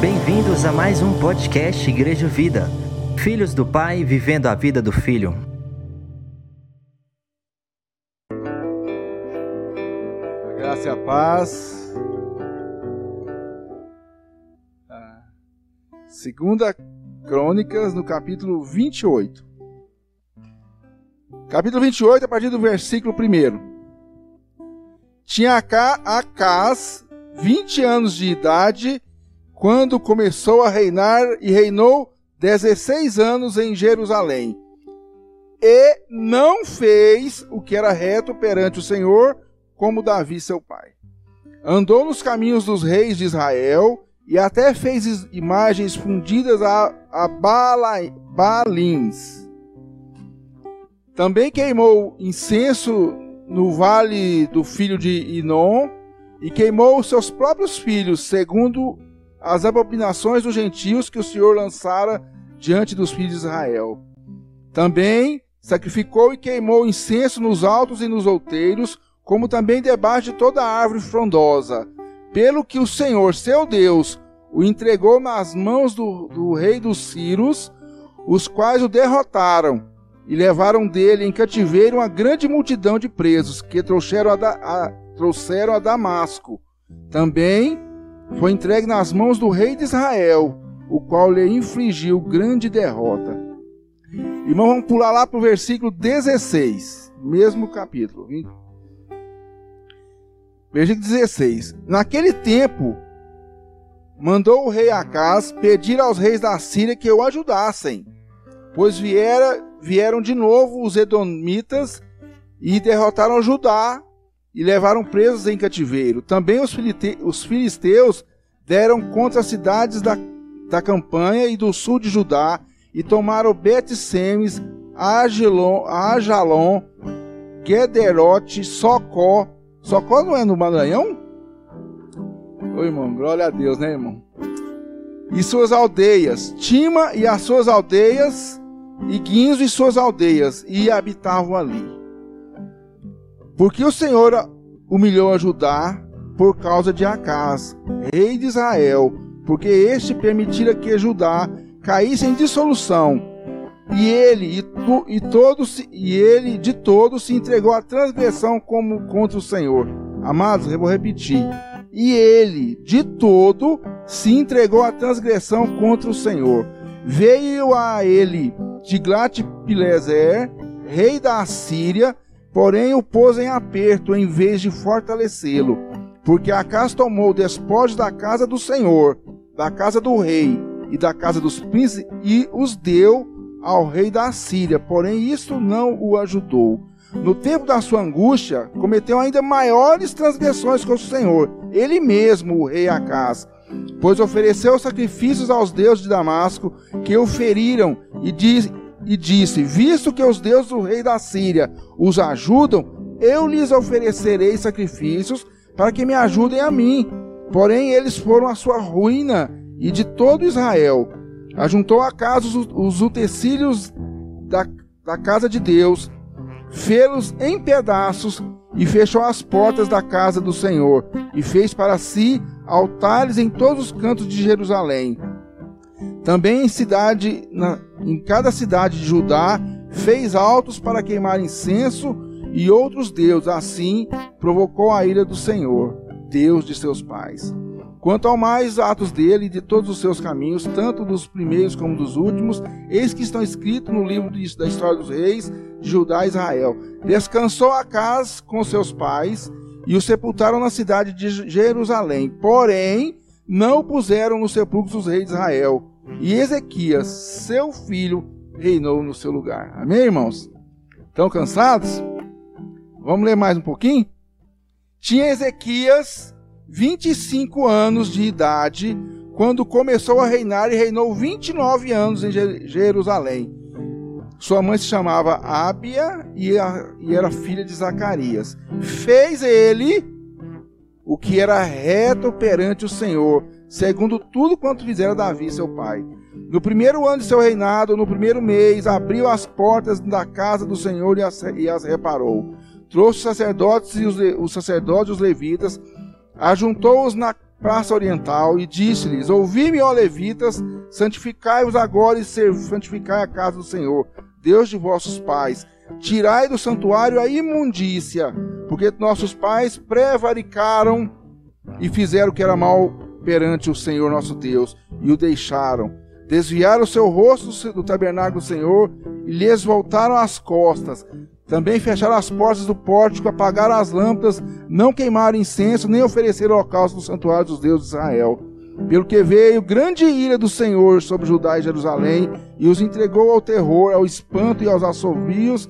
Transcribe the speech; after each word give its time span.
Bem-vindos 0.00 0.64
a 0.64 0.70
mais 0.70 1.02
um 1.02 1.18
podcast 1.18 1.90
Igreja 1.90 2.28
Vida. 2.28 2.68
Filhos 3.18 3.52
do 3.52 3.66
Pai 3.66 4.04
vivendo 4.04 4.46
a 4.46 4.54
vida 4.54 4.80
do 4.80 4.92
Filho. 4.92 5.34
A 10.48 10.52
graça 10.56 10.88
e 10.88 10.90
a 10.92 10.96
paz. 10.96 11.92
Segunda 16.06 16.72
Crônicas, 17.26 17.92
no 17.92 18.04
capítulo 18.04 18.62
28. 18.62 19.51
Capítulo 21.48 21.82
28, 21.82 22.24
a 22.24 22.28
partir 22.28 22.48
do 22.48 22.58
versículo 22.58 23.14
1. 23.14 23.72
Tinha 25.24 25.56
Acas 25.56 27.06
20 27.34 27.84
anos 27.84 28.14
de 28.14 28.26
idade 28.30 29.02
quando 29.54 30.00
começou 30.00 30.62
a 30.62 30.68
reinar 30.68 31.22
e 31.40 31.50
reinou 31.50 32.14
16 32.38 33.18
anos 33.18 33.56
em 33.56 33.74
Jerusalém. 33.74 34.58
E 35.62 36.00
não 36.10 36.64
fez 36.64 37.46
o 37.50 37.60
que 37.60 37.76
era 37.76 37.92
reto 37.92 38.34
perante 38.34 38.80
o 38.80 38.82
Senhor, 38.82 39.38
como 39.76 40.02
Davi 40.02 40.40
seu 40.40 40.60
pai. 40.60 40.90
Andou 41.64 42.04
nos 42.04 42.22
caminhos 42.22 42.64
dos 42.64 42.82
reis 42.82 43.16
de 43.16 43.24
Israel 43.24 44.04
e 44.26 44.38
até 44.38 44.74
fez 44.74 45.28
imagens 45.32 45.94
fundidas 45.94 46.60
a, 46.62 46.92
a 47.12 47.28
Bala, 47.28 47.98
Balins. 48.34 49.41
Também 51.14 51.50
queimou 51.50 52.16
incenso 52.18 53.14
no 53.46 53.72
vale 53.72 54.46
do 54.46 54.64
filho 54.64 54.96
de 54.96 55.38
Inom 55.38 55.88
e 56.40 56.50
queimou 56.50 57.02
seus 57.02 57.30
próprios 57.30 57.78
filhos, 57.78 58.20
segundo 58.20 58.98
as 59.40 59.64
abominações 59.64 60.42
dos 60.42 60.54
gentios 60.54 61.10
que 61.10 61.18
o 61.18 61.22
Senhor 61.22 61.54
lançara 61.56 62.22
diante 62.58 62.94
dos 62.94 63.10
filhos 63.10 63.32
de 63.32 63.36
Israel. 63.38 64.00
Também 64.72 65.42
sacrificou 65.60 66.32
e 66.32 66.36
queimou 66.38 66.86
incenso 66.86 67.40
nos 67.40 67.62
altos 67.62 68.00
e 68.00 68.08
nos 68.08 68.26
outeiros, 68.26 68.98
como 69.22 69.48
também 69.48 69.82
debaixo 69.82 70.32
de 70.32 70.38
toda 70.38 70.64
árvore 70.64 71.00
frondosa 71.00 71.88
pelo 72.32 72.64
que 72.64 72.78
o 72.78 72.86
Senhor, 72.86 73.34
seu 73.34 73.66
Deus, 73.66 74.18
o 74.50 74.64
entregou 74.64 75.20
nas 75.20 75.54
mãos 75.54 75.94
do, 75.94 76.28
do 76.28 76.54
rei 76.54 76.80
dos 76.80 76.98
Círios, 76.98 77.70
os 78.26 78.48
quais 78.48 78.82
o 78.82 78.88
derrotaram 78.88 79.91
e 80.26 80.36
levaram 80.36 80.86
dele 80.86 81.24
em 81.24 81.32
cativeiro 81.32 81.96
uma 81.96 82.08
grande 82.08 82.48
multidão 82.48 82.98
de 82.98 83.08
presos 83.08 83.60
que 83.60 83.82
trouxeram 83.82 84.30
a, 84.30 84.34
a, 84.34 84.92
trouxeram 85.16 85.74
a 85.74 85.78
Damasco. 85.78 86.60
Também 87.10 87.78
foi 88.38 88.52
entregue 88.52 88.86
nas 88.86 89.12
mãos 89.12 89.38
do 89.38 89.48
rei 89.48 89.76
de 89.76 89.84
Israel, 89.84 90.58
o 90.88 91.00
qual 91.00 91.30
lhe 91.30 91.46
infligiu 91.46 92.20
grande 92.20 92.68
derrota. 92.68 93.40
Irmão, 94.46 94.68
vamos 94.68 94.86
pular 94.86 95.10
lá 95.10 95.26
para 95.26 95.38
o 95.38 95.42
versículo 95.42 95.90
16, 95.90 97.12
mesmo 97.22 97.68
capítulo. 97.68 98.28
Versículo 100.72 101.06
16. 101.06 101.74
Naquele 101.86 102.32
tempo, 102.32 102.96
mandou 104.18 104.66
o 104.66 104.70
rei 104.70 104.90
Acas 104.90 105.52
pedir 105.52 106.00
aos 106.00 106.18
reis 106.18 106.40
da 106.40 106.58
Síria 106.58 106.96
que 106.96 107.10
o 107.10 107.22
ajudassem, 107.22 108.06
pois 108.74 108.98
viera, 108.98 109.62
vieram 109.82 110.22
de 110.22 110.34
novo 110.34 110.82
os 110.82 110.96
edomitas 110.96 112.00
e 112.60 112.78
derrotaram 112.78 113.42
Judá 113.42 114.00
e 114.54 114.62
levaram 114.62 115.04
presos 115.04 115.48
em 115.48 115.58
cativeiro. 115.58 116.22
Também 116.22 116.60
os, 116.60 117.44
filisteus 117.44 118.24
deram 118.64 119.10
contra 119.10 119.40
as 119.40 119.46
cidades 119.46 120.00
da, 120.00 120.16
da 120.70 120.80
campanha 120.80 121.46
e 121.46 121.56
do 121.56 121.72
sul 121.72 121.98
de 121.98 122.08
Judá 122.08 122.60
e 122.94 123.02
tomaram 123.02 123.52
Bet-Semes, 123.52 124.62
Ajalon, 124.94 125.86
Ajalon 125.86 126.82
Gederote, 127.64 128.64
Socó, 128.64 129.48
Socorro 129.80 130.26
não 130.26 130.36
é 130.36 130.44
no 130.44 130.56
Maranhão? 130.56 131.18
Ô 132.76 132.84
irmão, 132.84 133.14
glória 133.14 133.46
a 133.46 133.50
Deus, 133.50 133.78
né, 133.78 133.92
irmão? 133.92 134.22
E 135.32 135.42
suas 135.42 135.72
aldeias, 135.72 136.50
Tima 136.58 137.14
e 137.14 137.26
as 137.26 137.40
suas 137.42 137.68
aldeias, 137.68 138.60
e 139.08 139.18
Guinzo 139.18 139.62
e 139.62 139.68
suas 139.68 139.96
aldeias, 139.96 140.64
e 140.68 140.90
habitavam 140.90 141.54
ali. 141.54 141.84
Porque 143.56 143.84
o 143.84 143.92
Senhor 143.92 144.48
humilhou 144.88 145.32
a 145.32 145.38
Judá 145.38 146.02
por 146.36 146.56
causa 146.56 146.92
de 146.92 147.04
Acás, 147.04 147.76
rei 148.12 148.38
de 148.38 148.46
Israel, 148.46 149.12
porque 149.46 149.68
este 149.68 150.14
permitira 150.14 150.74
que 150.74 150.96
Judá 150.96 151.48
caísse 151.82 152.26
em 152.26 152.34
dissolução 152.34 153.32
e 153.90 154.08
ele 154.08 154.58
e, 154.58 154.62
tu, 154.62 155.04
e 155.06 155.20
todos 155.20 155.86
e 155.90 156.14
ele 156.14 156.56
de 156.56 156.72
todos 156.72 157.24
se 157.24 157.34
entregou 157.34 157.72
à 157.72 157.82
transgressão 157.82 158.58
como 158.58 159.06
contra 159.08 159.38
o 159.38 159.42
Senhor. 159.42 159.86
Amados, 160.22 160.70
eu 160.70 160.78
vou 160.78 160.88
repetir. 160.88 161.44
E 161.92 162.12
ele 162.12 162.76
de 162.76 163.04
todo 163.04 163.80
se 164.06 164.32
entregou 164.32 164.82
à 164.82 164.92
transgressão 164.92 165.76
contra 165.78 166.08
o 166.08 166.14
Senhor. 166.14 166.66
Veio 167.04 167.74
a 167.74 168.04
ele 168.04 168.54
Tiglat-Pileser, 168.82 170.50
rei 170.86 171.20
da 171.20 171.40
Assíria, 171.40 172.16
porém 172.52 172.94
o 172.94 173.02
pôs 173.02 173.38
em 173.38 173.48
aperto 173.48 174.14
em 174.14 174.26
vez 174.26 174.60
de 174.60 174.70
fortalecê-lo, 174.70 175.78
porque 176.24 176.50
Acas 176.50 176.94
tomou 176.94 177.30
o 177.30 177.34
despojo 177.34 177.96
da 177.96 178.10
casa 178.10 178.46
do 178.46 178.58
Senhor, 178.58 179.18
da 179.56 179.70
casa 179.70 180.00
do 180.00 180.16
rei 180.18 180.60
e 180.90 180.98
da 180.98 181.14
casa 181.14 181.40
dos 181.40 181.60
príncipes 181.60 182.12
e 182.22 182.48
os 182.52 182.76
deu 182.76 183.26
ao 183.62 183.88
rei 183.88 184.10
da 184.10 184.26
Assíria, 184.26 184.78
porém 184.78 185.20
isso 185.30 185.58
não 185.60 185.96
o 186.00 186.16
ajudou. 186.16 186.80
No 187.14 187.34
tempo 187.34 187.66
da 187.66 187.80
sua 187.80 188.00
angústia, 188.00 188.70
cometeu 188.80 189.20
ainda 189.20 189.42
maiores 189.42 190.14
transgressões 190.14 190.84
contra 190.84 191.04
o 191.04 191.08
Senhor, 191.08 191.50
ele 191.70 192.00
mesmo, 192.00 192.60
o 192.60 192.66
rei 192.66 192.88
Acás, 192.88 193.46
pois 194.00 194.18
ofereceu 194.18 194.78
sacrifícios 194.78 195.50
aos 195.50 195.72
deuses 195.72 196.02
de 196.02 196.08
Damasco, 196.08 196.72
que 197.04 197.16
o 197.16 197.26
feriram, 197.26 197.96
e, 198.22 198.32
diz, 198.32 198.72
e 199.04 199.16
disse: 199.16 199.62
Visto 199.62 200.12
que 200.12 200.22
os 200.22 200.40
deuses 200.40 200.68
do 200.68 200.80
rei 200.80 201.02
da 201.02 201.18
Síria 201.18 201.72
os 201.98 202.18
ajudam, 202.18 203.16
eu 203.20 203.46
lhes 203.46 203.70
oferecerei 203.70 204.56
sacrifícios 204.56 205.46
para 205.76 205.92
que 205.92 206.04
me 206.04 206.14
ajudem 206.14 206.60
a 206.60 206.70
mim. 206.70 207.08
Porém, 207.52 207.92
eles 207.92 208.16
foram 208.16 208.46
a 208.46 208.54
sua 208.54 208.78
ruína 208.78 209.50
e 209.78 209.90
de 209.90 210.04
todo 210.04 210.44
Israel. 210.44 211.08
Ajuntou 211.56 212.00
a 212.00 212.10
casa 212.10 212.46
os, 212.46 212.68
os 212.72 213.02
utensílios 213.02 213.92
da, 214.44 214.66
da 215.04 215.18
casa 215.18 215.48
de 215.48 215.60
Deus, 215.60 216.10
fê-los 216.70 217.34
em 217.38 217.58
pedaços 217.58 218.42
e 218.74 218.86
fechou 218.86 219.22
as 219.22 219.42
portas 219.42 219.88
da 219.88 220.00
casa 220.00 220.40
do 220.40 220.52
Senhor 220.52 221.04
e 221.34 221.42
fez 221.42 221.74
para 221.74 221.98
si 221.98 222.40
altares 222.66 223.36
em 223.36 223.50
todos 223.50 223.86
os 223.86 223.92
cantos 223.92 224.26
de 224.26 224.42
Jerusalém. 224.42 225.18
Também 226.24 226.64
em 226.64 226.68
cidade, 226.68 227.48
na, 227.50 227.80
em 228.00 228.18
cada 228.20 228.52
cidade 228.52 228.98
de 228.98 229.04
Judá, 229.04 229.60
fez 229.90 230.34
altos 230.34 230.78
para 230.78 231.02
queimar 231.02 231.40
incenso 231.40 232.16
e 232.52 232.70
outros 232.70 233.10
deuses. 233.10 233.48
Assim 233.48 234.08
provocou 234.38 234.92
a 234.92 235.04
ira 235.04 235.24
do 235.24 235.34
Senhor, 235.34 235.96
Deus 236.30 236.64
de 236.64 236.74
seus 236.74 237.02
pais. 237.02 237.52
Quanto 238.00 238.26
ao 238.26 238.36
mais 238.36 238.80
atos 238.80 239.12
dele 239.12 239.46
e 239.46 239.48
de 239.48 239.60
todos 239.60 239.88
os 239.88 240.00
seus 240.00 240.20
caminhos, 240.20 240.64
tanto 240.74 241.04
dos 241.04 241.26
primeiros 241.26 241.76
como 241.76 241.96
dos 241.96 242.16
últimos, 242.16 242.60
eis 242.90 243.14
que 243.14 243.22
estão 243.22 243.40
escritos 243.40 243.94
no 243.94 244.04
livro 244.04 244.28
da 244.30 244.66
história 244.66 244.96
dos 244.96 245.08
reis 245.08 245.52
de 245.80 245.88
Judá 245.88 246.24
e 246.24 246.28
Israel. 246.28 246.76
Descansou 247.04 247.70
Acas 247.70 248.40
com 248.40 248.64
seus 248.64 248.92
pais 248.92 249.52
e 249.86 249.96
o 249.96 250.02
sepultaram 250.02 250.58
na 250.58 250.68
cidade 250.70 251.12
de 251.12 251.48
Jerusalém. 251.48 252.28
Porém, 252.28 253.16
não 253.46 253.78
o 253.78 253.84
puseram 253.84 254.38
no 254.38 254.48
sepulcro 254.48 254.92
dos 254.92 255.06
reis 255.06 255.26
de 255.26 255.32
Israel. 255.32 255.91
E 256.20 256.32
Ezequias, 256.32 257.06
seu 257.06 257.72
filho, 257.72 258.24
reinou 258.58 259.02
no 259.02 259.14
seu 259.14 259.30
lugar. 259.30 259.72
Amém, 259.76 259.98
irmãos? 259.98 260.50
Estão 261.08 261.28
cansados? 261.28 262.02
Vamos 263.00 263.26
ler 263.26 263.36
mais 263.36 263.56
um 263.56 263.60
pouquinho? 263.60 264.06
Tinha 265.00 265.30
Ezequias 265.30 266.34
25 266.68 267.66
anos 267.66 268.08
de 268.08 268.22
idade 268.22 268.96
quando 269.34 269.64
começou 269.64 270.20
a 270.20 270.26
reinar 270.26 270.72
e 270.72 270.76
reinou 270.76 271.14
29 271.14 271.92
anos 271.92 272.24
em 272.24 272.30
Jerusalém. 272.30 273.54
Sua 274.38 274.60
mãe 274.60 274.76
se 274.76 274.84
chamava 274.84 275.36
Ábia 275.36 276.26
e, 276.34 276.56
era 276.56 277.30
filha 277.30 277.64
de 277.64 277.74
Zacarias. 277.74 278.56
Fez 278.80 279.42
ele 279.42 280.04
o 281.04 281.16
que 281.16 281.38
era 281.38 281.62
reto 281.62 282.32
perante 282.32 282.84
o 282.84 282.88
Senhor, 282.88 283.44
segundo 283.72 284.18
tudo 284.18 284.54
quanto 284.54 284.84
fizera 284.84 285.14
Davi, 285.14 285.50
seu 285.50 285.66
pai. 285.66 286.04
No 286.50 286.60
primeiro 286.60 287.08
ano 287.08 287.22
de 287.22 287.24
seu 287.24 287.40
reinado, 287.40 287.96
no 287.96 288.06
primeiro 288.06 288.42
mês, 288.42 288.86
abriu 288.86 289.26
as 289.26 289.46
portas 289.46 289.98
da 289.98 290.26
casa 290.26 290.66
do 290.66 290.76
Senhor 290.76 291.16
e 291.16 291.22
as, 291.22 291.42
e 291.56 291.70
as 291.70 291.82
reparou 291.82 292.54
trouxe 292.90 293.20
os 293.20 293.22
sacerdotes 293.22 293.96
e 293.96 294.04
os, 294.04 294.16
os 294.38 294.52
sacerdotes 294.52 295.08
e 295.08 295.12
os 295.12 295.18
levitas, 295.18 295.80
ajuntou-os 296.36 297.14
na 297.14 297.34
praça 297.58 297.94
oriental 297.94 298.60
e 298.60 298.66
disse-lhes: 298.66 299.30
Ouvi-me, 299.30 299.80
ó 299.80 299.90
levitas, 299.90 300.62
santificai-vos 300.90 301.74
agora 301.74 302.18
e 302.18 302.24
santificai 302.24 303.22
a 303.22 303.26
casa 303.26 303.56
do 303.56 303.62
Senhor, 303.62 304.06
Deus 304.42 304.68
de 304.68 304.76
vossos 304.76 305.18
pais. 305.18 305.66
Tirai 305.98 306.46
do 306.48 306.58
santuário 306.58 307.18
a 307.18 307.26
imundícia, 307.26 308.34
porque 308.68 308.92
nossos 308.98 309.32
pais 309.32 309.78
prevaricaram 309.78 311.10
e 311.80 311.88
fizeram 311.88 312.28
o 312.28 312.34
que 312.34 312.42
era 312.42 312.56
mal 312.56 313.11
perante 313.22 313.70
o 313.70 313.74
Senhor 313.74 314.10
nosso 314.10 314.34
Deus, 314.34 314.76
e 315.00 315.10
o 315.10 315.16
deixaram. 315.16 315.92
Desviaram 316.28 316.84
o 316.84 316.86
seu 316.86 317.08
rosto 317.08 317.72
do 317.72 317.82
tabernáculo 317.82 318.40
do 318.40 318.46
Senhor 318.46 318.90
e 319.26 319.32
lhes 319.32 319.64
voltaram 319.64 320.16
as 320.16 320.38
costas. 320.38 321.06
Também 321.46 321.78
fecharam 321.78 322.14
as 322.14 322.30
portas 322.30 322.64
do 322.64 322.74
pórtico, 322.74 323.28
apagaram 323.28 323.74
as 323.74 323.92
lâmpadas, 323.92 324.42
não 324.68 324.92
queimaram 324.92 325.38
incenso, 325.38 325.88
nem 325.88 326.02
ofereceram 326.02 326.54
holocausto 326.54 326.96
no 326.96 327.02
santuário 327.02 327.46
dos 327.46 327.60
deuses 327.60 327.90
de 327.90 327.96
Israel. 327.96 328.40
Pelo 328.88 329.04
que 329.04 329.22
veio 329.22 329.60
grande 329.60 330.04
ira 330.04 330.38
do 330.38 330.48
Senhor 330.48 331.02
sobre 331.02 331.26
Judá 331.26 331.58
e 331.58 331.62
Jerusalém, 331.62 332.30
e 332.58 332.66
os 332.68 332.80
entregou 332.80 333.30
ao 333.30 333.40
terror, 333.40 333.92
ao 333.92 334.06
espanto 334.06 334.64
e 334.64 334.68
aos 334.68 334.82
assovios, 334.82 335.68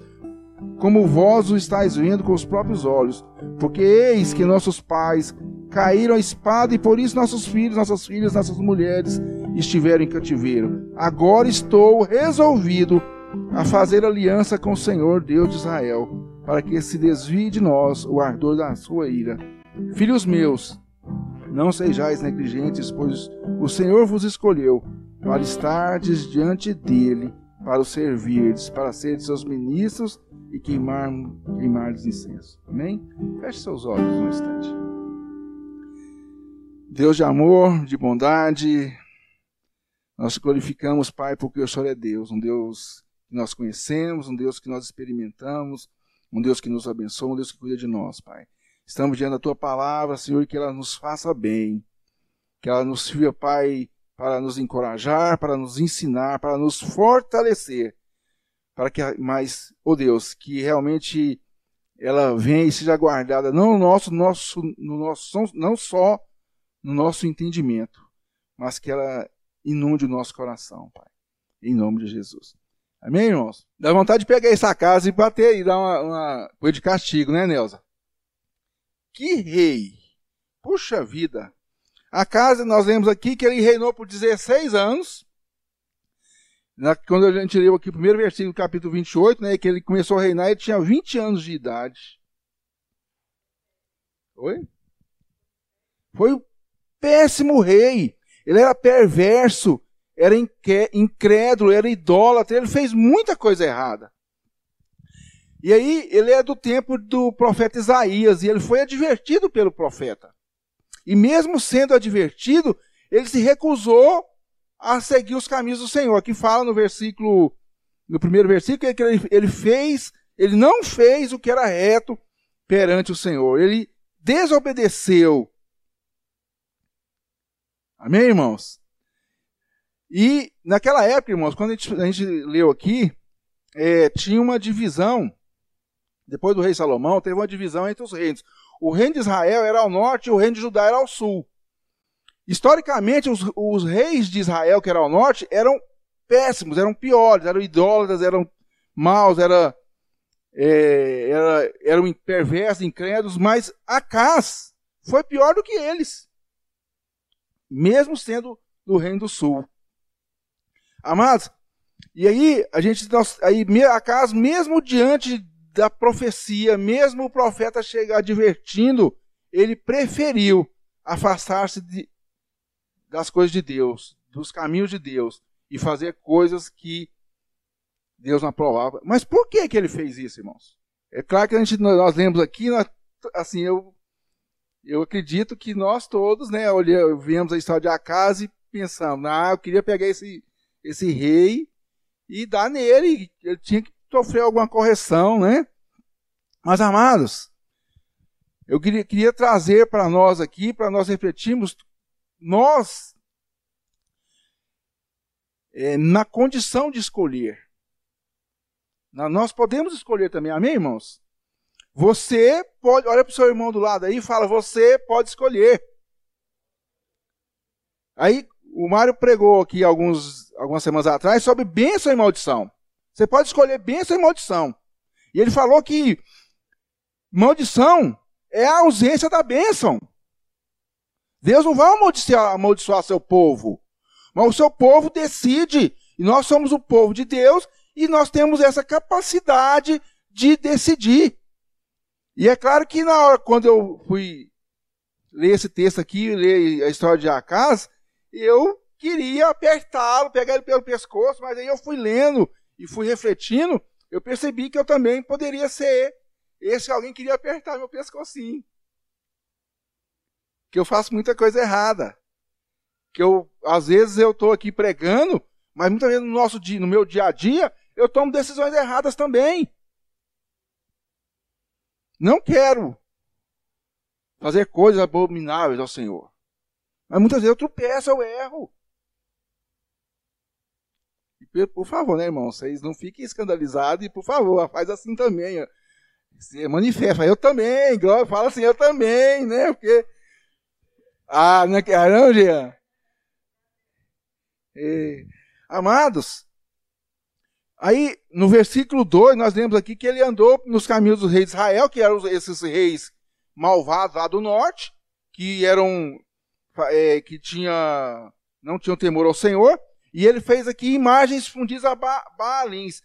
como 0.79 1.07
vós 1.07 1.51
o 1.51 1.57
estáis 1.57 1.97
vendo 1.97 2.25
com 2.25 2.33
os 2.33 2.45
próprios 2.45 2.85
olhos. 2.85 3.25
Porque 3.61 3.83
eis 3.83 4.35
que 4.35 4.45
nossos 4.45 4.81
pais 4.81 5.35
caíram 5.71 6.17
a 6.17 6.19
espada, 6.19 6.75
e 6.75 6.79
por 6.79 6.99
isso 6.99 7.17
nossos 7.17 7.47
filhos, 7.47 7.77
nossas 7.77 8.07
filhas, 8.07 8.35
nossas 8.35 8.59
mulheres 8.59 9.21
estiveram 9.55 10.05
em 10.05 10.09
cativeiro. 10.09 10.91
Agora 10.97 11.49
estou 11.49 12.03
resolvido 12.03 13.01
a 13.53 13.65
fazer 13.65 14.05
aliança 14.05 14.59
com 14.59 14.73
o 14.73 14.77
Senhor, 14.77 15.23
Deus 15.23 15.51
de 15.51 15.57
Israel, 15.57 16.09
para 16.45 16.61
que 16.61 16.81
se 16.83 16.99
desvie 16.99 17.51
de 17.51 17.61
nós 17.61 18.05
o 18.05 18.21
ardor 18.21 18.57
da 18.57 18.75
sua 18.75 19.09
ira. 19.09 19.39
Filhos 19.95 20.27
meus, 20.27 20.79
não 21.51 21.73
sejais 21.73 22.21
negligentes, 22.21 22.91
pois 22.91 23.31
o 23.61 23.69
Senhor 23.69 24.07
vos 24.07 24.25
escolheu 24.25 24.83
para 25.23 25.41
estardes 25.41 26.31
diante 26.31 26.75
dele, 26.75 27.33
para 27.65 27.81
o 27.81 27.85
servirdes, 27.85 28.69
para 28.69 28.93
ser 28.93 29.21
seus 29.21 29.45
ministros 29.45 30.21
e 30.53 30.61
queimar, 30.61 31.11
queimardes 31.59 32.05
incenso. 32.07 32.61
Amém? 32.69 33.01
Feche 33.41 33.61
seus 33.61 33.87
olhos 33.87 34.17
um 34.17 34.29
instante. 34.29 34.69
Deus 36.91 37.17
de 37.17 37.25
amor, 37.25 37.87
de 37.87 37.97
bondade, 37.97 38.93
nós 40.17 40.37
glorificamos, 40.37 41.11
Pai, 41.11 41.35
porque 41.37 41.61
o 41.61 41.67
Senhor 41.67 41.87
é 41.87 41.95
Deus, 41.95 42.31
um 42.31 42.39
Deus 42.39 43.03
que 43.29 43.35
nós 43.35 43.55
conhecemos, 43.55 44.29
um 44.29 44.37
Deus 44.37 44.61
que 44.61 44.69
nós 44.69 44.85
experimentamos, 44.85 45.89
um 46.31 46.43
Deus 46.43 46.61
que 46.61 46.69
nos 46.69 46.87
abençoa, 46.87 47.33
um 47.33 47.37
Deus 47.37 47.51
que 47.51 47.59
cuida 47.59 47.77
de 47.79 47.87
nós, 47.87 48.21
Pai. 48.21 48.47
Estamos 48.87 49.17
diante 49.17 49.33
da 49.33 49.39
Tua 49.39 49.57
palavra, 49.57 50.19
Senhor, 50.19 50.47
que 50.47 50.57
ela 50.57 50.73
nos 50.73 50.95
faça 50.95 51.33
bem, 51.33 51.83
que 52.61 52.69
ela 52.69 52.85
nos 52.85 53.07
sirva, 53.07 53.33
Pai, 53.33 53.89
para 54.17 54.39
nos 54.39 54.59
encorajar, 54.59 55.39
para 55.39 55.57
nos 55.57 55.79
ensinar, 55.79 56.39
para 56.41 56.59
nos 56.59 56.79
fortalecer, 56.79 57.97
para 58.75 58.91
que 58.91 59.03
mais, 59.19 59.73
oh 59.85 59.97
Deus, 59.97 60.35
que 60.35 60.61
realmente 60.61 61.41
ela 61.99 62.37
venha 62.37 62.65
e 62.65 62.73
seja 62.73 62.97
guardada, 62.97 63.53
não 63.53 63.73
no 63.73 63.79
nosso, 63.79 64.11
nosso, 64.11 64.61
no 64.77 64.99
nosso, 64.99 65.39
não 65.55 65.77
só 65.77 66.19
no 66.83 66.93
nosso 66.93 67.27
entendimento, 67.27 68.01
mas 68.57 68.79
que 68.79 68.91
ela 68.91 69.29
inunde 69.65 70.05
o 70.05 70.09
nosso 70.09 70.35
coração, 70.35 70.91
Pai. 70.93 71.07
Em 71.63 71.75
nome 71.75 72.05
de 72.05 72.11
Jesus. 72.11 72.57
Amém, 73.01 73.29
irmãos? 73.29 73.67
Dá 73.79 73.93
vontade 73.93 74.21
de 74.21 74.27
pegar 74.27 74.49
essa 74.49 74.75
casa 74.75 75.09
e 75.09 75.13
bater 75.13 75.57
e 75.57 75.65
dar 75.65 75.79
uma, 75.79 76.01
uma 76.01 76.51
coisa 76.59 76.73
de 76.73 76.81
castigo, 76.81 77.33
né, 77.33 77.47
Neuza? 77.47 77.83
Que 79.13 79.35
rei! 79.37 79.93
Puxa 80.63 81.05
vida! 81.05 81.53
A 82.13 82.27
casa, 82.27 82.65
nós 82.65 82.87
lemos 82.87 83.09
aqui 83.09 83.35
que 83.37 83.47
ele 83.47 83.61
reinou 83.61 83.93
por 83.93 84.07
16 84.07 84.75
anos. 84.75 85.27
Na, 86.77 86.97
quando 86.97 87.27
a 87.27 87.33
gente 87.33 87.59
leu 87.59 87.75
aqui 87.75 87.91
o 87.91 87.93
primeiro 87.93 88.19
versículo 88.19 88.53
do 88.53 88.57
capítulo 88.57 88.93
28, 88.93 89.43
né, 89.43 89.59
que 89.59 89.69
ele 89.69 89.81
começou 89.81 90.19
a 90.19 90.23
reinar, 90.23 90.47
ele 90.47 90.57
tinha 90.57 90.81
20 90.81 91.19
anos 91.19 91.43
de 91.43 91.53
idade. 91.53 92.19
Oi? 94.37 94.67
Foi 96.15 96.33
o 96.33 96.45
péssimo 97.01 97.61
rei. 97.61 98.17
Ele 98.47 98.61
era 98.61 98.75
perverso, 98.75 99.81
era 100.17 100.35
incrédulo, 100.93 101.71
era 101.71 101.89
idólatra, 101.89 102.57
ele 102.57 102.67
fez 102.67 102.93
muita 102.93 103.37
coisa 103.37 103.65
errada. 103.65 104.13
E 105.63 105.73
aí, 105.73 106.09
ele 106.11 106.33
é 106.33 106.43
do 106.43 106.57
tempo 106.57 106.99
do 106.99 107.33
profeta 107.33 107.79
Isaías, 107.79 108.43
e 108.43 108.49
ele 108.49 108.59
foi 108.59 108.81
advertido 108.81 109.49
pelo 109.49 109.71
profeta. 109.71 110.35
E 111.07 111.15
mesmo 111.15 111.61
sendo 111.61 111.95
advertido, 111.95 112.77
ele 113.11 113.29
se 113.29 113.41
recusou 113.41 114.25
a 114.83 115.01
seguir 115.01 115.35
os 115.35 115.49
caminhos 115.49 115.79
do 115.79 115.89
Senhor. 115.89 116.17
Aqui 116.17 116.35
fala 116.35 116.65
no 116.65 116.75
versículo, 116.75 117.57
no 118.09 118.21
primeiro 118.21 118.49
versículo, 118.49 118.95
que 118.95 119.03
ele, 119.03 119.27
ele 119.31 119.49
fez, 119.49 120.13
ele 120.37 120.57
não 120.57 120.83
fez 120.83 121.33
o 121.33 121.39
que 121.39 121.51
era 121.51 121.65
reto 121.67 122.19
perante 122.67 123.13
o 123.13 123.17
Senhor. 123.17 123.61
Ele 123.61 123.89
desobedeceu 124.21 125.53
Amém, 128.05 128.23
irmãos? 128.23 128.81
E 130.11 130.53
naquela 130.65 131.05
época, 131.05 131.31
irmãos, 131.31 131.55
quando 131.55 131.71
a 131.71 131.75
gente, 131.75 131.95
a 131.95 132.05
gente 132.05 132.25
leu 132.25 132.69
aqui, 132.69 133.13
é, 133.77 134.11
tinha 134.11 134.43
uma 134.43 134.59
divisão. 134.59 135.33
Depois 136.27 136.57
do 136.57 136.63
rei 136.63 136.75
Salomão, 136.75 137.21
teve 137.21 137.37
uma 137.37 137.47
divisão 137.47 137.89
entre 137.89 138.03
os 138.03 138.13
reinos. 138.13 138.43
O 138.81 138.91
reino 138.91 139.13
de 139.13 139.21
Israel 139.21 139.65
era 139.65 139.79
ao 139.79 139.89
norte 139.89 140.27
e 140.27 140.31
o 140.33 140.37
reino 140.37 140.57
de 140.57 140.61
Judá 140.61 140.87
era 140.87 140.97
ao 140.97 141.07
sul. 141.07 141.49
Historicamente, 142.47 143.31
os, 143.31 143.41
os 143.57 143.85
reis 143.85 144.29
de 144.29 144.41
Israel, 144.41 144.81
que 144.81 144.91
eram 144.91 145.05
ao 145.05 145.09
norte, 145.09 145.47
eram 145.51 145.79
péssimos, 146.27 146.79
eram 146.79 146.95
piores, 146.95 147.47
eram 147.47 147.61
idólatras, 147.61 148.23
eram 148.23 148.51
maus, 148.95 149.39
era, 149.39 149.75
é, 150.55 151.31
era, 151.31 151.73
eram 151.85 152.13
perversos, 152.13 152.83
incrédulos, 152.83 153.37
mas 153.37 153.73
Acas 153.87 154.75
foi 155.09 155.23
pior 155.23 155.55
do 155.55 155.63
que 155.63 155.73
eles 155.73 156.31
mesmo 157.73 158.17
sendo 158.17 158.59
do 158.85 158.99
Reino 158.99 159.21
do 159.21 159.29
Sul. 159.29 159.67
Amados, 161.03 161.51
e 162.15 162.29
aí 162.29 162.65
a 162.73 162.81
gente 162.81 163.09
aí 163.43 163.65
acaso 163.85 164.37
mesmo 164.37 164.83
diante 164.83 165.39
da 165.73 165.89
profecia, 165.89 166.77
mesmo 166.77 167.25
o 167.25 167.31
profeta 167.31 167.83
chegar 167.83 168.19
advertindo, 168.19 169.17
ele 169.51 169.75
preferiu 169.75 170.71
afastar-se 171.03 171.81
de, 171.81 172.09
das 173.13 173.29
coisas 173.31 173.53
de 173.53 173.61
Deus, 173.61 174.17
dos 174.31 174.51
caminhos 174.51 174.91
de 174.91 174.99
Deus 174.99 175.43
e 175.71 175.79
fazer 175.79 176.15
coisas 176.15 176.69
que 176.69 177.11
Deus 178.19 178.43
não 178.43 178.49
aprovava. 178.49 179.01
Mas 179.05 179.23
por 179.23 179.47
que 179.49 179.69
que 179.69 179.77
ele 179.77 179.89
fez 179.89 180.17
isso, 180.17 180.41
irmãos? 180.41 180.79
É 181.13 181.23
claro 181.23 181.49
que 181.49 181.55
a 181.55 181.59
gente 181.59 181.77
nós 181.77 182.17
lemos 182.17 182.41
aqui, 182.41 182.71
nós, 182.71 182.87
assim, 183.35 183.61
eu 183.61 183.95
eu 184.85 185.03
acredito 185.03 185.57
que 185.57 185.75
nós 185.75 186.09
todos, 186.09 186.51
né, 186.51 186.73
olhamos, 186.73 187.25
vemos 187.25 187.53
a 187.53 187.59
história 187.59 187.83
de 187.83 187.89
Acas 187.89 188.41
e 188.41 188.51
pensamos, 188.73 189.31
ah, 189.31 189.51
eu 189.53 189.59
queria 189.59 189.81
pegar 189.81 190.09
esse, 190.09 190.43
esse 190.83 191.13
rei 191.13 191.69
e 192.29 192.45
dar 192.47 192.69
nele, 192.69 193.31
ele 193.45 193.59
tinha 193.59 193.81
que 193.81 193.93
sofrer 194.11 194.41
alguma 194.41 194.67
correção, 194.67 195.39
né? 195.39 195.69
Mas, 196.65 196.81
amados, 196.81 197.49
eu 198.67 198.81
queria, 198.81 199.05
queria 199.05 199.33
trazer 199.33 199.87
para 199.87 200.09
nós 200.09 200.41
aqui, 200.41 200.73
para 200.73 200.91
nós 200.91 201.07
refletirmos, 201.07 201.77
nós, 202.43 203.15
é, 205.73 205.97
na 205.97 206.25
condição 206.25 206.91
de 206.91 206.99
escolher, 206.99 207.59
nós 209.13 209.53
podemos 209.53 209.93
escolher 209.93 210.31
também, 210.31 210.51
amém, 210.51 210.73
irmãos? 210.73 211.23
Você 211.95 212.65
pode, 212.81 213.07
olha 213.07 213.23
para 213.23 213.31
o 213.31 213.35
seu 213.35 213.47
irmão 213.47 213.71
do 213.71 213.79
lado 213.79 214.07
aí 214.07 214.17
e 214.17 214.23
fala: 214.23 214.47
Você 214.47 214.99
pode 215.01 215.29
escolher. 215.29 215.83
Aí 218.17 218.49
o 218.75 218.89
Mário 218.89 219.15
pregou 219.15 219.61
aqui 219.61 219.85
alguns, 219.85 220.51
algumas 220.55 220.83
semanas 220.83 221.07
atrás 221.07 221.43
sobre 221.43 221.65
bênção 221.65 222.11
e 222.11 222.17
maldição. 222.17 222.71
Você 223.13 223.27
pode 223.27 223.49
escolher 223.49 223.79
bênção 223.79 224.17
e 224.17 224.21
maldição. 224.21 224.75
E 225.35 225.41
ele 225.41 225.51
falou 225.51 225.83
que 225.83 226.19
maldição 227.31 228.19
é 228.51 228.65
a 228.65 228.79
ausência 228.79 229.29
da 229.29 229.43
bênção. 229.43 230.01
Deus 231.43 231.65
não 231.65 231.75
vai 231.75 231.93
amaldiçoar, 231.93 232.53
amaldiçoar 232.53 233.03
seu 233.03 233.19
povo. 233.19 233.83
Mas 234.35 234.49
o 234.49 234.53
seu 234.53 234.71
povo 234.71 235.11
decide. 235.11 235.95
E 236.19 236.23
nós 236.23 236.47
somos 236.47 236.73
o 236.73 236.79
povo 236.79 237.13
de 237.13 237.25
Deus 237.25 237.69
e 237.97 238.07
nós 238.07 238.31
temos 238.31 238.61
essa 238.61 238.85
capacidade 238.85 240.01
de 240.31 240.57
decidir. 240.57 241.37
E 242.37 242.49
é 242.49 242.57
claro 242.57 242.87
que 242.87 243.03
na 243.05 243.27
hora, 243.27 243.39
quando 243.39 243.67
eu 243.67 244.01
fui 244.07 244.51
ler 245.33 245.51
esse 245.51 245.69
texto 245.69 246.01
aqui, 246.01 246.35
ler 246.35 246.85
a 246.85 246.89
história 246.89 247.19
de 247.19 247.29
Acas, 247.29 247.91
eu 248.33 248.81
queria 248.97 249.49
apertá-lo, 249.49 250.31
pegar 250.31 250.55
ele 250.55 250.63
pelo 250.63 250.83
pescoço, 250.83 251.43
mas 251.43 251.59
aí 251.59 251.67
eu 251.67 251.77
fui 251.77 251.97
lendo 251.97 252.49
e 252.79 252.87
fui 252.87 253.07
refletindo, 253.07 253.83
eu 254.11 254.21
percebi 254.21 254.71
que 254.71 254.79
eu 254.79 254.85
também 254.85 255.23
poderia 255.23 255.69
ser 255.69 256.15
esse 256.61 256.93
alguém 256.93 257.13
queria 257.13 257.35
apertar 257.35 257.77
meu 257.77 257.89
pescocinho. 257.89 258.63
Que 260.73 260.81
eu 260.81 260.85
faço 260.85 261.15
muita 261.15 261.37
coisa 261.37 261.61
errada. 261.61 262.19
Que 263.13 263.23
eu, 263.23 263.49
às 263.65 263.87
vezes, 263.87 264.19
eu 264.19 264.33
estou 264.33 264.51
aqui 264.51 264.73
pregando, 264.73 265.41
mas 265.75 265.91
muitas 265.91 266.09
vezes 266.09 266.25
no, 266.25 266.33
nosso 266.33 266.59
dia, 266.59 266.81
no 266.81 266.87
meu 266.87 267.05
dia 267.05 267.27
a 267.27 267.31
dia, 267.31 267.73
eu 267.95 268.09
tomo 268.09 268.33
decisões 268.33 268.75
erradas 268.75 269.15
também. 269.15 269.73
Não 272.19 272.41
quero 272.41 272.97
fazer 274.41 274.67
coisas 274.67 275.01
abomináveis 275.01 275.79
ao 275.79 275.87
Senhor. 275.87 276.33
Mas 277.09 277.21
muitas 277.21 277.43
vezes 277.43 277.51
eu 277.51 277.57
tropeço, 277.57 278.11
eu 278.11 278.23
erro. 278.23 278.73
E, 281.55 281.67
por 281.67 281.87
favor, 281.87 282.17
né, 282.17 282.25
irmão? 282.25 282.51
Vocês 282.51 282.81
não 282.81 282.95
fiquem 282.95 283.25
escandalizados 283.25 284.07
e, 284.07 284.09
por 284.09 284.25
favor, 284.25 284.69
faz 284.71 284.89
assim 284.89 285.15
também. 285.15 285.67
Se 286.39 286.67
manifesta. 286.67 287.27
Eu 287.27 287.37
também, 287.37 287.99
Glória, 287.99 288.25
fala 288.25 288.49
assim, 288.49 288.63
eu 288.63 288.75
também, 288.75 289.45
né? 289.47 289.73
Porque. 289.73 290.07
Ah, 291.29 291.67
não 291.67 291.79
é 291.79 291.83
que. 291.83 291.93
Ah, 291.93 292.09
não, 292.09 292.33
Jean? 292.33 292.75
E, 294.75 295.27
amados, 295.69 296.47
aí 297.79 298.17
no 298.31 298.49
versículo 298.49 299.05
2 299.05 299.37
nós 299.37 299.55
lemos 299.55 299.77
aqui 299.77 299.95
que 299.95 300.07
ele 300.07 300.23
andou 300.23 300.63
nos 300.67 300.87
caminhos 300.87 301.21
dos 301.21 301.31
reis 301.31 301.47
de 301.47 301.51
Israel, 301.51 301.91
que 301.91 302.01
eram 302.01 302.27
esses 302.27 302.63
reis 302.63 303.13
malvados 303.55 304.17
lá 304.17 304.27
do 304.29 304.41
norte, 304.41 304.93
que 305.33 305.65
eram 305.67 306.19
é, 306.91 307.21
que 307.21 307.39
tinha 307.39 308.33
não 308.63 308.79
tinham 308.79 308.97
temor 308.97 309.27
ao 309.27 309.35
Senhor, 309.35 309.79
e 310.15 310.27
ele 310.27 310.41
fez 310.41 310.69
aqui 310.69 310.95
imagens 310.95 311.49
fundidas 311.49 311.85
a 311.85 311.95
ba 311.95 312.25
Baalins. 312.39 313.03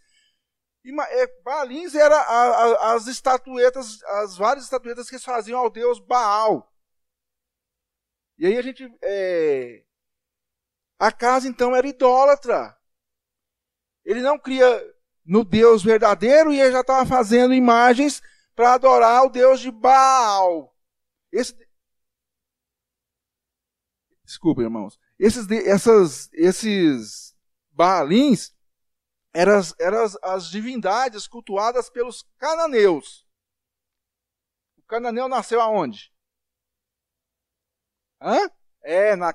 É, 1.10 1.28
Baalins 1.44 1.96
era 1.96 2.94
as 2.94 3.08
estatuetas, 3.08 4.02
as 4.04 4.38
várias 4.38 4.64
estatuetas 4.66 5.10
que 5.10 5.20
faziam 5.20 5.60
ao 5.60 5.70
deus 5.70 6.00
Baal. 6.00 6.72
E 8.38 8.46
aí 8.46 8.58
a 8.58 8.62
gente 8.62 8.88
é, 9.02 9.84
a 11.00 11.12
casa 11.12 11.48
então 11.48 11.76
era 11.76 11.88
idólatra. 11.88 12.76
Ele 14.04 14.22
não 14.22 14.40
cria 14.40 14.66
no 15.26 15.44
Deus 15.44 15.84
verdadeiro 15.84 16.52
e 16.52 16.60
ele 16.60 16.72
já 16.72 16.82
estava 16.82 17.06
fazendo 17.06 17.54
imagens 17.54 18.22
para 18.56 18.74
adorar 18.74 19.26
o 19.26 19.30
Deus 19.30 19.60
de 19.60 19.70
Baal. 19.70 20.76
Esse... 21.32 21.56
Desculpa, 24.24 24.62
irmãos. 24.62 25.00
Esses, 25.20 25.50
essas, 25.52 26.30
esses 26.34 27.36
Baalins 27.72 28.56
eram, 29.34 29.62
eram 29.80 30.04
as, 30.04 30.18
as 30.24 30.50
divindades 30.50 31.28
cultuadas 31.28 31.90
pelos 31.90 32.24
cananeus. 32.38 33.28
O 34.78 34.84
cananeu 34.84 35.28
nasceu 35.28 35.62
aonde? 35.62 36.12
Hã? 38.22 38.50
É, 38.84 39.16
na... 39.16 39.34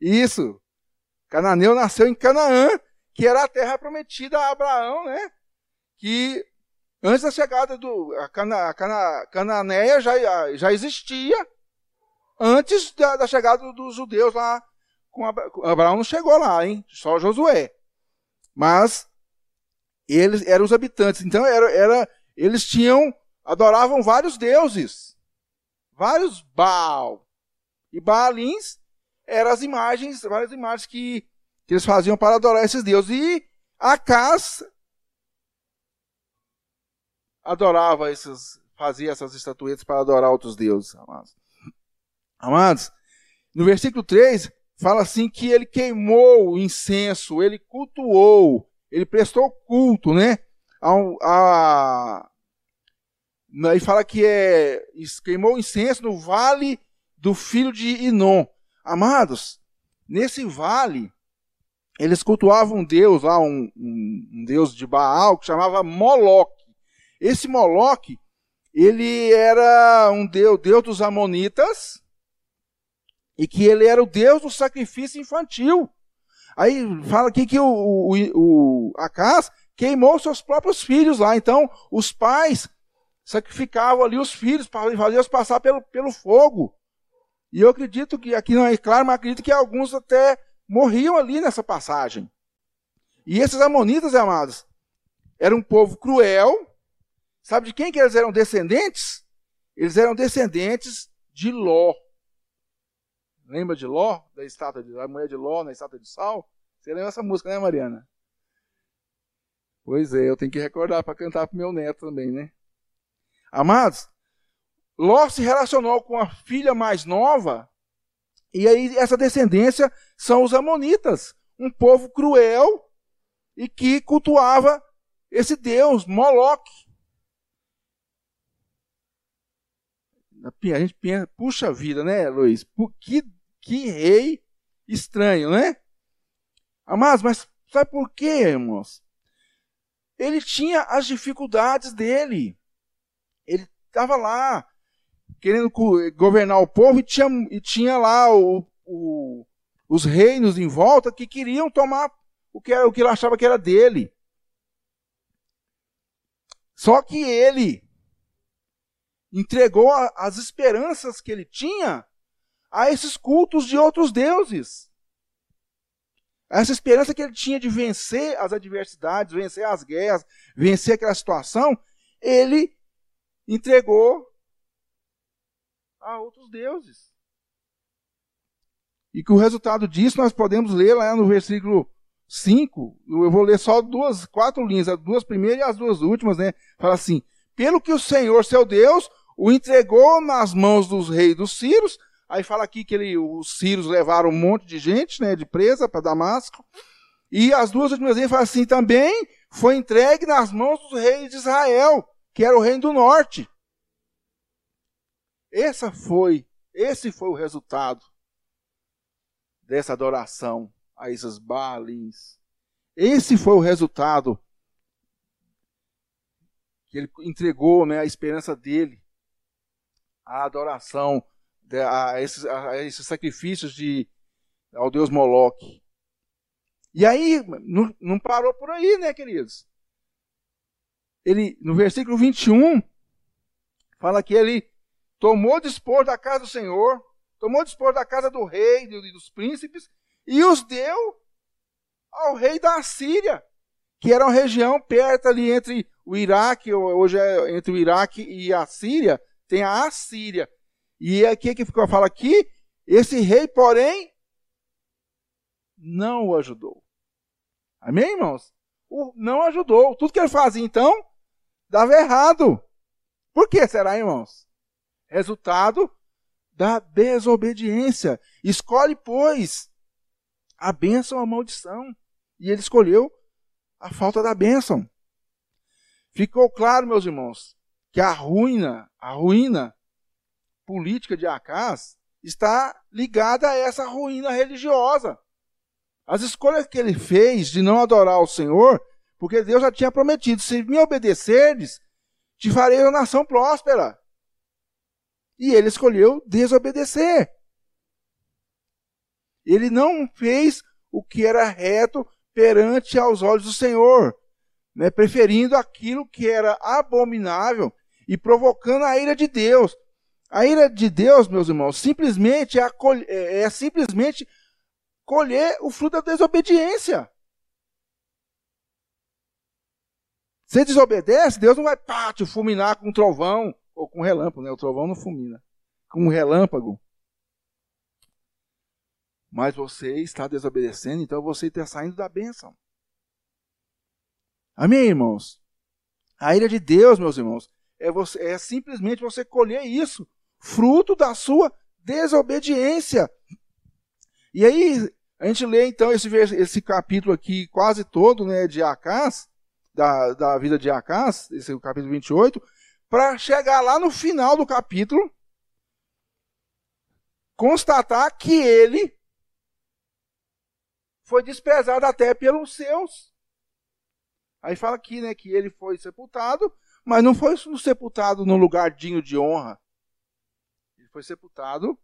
isso. 0.00 0.60
Cananeu 1.28 1.74
nasceu 1.74 2.08
em 2.08 2.14
Canaã, 2.14 2.68
que 3.14 3.26
era 3.26 3.44
a 3.44 3.48
terra 3.48 3.78
prometida 3.78 4.38
a 4.38 4.50
Abraão, 4.50 5.04
né? 5.04 5.30
Que 5.98 6.44
antes 7.02 7.22
da 7.22 7.30
chegada 7.30 7.76
do. 7.76 8.14
A, 8.20 8.28
Cana, 8.28 8.68
a 8.68 8.74
Cana, 8.74 9.26
Cananeia 9.30 10.00
já, 10.00 10.56
já 10.56 10.72
existia 10.72 11.36
antes 12.40 12.92
da, 12.92 13.16
da 13.16 13.26
chegada 13.26 13.72
dos 13.72 13.94
judeus 13.94 14.32
lá. 14.34 14.62
Com 15.10 15.26
Abraão 15.64 15.96
não 15.96 16.04
chegou 16.04 16.38
lá, 16.38 16.64
hein? 16.64 16.84
Só 16.88 17.18
Josué. 17.18 17.74
Mas 18.54 19.08
eles 20.08 20.46
eram 20.46 20.64
os 20.64 20.72
habitantes. 20.72 21.22
Então 21.22 21.44
era, 21.44 21.70
era, 21.72 22.08
eles 22.36 22.66
tinham. 22.66 23.12
adoravam 23.44 24.02
vários 24.02 24.38
deuses. 24.38 25.16
Vários 25.92 26.40
Baal. 26.40 27.27
E 27.92 28.00
Baalins 28.00 28.78
eram 29.26 29.50
as 29.50 29.62
imagens, 29.62 30.22
várias 30.22 30.52
imagens 30.52 30.86
que, 30.86 31.22
que 31.66 31.74
eles 31.74 31.84
faziam 31.84 32.16
para 32.16 32.36
adorar 32.36 32.64
esses 32.64 32.82
deuses. 32.82 33.10
E 33.10 33.48
Acas 33.78 34.64
adorava 37.42 38.10
esses, 38.10 38.60
fazia 38.76 39.10
essas 39.10 39.34
estatuetas 39.34 39.84
para 39.84 40.00
adorar 40.00 40.30
outros 40.30 40.56
deuses, 40.56 40.94
amados. 40.96 41.36
Amados, 42.38 42.92
no 43.54 43.64
versículo 43.64 44.04
3, 44.04 44.50
fala 44.80 45.02
assim 45.02 45.28
que 45.28 45.50
ele 45.50 45.66
queimou 45.66 46.50
o 46.50 46.58
incenso, 46.58 47.42
ele 47.42 47.58
cultuou, 47.58 48.70
ele 48.90 49.04
prestou 49.04 49.50
culto, 49.50 50.14
né? 50.14 50.38
A, 50.80 50.92
a, 51.22 52.30
ele 53.50 53.80
fala 53.80 54.04
que 54.04 54.24
é, 54.24 54.80
queimou 55.24 55.54
o 55.54 55.58
incenso 55.58 56.02
no 56.02 56.18
vale 56.18 56.78
do 57.18 57.34
filho 57.34 57.72
de 57.72 57.88
Inon. 57.88 58.46
Amados, 58.84 59.60
nesse 60.08 60.44
vale, 60.44 61.12
eles 61.98 62.22
cultuavam 62.22 62.78
um 62.78 62.84
deus 62.84 63.22
lá, 63.24 63.38
um, 63.38 63.70
um, 63.76 64.28
um 64.32 64.44
deus 64.44 64.74
de 64.74 64.86
Baal, 64.86 65.36
que 65.36 65.46
chamava 65.46 65.82
Moloque. 65.82 66.64
Esse 67.20 67.48
Moloque, 67.48 68.16
ele 68.72 69.32
era 69.32 70.10
um 70.12 70.26
deus, 70.26 70.60
deus 70.60 70.82
dos 70.82 71.02
Amonitas, 71.02 72.00
e 73.36 73.46
que 73.46 73.64
ele 73.64 73.86
era 73.86 74.02
o 74.02 74.06
deus 74.06 74.42
do 74.42 74.50
sacrifício 74.50 75.20
infantil. 75.20 75.90
Aí 76.56 76.82
fala 77.04 77.28
aqui 77.28 77.46
que 77.46 77.58
o, 77.58 77.64
o, 77.64 78.14
o 78.34 78.92
Acas 78.96 79.50
queimou 79.76 80.18
seus 80.18 80.42
próprios 80.42 80.82
filhos 80.82 81.20
lá. 81.20 81.36
Então, 81.36 81.70
os 81.90 82.10
pais 82.10 82.68
sacrificavam 83.24 84.04
ali 84.04 84.18
os 84.18 84.32
filhos 84.32 84.66
para 84.66 84.96
fazê-los 84.96 85.28
passar 85.28 85.60
pelo, 85.60 85.80
pelo 85.82 86.10
fogo. 86.10 86.74
E 87.52 87.60
eu 87.60 87.68
acredito 87.68 88.18
que, 88.18 88.34
aqui 88.34 88.54
não 88.54 88.66
é 88.66 88.76
claro, 88.76 89.06
mas 89.06 89.16
acredito 89.16 89.42
que 89.42 89.52
alguns 89.52 89.94
até 89.94 90.36
morriam 90.68 91.16
ali 91.16 91.40
nessa 91.40 91.62
passagem. 91.62 92.30
E 93.26 93.40
esses 93.40 93.60
amonitas, 93.60 94.14
amados, 94.14 94.66
eram 95.38 95.58
um 95.58 95.62
povo 95.62 95.96
cruel. 95.96 96.52
Sabe 97.42 97.66
de 97.66 97.72
quem 97.72 97.90
que 97.90 97.98
eles 97.98 98.14
eram 98.14 98.30
descendentes? 98.30 99.24
Eles 99.76 99.96
eram 99.96 100.14
descendentes 100.14 101.10
de 101.32 101.50
Ló. 101.50 101.94
Lembra 103.46 103.74
de 103.74 103.86
Ló, 103.86 104.22
da 104.34 104.44
estátua 104.44 104.82
de 104.82 104.98
a 104.98 105.08
mulher 105.08 105.28
de 105.28 105.36
Ló 105.36 105.64
na 105.64 105.72
estátua 105.72 105.98
de 105.98 106.08
Sal? 106.08 106.46
Você 106.78 106.92
lembra 106.92 107.08
essa 107.08 107.22
música, 107.22 107.48
né, 107.48 107.58
Mariana? 107.58 108.06
Pois 109.84 110.12
é, 110.12 110.28
eu 110.28 110.36
tenho 110.36 110.50
que 110.50 110.58
recordar 110.58 111.02
para 111.02 111.14
cantar 111.14 111.46
para 111.46 111.56
meu 111.56 111.72
neto 111.72 112.06
também, 112.06 112.30
né? 112.30 112.52
Amados, 113.50 114.06
Ló 114.98 115.28
se 115.28 115.42
relacionou 115.42 116.02
com 116.02 116.18
a 116.18 116.28
filha 116.28 116.74
mais 116.74 117.04
nova, 117.04 117.70
e 118.52 118.66
aí 118.66 118.96
essa 118.96 119.16
descendência 119.16 119.92
são 120.16 120.42
os 120.42 120.52
Amonitas, 120.52 121.36
um 121.58 121.70
povo 121.70 122.08
cruel 122.10 122.90
e 123.56 123.68
que 123.68 124.00
cultuava 124.00 124.82
esse 125.30 125.54
deus, 125.56 126.04
Moloque. 126.06 126.88
A 130.44 130.78
gente 130.78 130.94
pensa, 130.94 131.26
puxa 131.36 131.72
vida, 131.72 132.02
né, 132.02 132.28
Luiz? 132.28 132.64
Que, 133.00 133.22
que 133.60 133.90
rei 133.90 134.42
estranho, 134.86 135.50
né? 135.50 135.76
Amados, 136.86 137.22
mas 137.22 137.48
sabe 137.70 137.90
por 137.90 138.10
quê, 138.10 138.48
irmãos? 138.48 139.02
Ele 140.18 140.40
tinha 140.40 140.82
as 140.82 141.06
dificuldades 141.06 141.92
dele. 141.92 142.58
Ele 143.46 143.68
estava 143.86 144.16
lá 144.16 144.67
querendo 145.40 145.70
governar 146.16 146.60
o 146.60 146.66
povo 146.66 146.98
e 146.98 147.02
tinha, 147.02 147.28
e 147.50 147.60
tinha 147.60 147.96
lá 147.96 148.34
o, 148.34 148.66
o, 148.84 149.46
os 149.88 150.04
reinos 150.04 150.58
em 150.58 150.66
volta 150.66 151.12
que 151.12 151.26
queriam 151.26 151.70
tomar 151.70 152.10
o 152.52 152.60
que, 152.60 152.72
era, 152.72 152.86
o 152.86 152.92
que 152.92 153.00
ele 153.00 153.08
achava 153.08 153.36
que 153.36 153.44
era 153.44 153.58
dele. 153.58 154.12
Só 156.74 157.02
que 157.02 157.18
ele 157.18 157.82
entregou 159.32 159.92
as 160.16 160.36
esperanças 160.36 161.20
que 161.20 161.30
ele 161.30 161.44
tinha 161.44 162.06
a 162.70 162.90
esses 162.90 163.16
cultos 163.16 163.66
de 163.66 163.76
outros 163.76 164.12
deuses. 164.12 164.88
Essa 166.50 166.72
esperança 166.72 167.12
que 167.12 167.22
ele 167.22 167.32
tinha 167.32 167.60
de 167.60 167.68
vencer 167.68 168.38
as 168.38 168.52
adversidades, 168.52 169.34
vencer 169.34 169.64
as 169.64 169.82
guerras, 169.82 170.24
vencer 170.56 170.94
aquela 170.94 171.14
situação, 171.14 171.76
ele 172.22 172.74
entregou 173.46 174.26
a 176.00 176.20
outros 176.20 176.50
deuses. 176.50 177.12
E 179.12 179.22
que 179.22 179.32
o 179.32 179.36
resultado 179.36 179.88
disso 179.88 180.18
nós 180.18 180.32
podemos 180.32 180.72
ler 180.72 180.94
lá 180.94 181.16
no 181.16 181.26
versículo 181.26 181.90
5. 182.28 182.96
Eu 183.08 183.30
vou 183.30 183.42
ler 183.42 183.58
só 183.58 183.80
duas, 183.80 184.26
quatro 184.26 184.66
linhas, 184.66 184.88
as 184.88 184.98
duas 184.98 185.24
primeiras 185.24 185.58
e 185.58 185.62
as 185.62 185.76
duas 185.76 186.02
últimas, 186.02 186.36
né? 186.36 186.52
Fala 186.78 186.94
assim: 186.94 187.22
Pelo 187.56 187.80
que 187.80 187.92
o 187.92 187.98
Senhor, 187.98 188.44
seu 188.44 188.64
Deus, 188.64 189.08
o 189.36 189.50
entregou 189.50 190.20
nas 190.20 190.52
mãos 190.52 190.88
dos 190.88 191.08
reis 191.08 191.34
dos 191.34 191.58
Círios. 191.58 191.98
Aí 192.28 192.42
fala 192.42 192.64
aqui 192.64 192.84
que 192.84 192.94
ele, 192.94 193.16
os 193.16 193.58
Círios 193.58 193.86
levaram 193.86 194.28
um 194.28 194.38
monte 194.38 194.66
de 194.66 194.78
gente, 194.78 195.22
né, 195.22 195.34
de 195.34 195.46
presa 195.46 195.88
para 195.88 196.02
Damasco. 196.02 196.62
E 197.32 197.52
as 197.54 197.70
duas 197.70 197.90
últimas 197.92 198.16
linhas 198.16 198.30
falam 198.30 198.44
assim: 198.44 198.66
também 198.66 199.26
foi 199.50 199.76
entregue 199.76 200.26
nas 200.26 200.52
mãos 200.52 200.78
dos 200.80 201.00
reis 201.00 201.30
de 201.30 201.36
Israel, 201.36 202.06
que 202.34 202.44
era 202.44 202.56
o 202.56 202.60
reino 202.60 202.80
do 202.80 202.92
norte. 202.92 203.48
Essa 205.50 205.90
foi, 205.90 206.46
esse 206.74 207.10
foi 207.10 207.28
o 207.28 207.34
resultado 207.34 208.04
dessa 209.62 209.92
adoração 209.92 210.72
a 210.96 211.10
esses 211.10 211.38
Baalins. 211.38 212.38
Esse 212.96 213.36
foi 213.36 213.54
o 213.54 213.60
resultado 213.60 214.42
que 216.88 216.98
ele 216.98 217.10
entregou, 217.20 217.84
né, 217.86 218.00
a 218.00 218.04
esperança 218.04 218.56
dele, 218.56 219.02
a 220.24 220.44
adoração 220.44 221.22
a 221.70 222.20
esses, 222.20 222.44
a 222.46 222.78
esses 222.78 223.06
sacrifícios 223.06 223.74
de 223.74 224.08
ao 224.74 224.90
deus 224.90 225.10
Moloque. 225.10 225.82
E 226.94 227.04
aí, 227.04 227.42
não, 227.60 227.94
não 228.00 228.18
parou 228.18 228.52
por 228.54 228.70
aí, 228.70 228.96
né, 228.98 229.12
queridos? 229.12 229.66
Ele, 231.24 231.58
no 231.60 231.74
versículo 231.74 232.16
21, 232.16 232.82
fala 233.98 234.22
que 234.22 234.34
ele 234.34 234.70
tomou 235.18 235.60
dispor 235.60 236.04
da 236.04 236.16
casa 236.16 236.40
do 236.40 236.46
Senhor, 236.46 237.02
tomou 237.38 237.64
dispor 237.64 237.92
da 237.92 238.04
casa 238.04 238.30
do 238.30 238.44
rei 238.44 238.84
e 238.84 239.12
dos 239.12 239.30
príncipes, 239.30 239.90
e 240.26 240.44
os 240.44 240.62
deu 240.62 241.16
ao 242.12 242.34
rei 242.34 242.58
da 242.58 242.82
Síria, 242.82 243.42
que 244.00 244.12
era 244.12 244.24
uma 244.24 244.32
região 244.32 244.80
perto 244.80 245.28
ali 245.28 245.50
entre 245.50 245.88
o 246.04 246.16
Iraque, 246.16 246.72
hoje 246.72 247.18
é 247.18 247.56
entre 247.56 247.72
o 247.72 247.76
Iraque 247.76 248.22
e 248.22 248.52
a 248.52 248.64
Síria, 248.66 249.20
tem 249.46 249.62
a 249.62 249.86
Assíria. 249.86 250.48
E 251.00 251.24
aqui 251.26 251.54
que 251.54 251.64
fala 251.64 252.06
aqui, 252.06 252.48
esse 252.86 253.20
rei, 253.20 253.46
porém, 253.46 254.12
não 255.76 256.26
o 256.26 256.36
ajudou. 256.36 256.82
Amém, 257.80 258.12
irmãos? 258.12 258.52
O, 258.88 259.12
não 259.14 259.42
ajudou. 259.42 259.94
Tudo 259.94 260.12
que 260.12 260.18
ele 260.18 260.28
fazia, 260.28 260.64
então, 260.64 260.92
dava 261.68 261.92
errado. 261.92 262.60
Por 263.32 263.48
que 263.48 263.66
será, 263.68 263.96
irmãos? 263.96 264.47
Resultado 265.08 265.90
da 266.52 266.78
desobediência. 266.78 268.20
Escolhe, 268.42 268.94
pois, 268.94 269.70
a 270.56 270.72
bênção 270.72 271.18
ou 271.18 271.24
a 271.24 271.26
maldição. 271.26 271.94
E 272.38 272.50
ele 272.50 272.60
escolheu 272.60 273.10
a 273.80 273.92
falta 273.92 274.22
da 274.22 274.34
bênção. 274.34 274.88
Ficou 276.10 276.50
claro, 276.50 276.86
meus 276.86 277.06
irmãos, 277.06 277.56
que 277.92 278.00
a 278.00 278.12
ruína, 278.12 278.90
a 278.98 279.12
ruína 279.12 279.74
política 280.66 281.16
de 281.16 281.26
Acás 281.26 281.96
está 282.22 282.78
ligada 282.92 283.48
a 283.48 283.54
essa 283.54 283.86
ruína 283.86 284.30
religiosa. 284.30 285.18
As 286.06 286.22
escolhas 286.22 286.66
que 286.66 286.78
ele 286.78 286.94
fez 286.94 287.48
de 287.48 287.62
não 287.62 287.80
adorar 287.80 288.20
o 288.20 288.26
Senhor, 288.26 288.80
porque 289.18 289.42
Deus 289.42 289.62
já 289.62 289.70
tinha 289.70 289.92
prometido: 289.92 290.42
se 290.42 290.62
me 290.62 290.78
obedecerdes, 290.78 291.80
te 292.36 292.50
farei 292.50 292.82
uma 292.82 292.90
nação 292.90 293.24
próspera. 293.24 293.98
E 295.38 295.54
ele 295.54 295.68
escolheu 295.68 296.22
desobedecer. 296.26 297.30
Ele 299.46 299.70
não 299.70 300.08
fez 300.14 300.62
o 300.90 301.02
que 301.02 301.24
era 301.24 301.44
reto 301.44 302.06
perante 302.34 302.98
aos 302.98 303.22
olhos 303.22 303.44
do 303.44 303.52
Senhor, 303.52 304.14
né, 304.74 304.90
preferindo 304.90 305.56
aquilo 305.56 306.06
que 306.08 306.28
era 306.28 306.58
abominável 306.60 307.72
e 308.06 308.16
provocando 308.16 308.84
a 308.84 308.98
ira 308.98 309.14
de 309.14 309.26
Deus. 309.26 309.76
A 310.30 310.44
ira 310.44 310.68
de 310.68 310.90
Deus, 310.90 311.28
meus 311.28 311.48
irmãos, 311.48 311.78
simplesmente 311.78 312.58
é, 312.60 312.68
é, 313.06 313.40
é 313.40 313.50
simplesmente 313.50 314.28
colher 315.04 315.56
o 315.62 315.70
fruto 315.70 315.96
da 315.96 316.12
desobediência. 316.12 317.10
Você 320.46 320.64
desobedece, 320.64 321.40
Deus 321.40 321.56
não 321.56 321.64
vai 321.64 321.76
pá, 321.76 322.12
te 322.12 322.24
fulminar 322.24 322.76
com 322.76 322.88
um 322.88 322.92
trovão 322.92 323.54
ou 323.78 323.88
com 323.88 324.02
relâmpago, 324.02 324.42
né? 324.42 324.50
O 324.50 324.56
trovão 324.56 324.88
não 324.88 324.94
fulmina. 324.96 325.40
Com 325.88 326.06
um 326.06 326.08
relâmpago. 326.08 326.80
Mas 329.30 329.54
você 329.54 330.00
está 330.00 330.26
desobedecendo, 330.26 331.02
então 331.02 331.22
você 331.22 331.46
está 331.46 331.64
saindo 331.64 331.94
da 331.94 332.08
bênção. 332.08 332.56
Amém, 334.56 334.88
irmãos? 334.88 335.40
A 336.18 336.34
ira 336.34 336.48
de 336.48 336.58
Deus, 336.58 336.98
meus 336.98 337.16
irmãos, 337.16 337.48
é, 337.78 337.92
você, 337.92 338.20
é 338.20 338.36
simplesmente 338.36 339.00
você 339.00 339.24
colher 339.24 339.64
isso 339.64 340.08
fruto 340.40 340.96
da 340.96 341.14
sua 341.14 341.52
desobediência. 341.78 343.08
E 344.34 344.44
aí, 344.44 344.92
a 345.20 345.26
gente 345.28 345.46
lê 345.46 345.68
então 345.68 345.92
esse, 345.92 346.08
esse 346.16 346.60
capítulo 346.60 347.12
aqui 347.12 347.46
quase 347.48 347.84
todo 347.84 348.26
né, 348.26 348.48
de 348.48 348.60
Acás, 348.60 349.28
da, 349.72 350.14
da 350.14 350.38
vida 350.38 350.58
de 350.58 350.68
Acás, 350.68 351.30
esse 351.30 351.52
é 351.52 351.54
o 351.54 351.60
capítulo 351.60 351.92
28, 351.92 352.42
para 352.88 353.18
chegar 353.18 353.60
lá 353.60 353.78
no 353.78 353.90
final 353.90 354.36
do 354.36 354.46
capítulo, 354.46 355.12
constatar 357.36 358.16
que 358.16 358.32
ele 358.32 358.96
foi 361.04 361.22
desprezado 361.22 361.84
até 361.86 362.14
pelos 362.14 362.54
seus. 362.54 363.12
Aí 364.42 364.56
fala 364.56 364.76
aqui 364.76 365.00
né, 365.00 365.14
que 365.14 365.30
ele 365.30 365.50
foi 365.50 365.76
sepultado, 365.78 366.52
mas 366.84 367.02
não 367.02 367.14
foi 367.14 367.36
sepultado 367.58 368.24
no 368.24 368.36
lugar 368.36 368.70
digno 368.70 369.02
de 369.02 369.18
honra 369.18 369.60
foi 370.98 371.02
sepultado. 371.02 371.78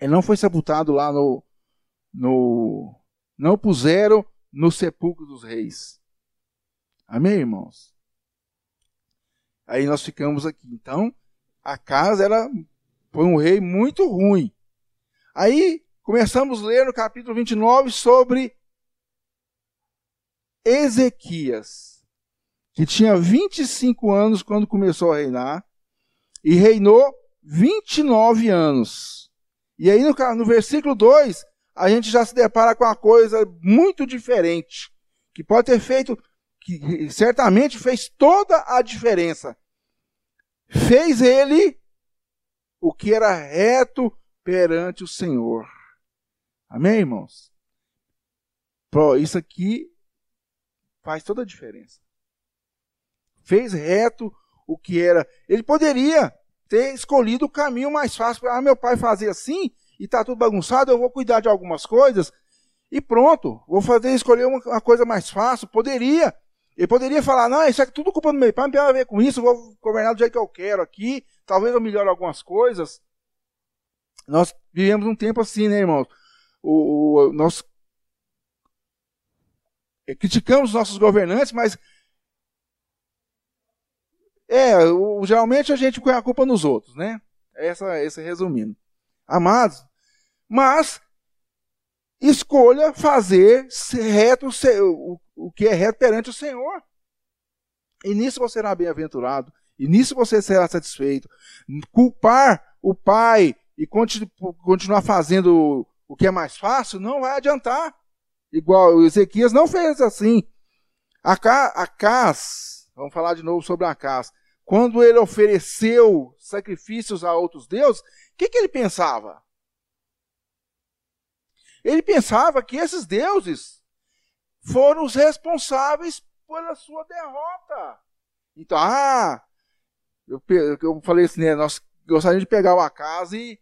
Ele 0.00 0.10
não 0.10 0.22
foi 0.22 0.36
sepultado 0.36 0.92
lá 0.92 1.12
no. 1.12 1.44
no 2.12 3.00
não 3.38 3.56
puseram 3.56 4.24
no 4.52 4.70
sepulcro 4.70 5.26
dos 5.26 5.44
reis. 5.44 6.00
Amém, 7.06 7.34
irmãos? 7.34 7.95
Aí 9.66 9.84
nós 9.86 10.02
ficamos 10.02 10.46
aqui. 10.46 10.68
Então, 10.72 11.14
a 11.62 11.76
casa 11.76 12.24
era, 12.24 12.48
foi 13.10 13.24
um 13.24 13.36
rei 13.36 13.60
muito 13.60 14.08
ruim. 14.08 14.52
Aí 15.34 15.84
começamos 16.02 16.62
a 16.62 16.66
ler 16.66 16.86
no 16.86 16.92
capítulo 16.92 17.34
29 17.34 17.90
sobre 17.90 18.54
Ezequias, 20.64 22.04
que 22.72 22.86
tinha 22.86 23.16
25 23.16 24.12
anos 24.12 24.42
quando 24.42 24.66
começou 24.66 25.12
a 25.12 25.18
reinar, 25.18 25.64
e 26.44 26.54
reinou 26.54 27.12
29 27.42 28.48
anos. 28.48 29.30
E 29.78 29.90
aí 29.90 30.02
no, 30.02 30.14
no 30.34 30.44
versículo 30.44 30.94
2, 30.94 31.44
a 31.74 31.88
gente 31.88 32.10
já 32.10 32.24
se 32.24 32.34
depara 32.34 32.74
com 32.74 32.84
uma 32.84 32.96
coisa 32.96 33.44
muito 33.60 34.06
diferente, 34.06 34.90
que 35.34 35.44
pode 35.44 35.66
ter 35.66 35.78
feito, 35.78 36.16
que 36.66 37.08
certamente 37.10 37.78
fez 37.78 38.08
toda 38.08 38.64
a 38.66 38.82
diferença. 38.82 39.56
Fez 40.68 41.22
ele 41.22 41.80
o 42.80 42.92
que 42.92 43.14
era 43.14 43.32
reto 43.32 44.12
perante 44.42 45.04
o 45.04 45.06
Senhor. 45.06 45.64
Amém, 46.68 46.98
irmãos? 46.98 47.52
Pô, 48.90 49.14
isso 49.14 49.38
aqui 49.38 49.88
faz 51.04 51.22
toda 51.22 51.42
a 51.42 51.46
diferença. 51.46 52.00
Fez 53.44 53.72
reto 53.72 54.34
o 54.66 54.76
que 54.76 55.00
era. 55.00 55.24
Ele 55.48 55.62
poderia 55.62 56.34
ter 56.68 56.92
escolhido 56.94 57.46
o 57.46 57.50
caminho 57.50 57.92
mais 57.92 58.16
fácil. 58.16 58.48
Ah, 58.48 58.60
meu 58.60 58.74
pai 58.74 58.96
fazia 58.96 59.30
assim 59.30 59.70
e 60.00 60.06
está 60.06 60.24
tudo 60.24 60.36
bagunçado, 60.36 60.90
eu 60.90 60.98
vou 60.98 61.12
cuidar 61.12 61.38
de 61.38 61.48
algumas 61.48 61.86
coisas 61.86 62.32
e 62.90 63.00
pronto. 63.00 63.62
Vou 63.68 63.80
fazer 63.80 64.12
escolher 64.12 64.46
uma, 64.46 64.58
uma 64.66 64.80
coisa 64.80 65.04
mais 65.04 65.30
fácil. 65.30 65.68
Poderia. 65.68 66.34
Ele 66.76 66.86
poderia 66.86 67.22
falar, 67.22 67.48
não, 67.48 67.66
isso 67.66 67.80
é 67.80 67.86
tudo 67.86 68.12
culpa 68.12 68.32
do 68.32 68.38
meu 68.38 68.52
pai, 68.52 68.66
não 68.66 68.70
tem 68.70 68.80
nada 68.80 68.90
a 68.90 68.94
ver 68.94 69.06
com 69.06 69.22
isso, 69.22 69.40
vou 69.40 69.74
governar 69.80 70.14
do 70.14 70.18
jeito 70.18 70.32
que 70.32 70.38
eu 70.38 70.46
quero 70.46 70.82
aqui, 70.82 71.24
talvez 71.46 71.74
eu 71.74 71.80
melhore 71.80 72.08
algumas 72.08 72.42
coisas. 72.42 73.00
Nós 74.28 74.54
vivemos 74.72 75.06
um 75.06 75.16
tempo 75.16 75.40
assim, 75.40 75.68
né, 75.68 75.78
irmãos? 75.78 76.06
O, 76.62 77.28
o, 77.28 77.32
nós 77.32 77.64
criticamos 80.18 80.70
os 80.70 80.74
nossos 80.74 80.98
governantes, 80.98 81.52
mas 81.52 81.78
é, 84.48 84.76
o, 84.84 85.24
geralmente 85.24 85.72
a 85.72 85.76
gente 85.76 86.00
põe 86.00 86.12
a 86.12 86.22
culpa 86.22 86.44
nos 86.44 86.64
outros, 86.64 86.94
né? 86.94 87.20
Essa, 87.54 88.02
esse 88.02 88.20
resumindo. 88.20 88.76
Amados, 89.26 89.82
mas 90.48 91.00
escolha 92.20 92.92
fazer 92.92 93.66
reto 93.92 94.48
o, 94.82 95.20
o 95.36 95.52
que 95.52 95.68
é 95.68 95.74
reto 95.74 95.98
perante 95.98 96.30
o 96.30 96.32
Senhor. 96.32 96.82
E 98.04 98.14
nisso 98.14 98.40
você 98.40 98.54
será 98.54 98.74
bem-aventurado. 98.74 99.52
E 99.78 99.86
nisso 99.86 100.14
você 100.14 100.40
será 100.40 100.66
satisfeito. 100.66 101.28
Culpar 101.92 102.76
o 102.80 102.94
pai 102.94 103.54
e 103.76 103.86
continu, 103.86 104.30
continuar 104.64 105.02
fazendo 105.02 105.86
o 106.08 106.16
que 106.16 106.26
é 106.26 106.30
mais 106.30 106.56
fácil 106.56 106.98
não 106.98 107.20
vai 107.20 107.36
adiantar. 107.36 107.94
Igual 108.50 109.02
Ezequias 109.02 109.52
não 109.52 109.68
fez 109.68 110.00
assim. 110.00 110.42
Acas, 111.22 112.88
vamos 112.94 113.12
falar 113.12 113.34
de 113.34 113.42
novo 113.42 113.60
sobre 113.62 113.86
Acas 113.86 114.32
quando 114.66 115.02
ele 115.02 115.16
ofereceu 115.16 116.34
sacrifícios 116.40 117.22
a 117.22 117.32
outros 117.32 117.68
deuses, 117.68 118.02
o 118.02 118.04
que, 118.36 118.48
que 118.48 118.58
ele 118.58 118.68
pensava? 118.68 119.40
Ele 121.84 122.02
pensava 122.02 122.60
que 122.64 122.76
esses 122.76 123.06
deuses 123.06 123.80
foram 124.72 125.04
os 125.04 125.14
responsáveis 125.14 126.22
pela 126.46 126.74
sua 126.74 127.04
derrota. 127.04 127.98
Então, 128.56 128.78
ah, 128.78 129.44
eu, 130.26 130.42
eu 130.82 131.00
falei 131.02 131.26
assim, 131.26 131.40
né, 131.40 131.54
nós 131.54 131.80
gostariam 132.06 132.40
de 132.40 132.46
pegar 132.46 132.74
o 132.74 132.90
casa 132.90 133.36
e, 133.36 133.60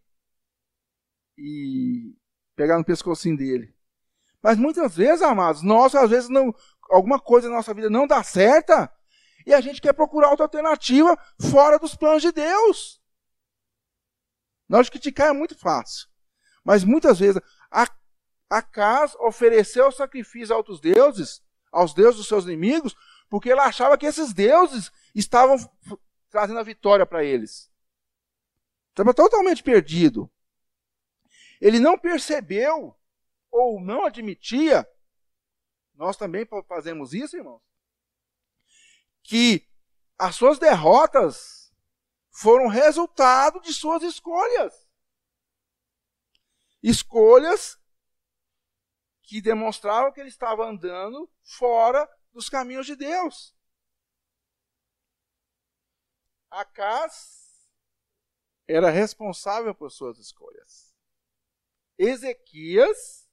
e 1.37 2.17
pegar 2.55 2.79
no 2.79 2.85
pescocinho 2.85 3.37
dele. 3.37 3.75
Mas 4.43 4.59
muitas 4.59 4.95
vezes, 4.95 5.23
amados, 5.23 5.63
nós 5.63 5.95
às 5.95 6.11
vezes 6.11 6.29
não, 6.29 6.55
alguma 6.91 7.19
coisa 7.19 7.49
na 7.49 7.57
nossa 7.57 7.75
vida 7.75 7.89
não 7.89 8.07
dá 8.07 8.23
certa 8.23 8.93
e 9.47 9.53
a 9.53 9.61
gente 9.61 9.81
quer 9.81 9.93
procurar 9.93 10.31
outra 10.31 10.45
alternativa 10.45 11.17
fora 11.51 11.79
dos 11.79 11.95
planos 11.95 12.23
de 12.23 12.33
Deus. 12.33 13.01
Nós 14.69 14.89
criticar 14.89 15.29
é 15.29 15.33
muito 15.33 15.59
fácil. 15.59 16.09
Mas 16.63 16.85
muitas 16.85 17.19
vezes 17.19 17.41
a, 17.71 17.87
a 18.49 18.63
casa 18.63 19.17
ofereceu 19.21 19.91
sacrifício 19.91 20.55
a 20.55 20.59
outros 20.59 20.81
deuses, 20.81 21.43
aos 21.73 21.93
deuses 21.95 22.17
dos 22.17 22.29
seus 22.29 22.45
inimigos, 22.45 22.95
porque 23.29 23.51
ela 23.51 23.65
achava 23.65 23.99
que 23.99 24.07
esses 24.07 24.33
deuses 24.33 24.93
estavam 25.15 25.57
trazendo 26.31 26.59
a 26.59 26.65
vitória 26.65 27.07
para 27.07 27.25
eles. 27.25 27.71
Estava 28.91 29.13
totalmente 29.13 29.63
perdido. 29.63 30.31
Ele 31.61 31.81
não 31.81 31.99
percebeu 31.99 32.97
ou 33.51 33.81
não 33.81 34.05
admitia, 34.05 34.87
nós 35.95 36.17
também 36.17 36.47
fazemos 36.69 37.13
isso, 37.15 37.37
irmãos, 37.37 37.63
que 39.23 39.69
as 40.19 40.35
suas 40.35 40.59
derrotas 40.59 41.73
foram 42.31 42.67
resultado 42.67 43.61
de 43.61 43.73
suas 43.73 44.03
escolhas. 44.03 44.89
Escolhas 46.83 47.79
que 49.25 49.41
demonstravam 49.41 50.13
que 50.13 50.21
ele 50.21 50.29
estava 50.29 50.67
andando 50.67 51.31
fora 51.43 52.09
dos 52.33 52.49
caminhos 52.49 52.87
de 52.87 52.95
Deus. 52.95 53.55
Acas 56.51 57.69
era 58.69 58.91
responsável 58.91 59.75
por 59.75 59.91
suas 59.91 60.19
escolhas. 60.19 60.95
Ezequias 61.99 63.29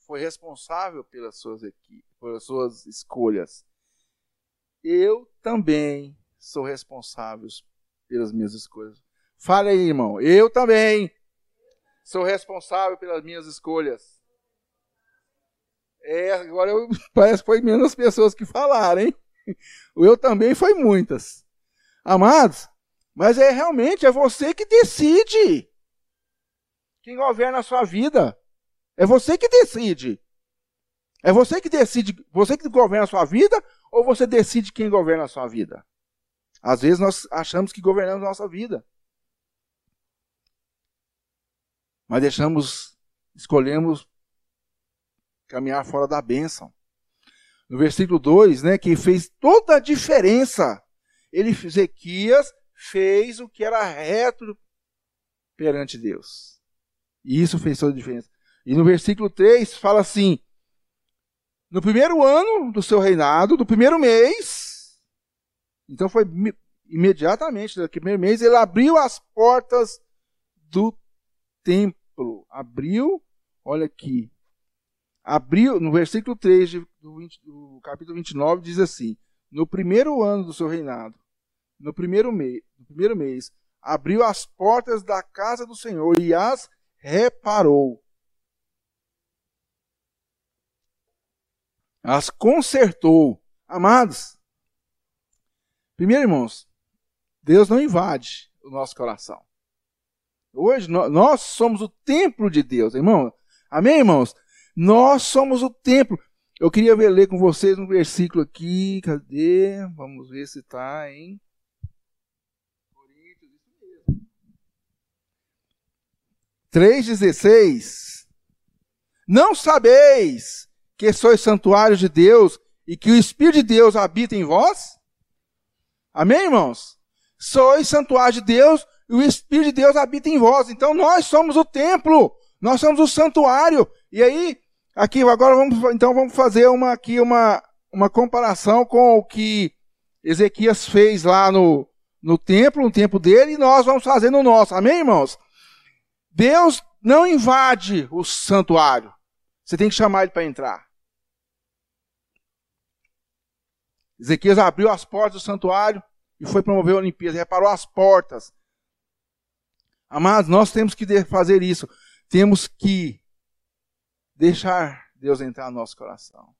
foi 0.00 0.20
responsável 0.20 1.02
pelas 1.04 1.36
suas, 1.38 1.62
pelas 2.20 2.44
suas 2.44 2.86
escolhas. 2.86 3.64
Eu 4.82 5.26
também 5.42 6.16
sou 6.38 6.64
responsável 6.64 7.48
pelas 8.06 8.32
minhas 8.32 8.54
escolhas. 8.54 9.02
Fale 9.38 9.70
aí, 9.70 9.88
irmão. 9.88 10.20
Eu 10.20 10.50
também 10.50 11.10
sou 12.04 12.22
responsável 12.22 12.96
pelas 12.96 13.22
minhas 13.24 13.46
escolhas. 13.46 14.15
É, 16.06 16.32
agora 16.34 16.70
eu, 16.70 16.88
parece 17.12 17.42
que 17.42 17.46
foi 17.46 17.60
menos 17.60 17.94
pessoas 17.94 18.34
que 18.34 18.46
falaram, 18.46 19.02
hein? 19.02 19.14
O 19.94 20.04
eu 20.04 20.16
também 20.16 20.54
foi 20.54 20.74
muitas. 20.74 21.44
Amados, 22.04 22.68
mas 23.14 23.38
é 23.38 23.50
realmente 23.50 24.06
é 24.06 24.10
você 24.10 24.54
que 24.54 24.64
decide 24.64 25.68
quem 27.02 27.16
governa 27.16 27.58
a 27.58 27.62
sua 27.62 27.82
vida. 27.84 28.38
É 28.96 29.04
você 29.04 29.36
que 29.36 29.48
decide. 29.48 30.20
É 31.22 31.32
você 31.32 31.60
que 31.60 31.68
decide, 31.68 32.24
você 32.30 32.56
que 32.56 32.68
governa 32.68 33.04
a 33.04 33.08
sua 33.08 33.24
vida 33.24 33.62
ou 33.90 34.04
você 34.04 34.26
decide 34.26 34.72
quem 34.72 34.88
governa 34.88 35.24
a 35.24 35.28
sua 35.28 35.48
vida? 35.48 35.84
Às 36.62 36.82
vezes 36.82 37.00
nós 37.00 37.26
achamos 37.32 37.72
que 37.72 37.80
governamos 37.80 38.22
a 38.22 38.28
nossa 38.28 38.48
vida. 38.48 38.86
Mas 42.06 42.22
deixamos, 42.22 42.96
escolhemos 43.34 44.08
caminhar 45.48 45.84
fora 45.84 46.06
da 46.06 46.20
bênção. 46.20 46.72
No 47.68 47.78
versículo 47.78 48.18
2, 48.18 48.62
né, 48.62 48.78
que 48.78 48.96
fez 48.96 49.28
toda 49.28 49.76
a 49.76 49.80
diferença. 49.80 50.82
Ele, 51.32 51.50
Ezequias, 51.50 52.52
fez 52.74 53.40
o 53.40 53.48
que 53.48 53.64
era 53.64 53.82
reto 53.82 54.56
perante 55.56 55.98
Deus. 55.98 56.60
E 57.24 57.42
isso 57.42 57.58
fez 57.58 57.78
toda 57.78 57.92
a 57.92 57.96
diferença. 57.96 58.28
E 58.64 58.74
no 58.74 58.84
versículo 58.84 59.28
3 59.28 59.74
fala 59.74 60.00
assim: 60.00 60.38
No 61.70 61.80
primeiro 61.80 62.22
ano 62.22 62.72
do 62.72 62.82
seu 62.82 63.00
reinado, 63.00 63.56
do 63.56 63.66
primeiro 63.66 63.98
mês, 63.98 65.00
então 65.88 66.08
foi 66.08 66.24
imediatamente, 66.88 67.78
no 67.78 67.88
primeiro 67.88 68.18
mês, 68.18 68.42
ele 68.42 68.56
abriu 68.56 68.96
as 68.96 69.18
portas 69.34 70.00
do 70.54 70.96
templo. 71.62 72.46
Abriu, 72.50 73.22
olha 73.64 73.86
aqui. 73.86 74.30
Abriu, 75.28 75.80
no 75.80 75.90
versículo 75.90 76.36
3 76.36 76.74
do, 77.00 77.16
20, 77.16 77.40
do 77.42 77.80
capítulo 77.82 78.14
29, 78.14 78.62
diz 78.62 78.78
assim: 78.78 79.16
No 79.50 79.66
primeiro 79.66 80.22
ano 80.22 80.44
do 80.44 80.52
seu 80.52 80.68
reinado, 80.68 81.18
no 81.80 81.92
primeiro 81.92 82.30
no 82.30 82.86
primeiro 82.86 83.16
mês 83.16 83.50
abriu 83.82 84.22
as 84.22 84.46
portas 84.46 85.02
da 85.02 85.24
casa 85.24 85.66
do 85.66 85.74
Senhor 85.74 86.20
e 86.20 86.32
as 86.32 86.70
reparou. 86.96 88.00
As 92.04 92.30
consertou. 92.30 93.42
Amados, 93.66 94.38
primeiro, 95.96 96.22
irmãos, 96.22 96.68
Deus 97.42 97.68
não 97.68 97.80
invade 97.80 98.48
o 98.62 98.70
nosso 98.70 98.94
coração. 98.94 99.44
Hoje 100.52 100.88
nós 100.88 101.40
somos 101.40 101.82
o 101.82 101.88
templo 101.88 102.48
de 102.48 102.62
Deus, 102.62 102.94
irmão. 102.94 103.34
Amém, 103.68 103.98
irmãos? 103.98 104.32
Nós 104.76 105.22
somos 105.22 105.62
o 105.62 105.70
templo. 105.70 106.18
Eu 106.60 106.70
queria 106.70 106.94
ver, 106.94 107.08
ler 107.08 107.26
com 107.26 107.38
vocês 107.38 107.78
um 107.78 107.86
versículo 107.86 108.42
aqui. 108.42 109.00
Cadê? 109.02 109.78
Vamos 109.96 110.28
ver 110.28 110.46
se 110.46 110.60
está 110.60 111.10
em 111.10 111.40
3,16: 116.76 118.26
Não 119.26 119.54
sabeis 119.54 120.68
que 120.98 121.10
sois 121.10 121.40
santuários 121.40 121.98
de 121.98 122.06
Deus 122.06 122.58
e 122.86 122.98
que 122.98 123.10
o 123.10 123.16
Espírito 123.16 123.54
de 123.54 123.62
Deus 123.62 123.96
habita 123.96 124.36
em 124.36 124.44
vós? 124.44 124.98
Amém, 126.12 126.44
irmãos? 126.44 126.98
Sois 127.38 127.88
santuário 127.88 128.34
de 128.34 128.40
Deus 128.42 128.86
e 129.08 129.14
o 129.14 129.22
Espírito 129.22 129.66
de 129.66 129.72
Deus 129.72 129.96
habita 129.96 130.28
em 130.28 130.38
vós. 130.38 130.68
Então 130.68 130.92
nós 130.92 131.24
somos 131.24 131.56
o 131.56 131.64
templo, 131.64 132.36
nós 132.60 132.78
somos 132.78 133.00
o 133.00 133.08
santuário. 133.08 133.88
E 134.12 134.22
aí, 134.22 134.60
aqui 134.96 135.22
agora 135.22 135.54
vamos, 135.54 135.94
então 135.94 136.14
vamos 136.14 136.34
fazer 136.34 136.66
uma 136.68 136.92
aqui 136.92 137.20
uma, 137.20 137.62
uma 137.92 138.08
comparação 138.08 138.84
com 138.84 139.18
o 139.18 139.24
que 139.24 139.72
Ezequias 140.24 140.88
fez 140.88 141.22
lá 141.22 141.52
no, 141.52 141.88
no 142.20 142.36
templo, 142.36 142.82
no 142.82 142.90
tempo 142.90 143.18
dele, 143.20 143.52
e 143.52 143.58
nós 143.58 143.86
vamos 143.86 144.02
fazer 144.02 144.30
no 144.30 144.42
nosso. 144.42 144.74
Amém, 144.74 144.98
irmãos? 144.98 145.38
Deus 146.32 146.82
não 147.00 147.24
invade 147.24 148.08
o 148.10 148.24
santuário. 148.24 149.14
Você 149.64 149.76
tem 149.76 149.88
que 149.88 149.94
chamar 149.94 150.22
ele 150.22 150.32
para 150.32 150.44
entrar. 150.44 150.86
Ezequias 154.18 154.58
abriu 154.58 154.90
as 154.90 155.04
portas 155.04 155.40
do 155.40 155.44
santuário 155.44 156.02
e 156.40 156.46
foi 156.46 156.62
promover 156.62 156.96
a 156.96 157.00
limpeza, 157.00 157.38
reparou 157.38 157.68
as 157.68 157.86
portas. 157.86 158.52
Amados, 160.08 160.48
nós 160.50 160.72
temos 160.72 160.94
que 160.94 161.06
fazer 161.24 161.62
isso. 161.62 161.88
Temos 162.28 162.66
que 162.66 163.20
deixar 164.36 165.10
Deus 165.16 165.40
entrar 165.40 165.70
no 165.70 165.78
nosso 165.78 165.96
coração. 165.96 166.54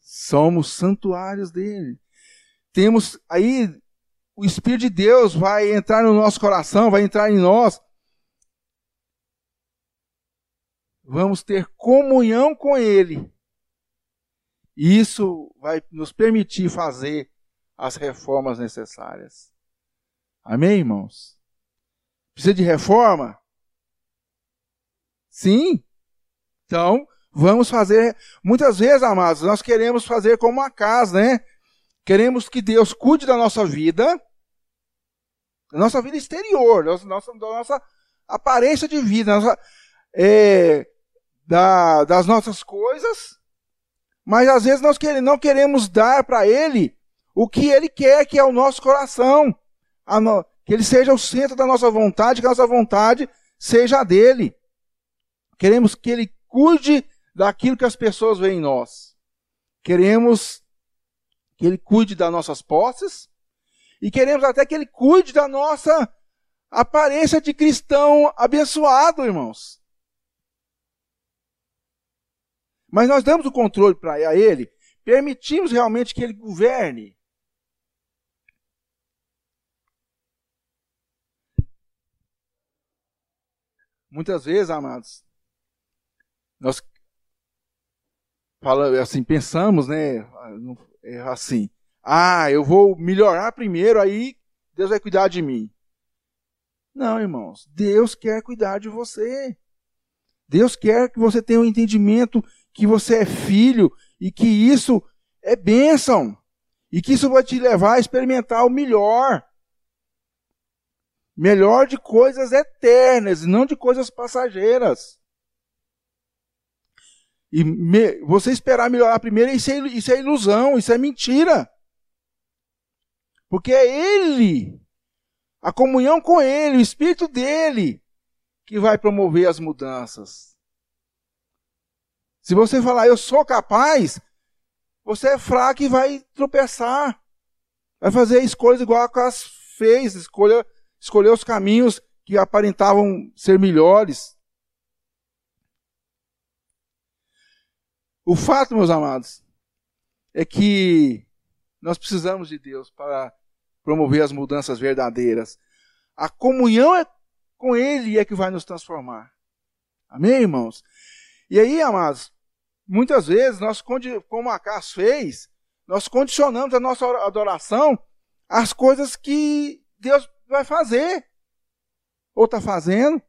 Somos 0.00 0.72
santuários 0.72 1.50
dele. 1.50 1.98
Temos 2.72 3.18
aí 3.28 3.68
o 4.34 4.44
Espírito 4.44 4.82
de 4.82 4.90
Deus 4.90 5.34
vai 5.34 5.74
entrar 5.74 6.02
no 6.02 6.12
nosso 6.12 6.38
coração, 6.38 6.90
vai 6.90 7.02
entrar 7.02 7.30
em 7.30 7.38
nós. 7.38 7.80
Vamos 11.02 11.42
ter 11.42 11.66
comunhão 11.76 12.54
com 12.54 12.76
Ele. 12.76 13.32
E 14.76 14.98
isso 14.98 15.54
vai 15.58 15.80
nos 15.90 16.12
permitir 16.12 16.68
fazer 16.68 17.30
as 17.78 17.96
reformas 17.96 18.58
necessárias. 18.58 19.50
Amém, 20.44 20.80
irmãos? 20.80 21.40
Precisa 22.34 22.52
de 22.52 22.62
reforma? 22.62 23.38
Sim. 25.36 25.84
Então, 26.64 27.06
vamos 27.30 27.68
fazer. 27.68 28.16
Muitas 28.42 28.78
vezes, 28.78 29.02
amados, 29.02 29.42
nós 29.42 29.60
queremos 29.60 30.06
fazer 30.06 30.38
como 30.38 30.60
uma 30.60 30.70
casa, 30.70 31.20
né? 31.20 31.40
Queremos 32.06 32.48
que 32.48 32.62
Deus 32.62 32.94
cuide 32.94 33.26
da 33.26 33.36
nossa 33.36 33.62
vida, 33.66 34.18
da 35.70 35.78
nossa 35.78 36.00
vida 36.00 36.16
exterior, 36.16 36.86
da 36.86 36.96
nossa, 37.04 37.32
da 37.34 37.46
nossa 37.48 37.82
aparência 38.26 38.88
de 38.88 38.98
vida, 39.02 39.38
nossa, 39.38 39.58
é, 40.14 40.86
da, 41.46 42.04
das 42.04 42.24
nossas 42.24 42.62
coisas, 42.62 43.38
mas 44.24 44.48
às 44.48 44.64
vezes 44.64 44.80
nós 44.80 44.96
não 45.22 45.38
queremos 45.38 45.86
dar 45.86 46.24
para 46.24 46.48
Ele 46.48 46.96
o 47.34 47.46
que 47.46 47.68
Ele 47.68 47.90
quer, 47.90 48.24
que 48.24 48.38
é 48.38 48.44
o 48.44 48.52
nosso 48.52 48.80
coração, 48.80 49.54
no, 50.08 50.42
que 50.64 50.72
Ele 50.72 50.82
seja 50.82 51.12
o 51.12 51.18
centro 51.18 51.54
da 51.54 51.66
nossa 51.66 51.90
vontade, 51.90 52.40
que 52.40 52.46
a 52.46 52.50
nossa 52.50 52.66
vontade 52.66 53.28
seja 53.58 54.00
a 54.00 54.04
dele. 54.04 54.56
Queremos 55.58 55.94
que 55.94 56.10
Ele 56.10 56.34
cuide 56.46 57.08
daquilo 57.34 57.76
que 57.76 57.84
as 57.84 57.96
pessoas 57.96 58.38
veem 58.38 58.58
em 58.58 58.60
nós. 58.60 59.16
Queremos 59.82 60.62
que 61.56 61.66
Ele 61.66 61.78
cuide 61.78 62.14
das 62.14 62.30
nossas 62.30 62.62
posses, 62.62 63.28
E 64.00 64.10
queremos 64.10 64.44
até 64.44 64.64
que 64.66 64.74
ele 64.74 64.86
cuide 64.86 65.32
da 65.32 65.48
nossa 65.48 66.12
aparência 66.70 67.40
de 67.40 67.54
cristão 67.54 68.32
abençoado, 68.36 69.24
irmãos. 69.24 69.82
Mas 72.90 73.08
nós 73.08 73.24
damos 73.24 73.46
o 73.46 73.52
controle 73.52 73.94
para 73.94 74.34
ele, 74.34 74.70
permitimos 75.04 75.72
realmente 75.72 76.14
que 76.14 76.22
ele 76.22 76.32
governe. 76.34 77.16
Muitas 84.10 84.44
vezes, 84.44 84.70
amados, 84.70 85.25
nós 86.58 86.82
fala, 88.62 89.00
assim, 89.00 89.22
pensamos, 89.22 89.88
né, 89.88 90.26
assim, 91.30 91.70
ah, 92.02 92.50
eu 92.50 92.64
vou 92.64 92.96
melhorar 92.96 93.52
primeiro, 93.52 94.00
aí 94.00 94.36
Deus 94.74 94.90
vai 94.90 95.00
cuidar 95.00 95.28
de 95.28 95.42
mim. 95.42 95.70
Não, 96.94 97.20
irmãos, 97.20 97.68
Deus 97.72 98.14
quer 98.14 98.42
cuidar 98.42 98.78
de 98.78 98.88
você. 98.88 99.56
Deus 100.48 100.76
quer 100.76 101.10
que 101.10 101.18
você 101.18 101.42
tenha 101.42 101.60
um 101.60 101.64
entendimento 101.64 102.42
que 102.72 102.86
você 102.86 103.18
é 103.18 103.26
filho 103.26 103.90
e 104.20 104.30
que 104.30 104.46
isso 104.46 105.02
é 105.42 105.54
bênção. 105.56 106.36
E 106.90 107.02
que 107.02 107.12
isso 107.12 107.28
vai 107.28 107.42
te 107.42 107.58
levar 107.58 107.94
a 107.94 107.98
experimentar 107.98 108.64
o 108.64 108.70
melhor. 108.70 109.44
Melhor 111.36 111.86
de 111.86 111.98
coisas 111.98 112.52
eternas 112.52 113.42
e 113.42 113.46
não 113.46 113.66
de 113.66 113.76
coisas 113.76 114.08
passageiras. 114.08 115.18
E 117.52 117.62
me, 117.64 118.20
você 118.24 118.50
esperar 118.50 118.90
melhorar 118.90 119.18
primeiro, 119.20 119.50
isso 119.50 119.70
é, 119.70 119.78
isso 119.88 120.12
é 120.12 120.18
ilusão, 120.18 120.76
isso 120.76 120.92
é 120.92 120.98
mentira. 120.98 121.70
Porque 123.48 123.72
é 123.72 123.86
Ele, 123.86 124.80
a 125.62 125.72
comunhão 125.72 126.20
com 126.20 126.40
Ele, 126.40 126.78
o 126.78 126.80
Espírito 126.80 127.28
dele, 127.28 128.02
que 128.66 128.78
vai 128.78 128.98
promover 128.98 129.48
as 129.48 129.60
mudanças. 129.60 130.56
Se 132.42 132.54
você 132.54 132.82
falar, 132.82 133.06
eu 133.06 133.16
sou 133.16 133.44
capaz, 133.44 134.20
você 135.04 135.30
é 135.30 135.38
fraco 135.38 135.82
e 135.82 135.88
vai 135.88 136.20
tropeçar. 136.34 137.20
Vai 138.00 138.10
fazer 138.10 138.42
escolhas 138.42 138.80
igual 138.80 139.02
a 139.02 139.08
Cas 139.08 139.42
fez, 139.76 140.14
escolher, 140.14 140.66
escolher 141.00 141.30
os 141.30 141.44
caminhos 141.44 142.00
que 142.24 142.36
aparentavam 142.36 143.32
ser 143.34 143.58
melhores. 143.58 144.35
O 148.28 148.34
fato, 148.34 148.74
meus 148.74 148.90
amados, 148.90 149.40
é 150.34 150.44
que 150.44 151.24
nós 151.80 151.96
precisamos 151.96 152.48
de 152.48 152.58
Deus 152.58 152.90
para 152.90 153.32
promover 153.84 154.20
as 154.20 154.32
mudanças 154.32 154.80
verdadeiras. 154.80 155.56
A 156.16 156.28
comunhão 156.28 156.96
é 156.96 157.06
com 157.56 157.76
Ele 157.76 158.18
é 158.18 158.24
que 158.24 158.34
vai 158.34 158.50
nos 158.50 158.64
transformar. 158.64 159.32
Amém, 160.08 160.42
irmãos? 160.42 160.82
E 161.48 161.60
aí, 161.60 161.80
amados, 161.80 162.32
muitas 162.84 163.28
vezes 163.28 163.60
nós, 163.60 163.80
como 164.28 164.50
a 164.50 164.58
Cas 164.58 164.90
fez, 164.90 165.48
nós 165.86 166.08
condicionamos 166.08 166.74
a 166.74 166.80
nossa 166.80 167.06
adoração 167.24 167.96
às 168.48 168.72
coisas 168.72 169.14
que 169.14 169.86
Deus 170.00 170.28
vai 170.48 170.64
fazer 170.64 171.24
ou 172.34 172.46
está 172.46 172.60
fazendo. 172.60 173.22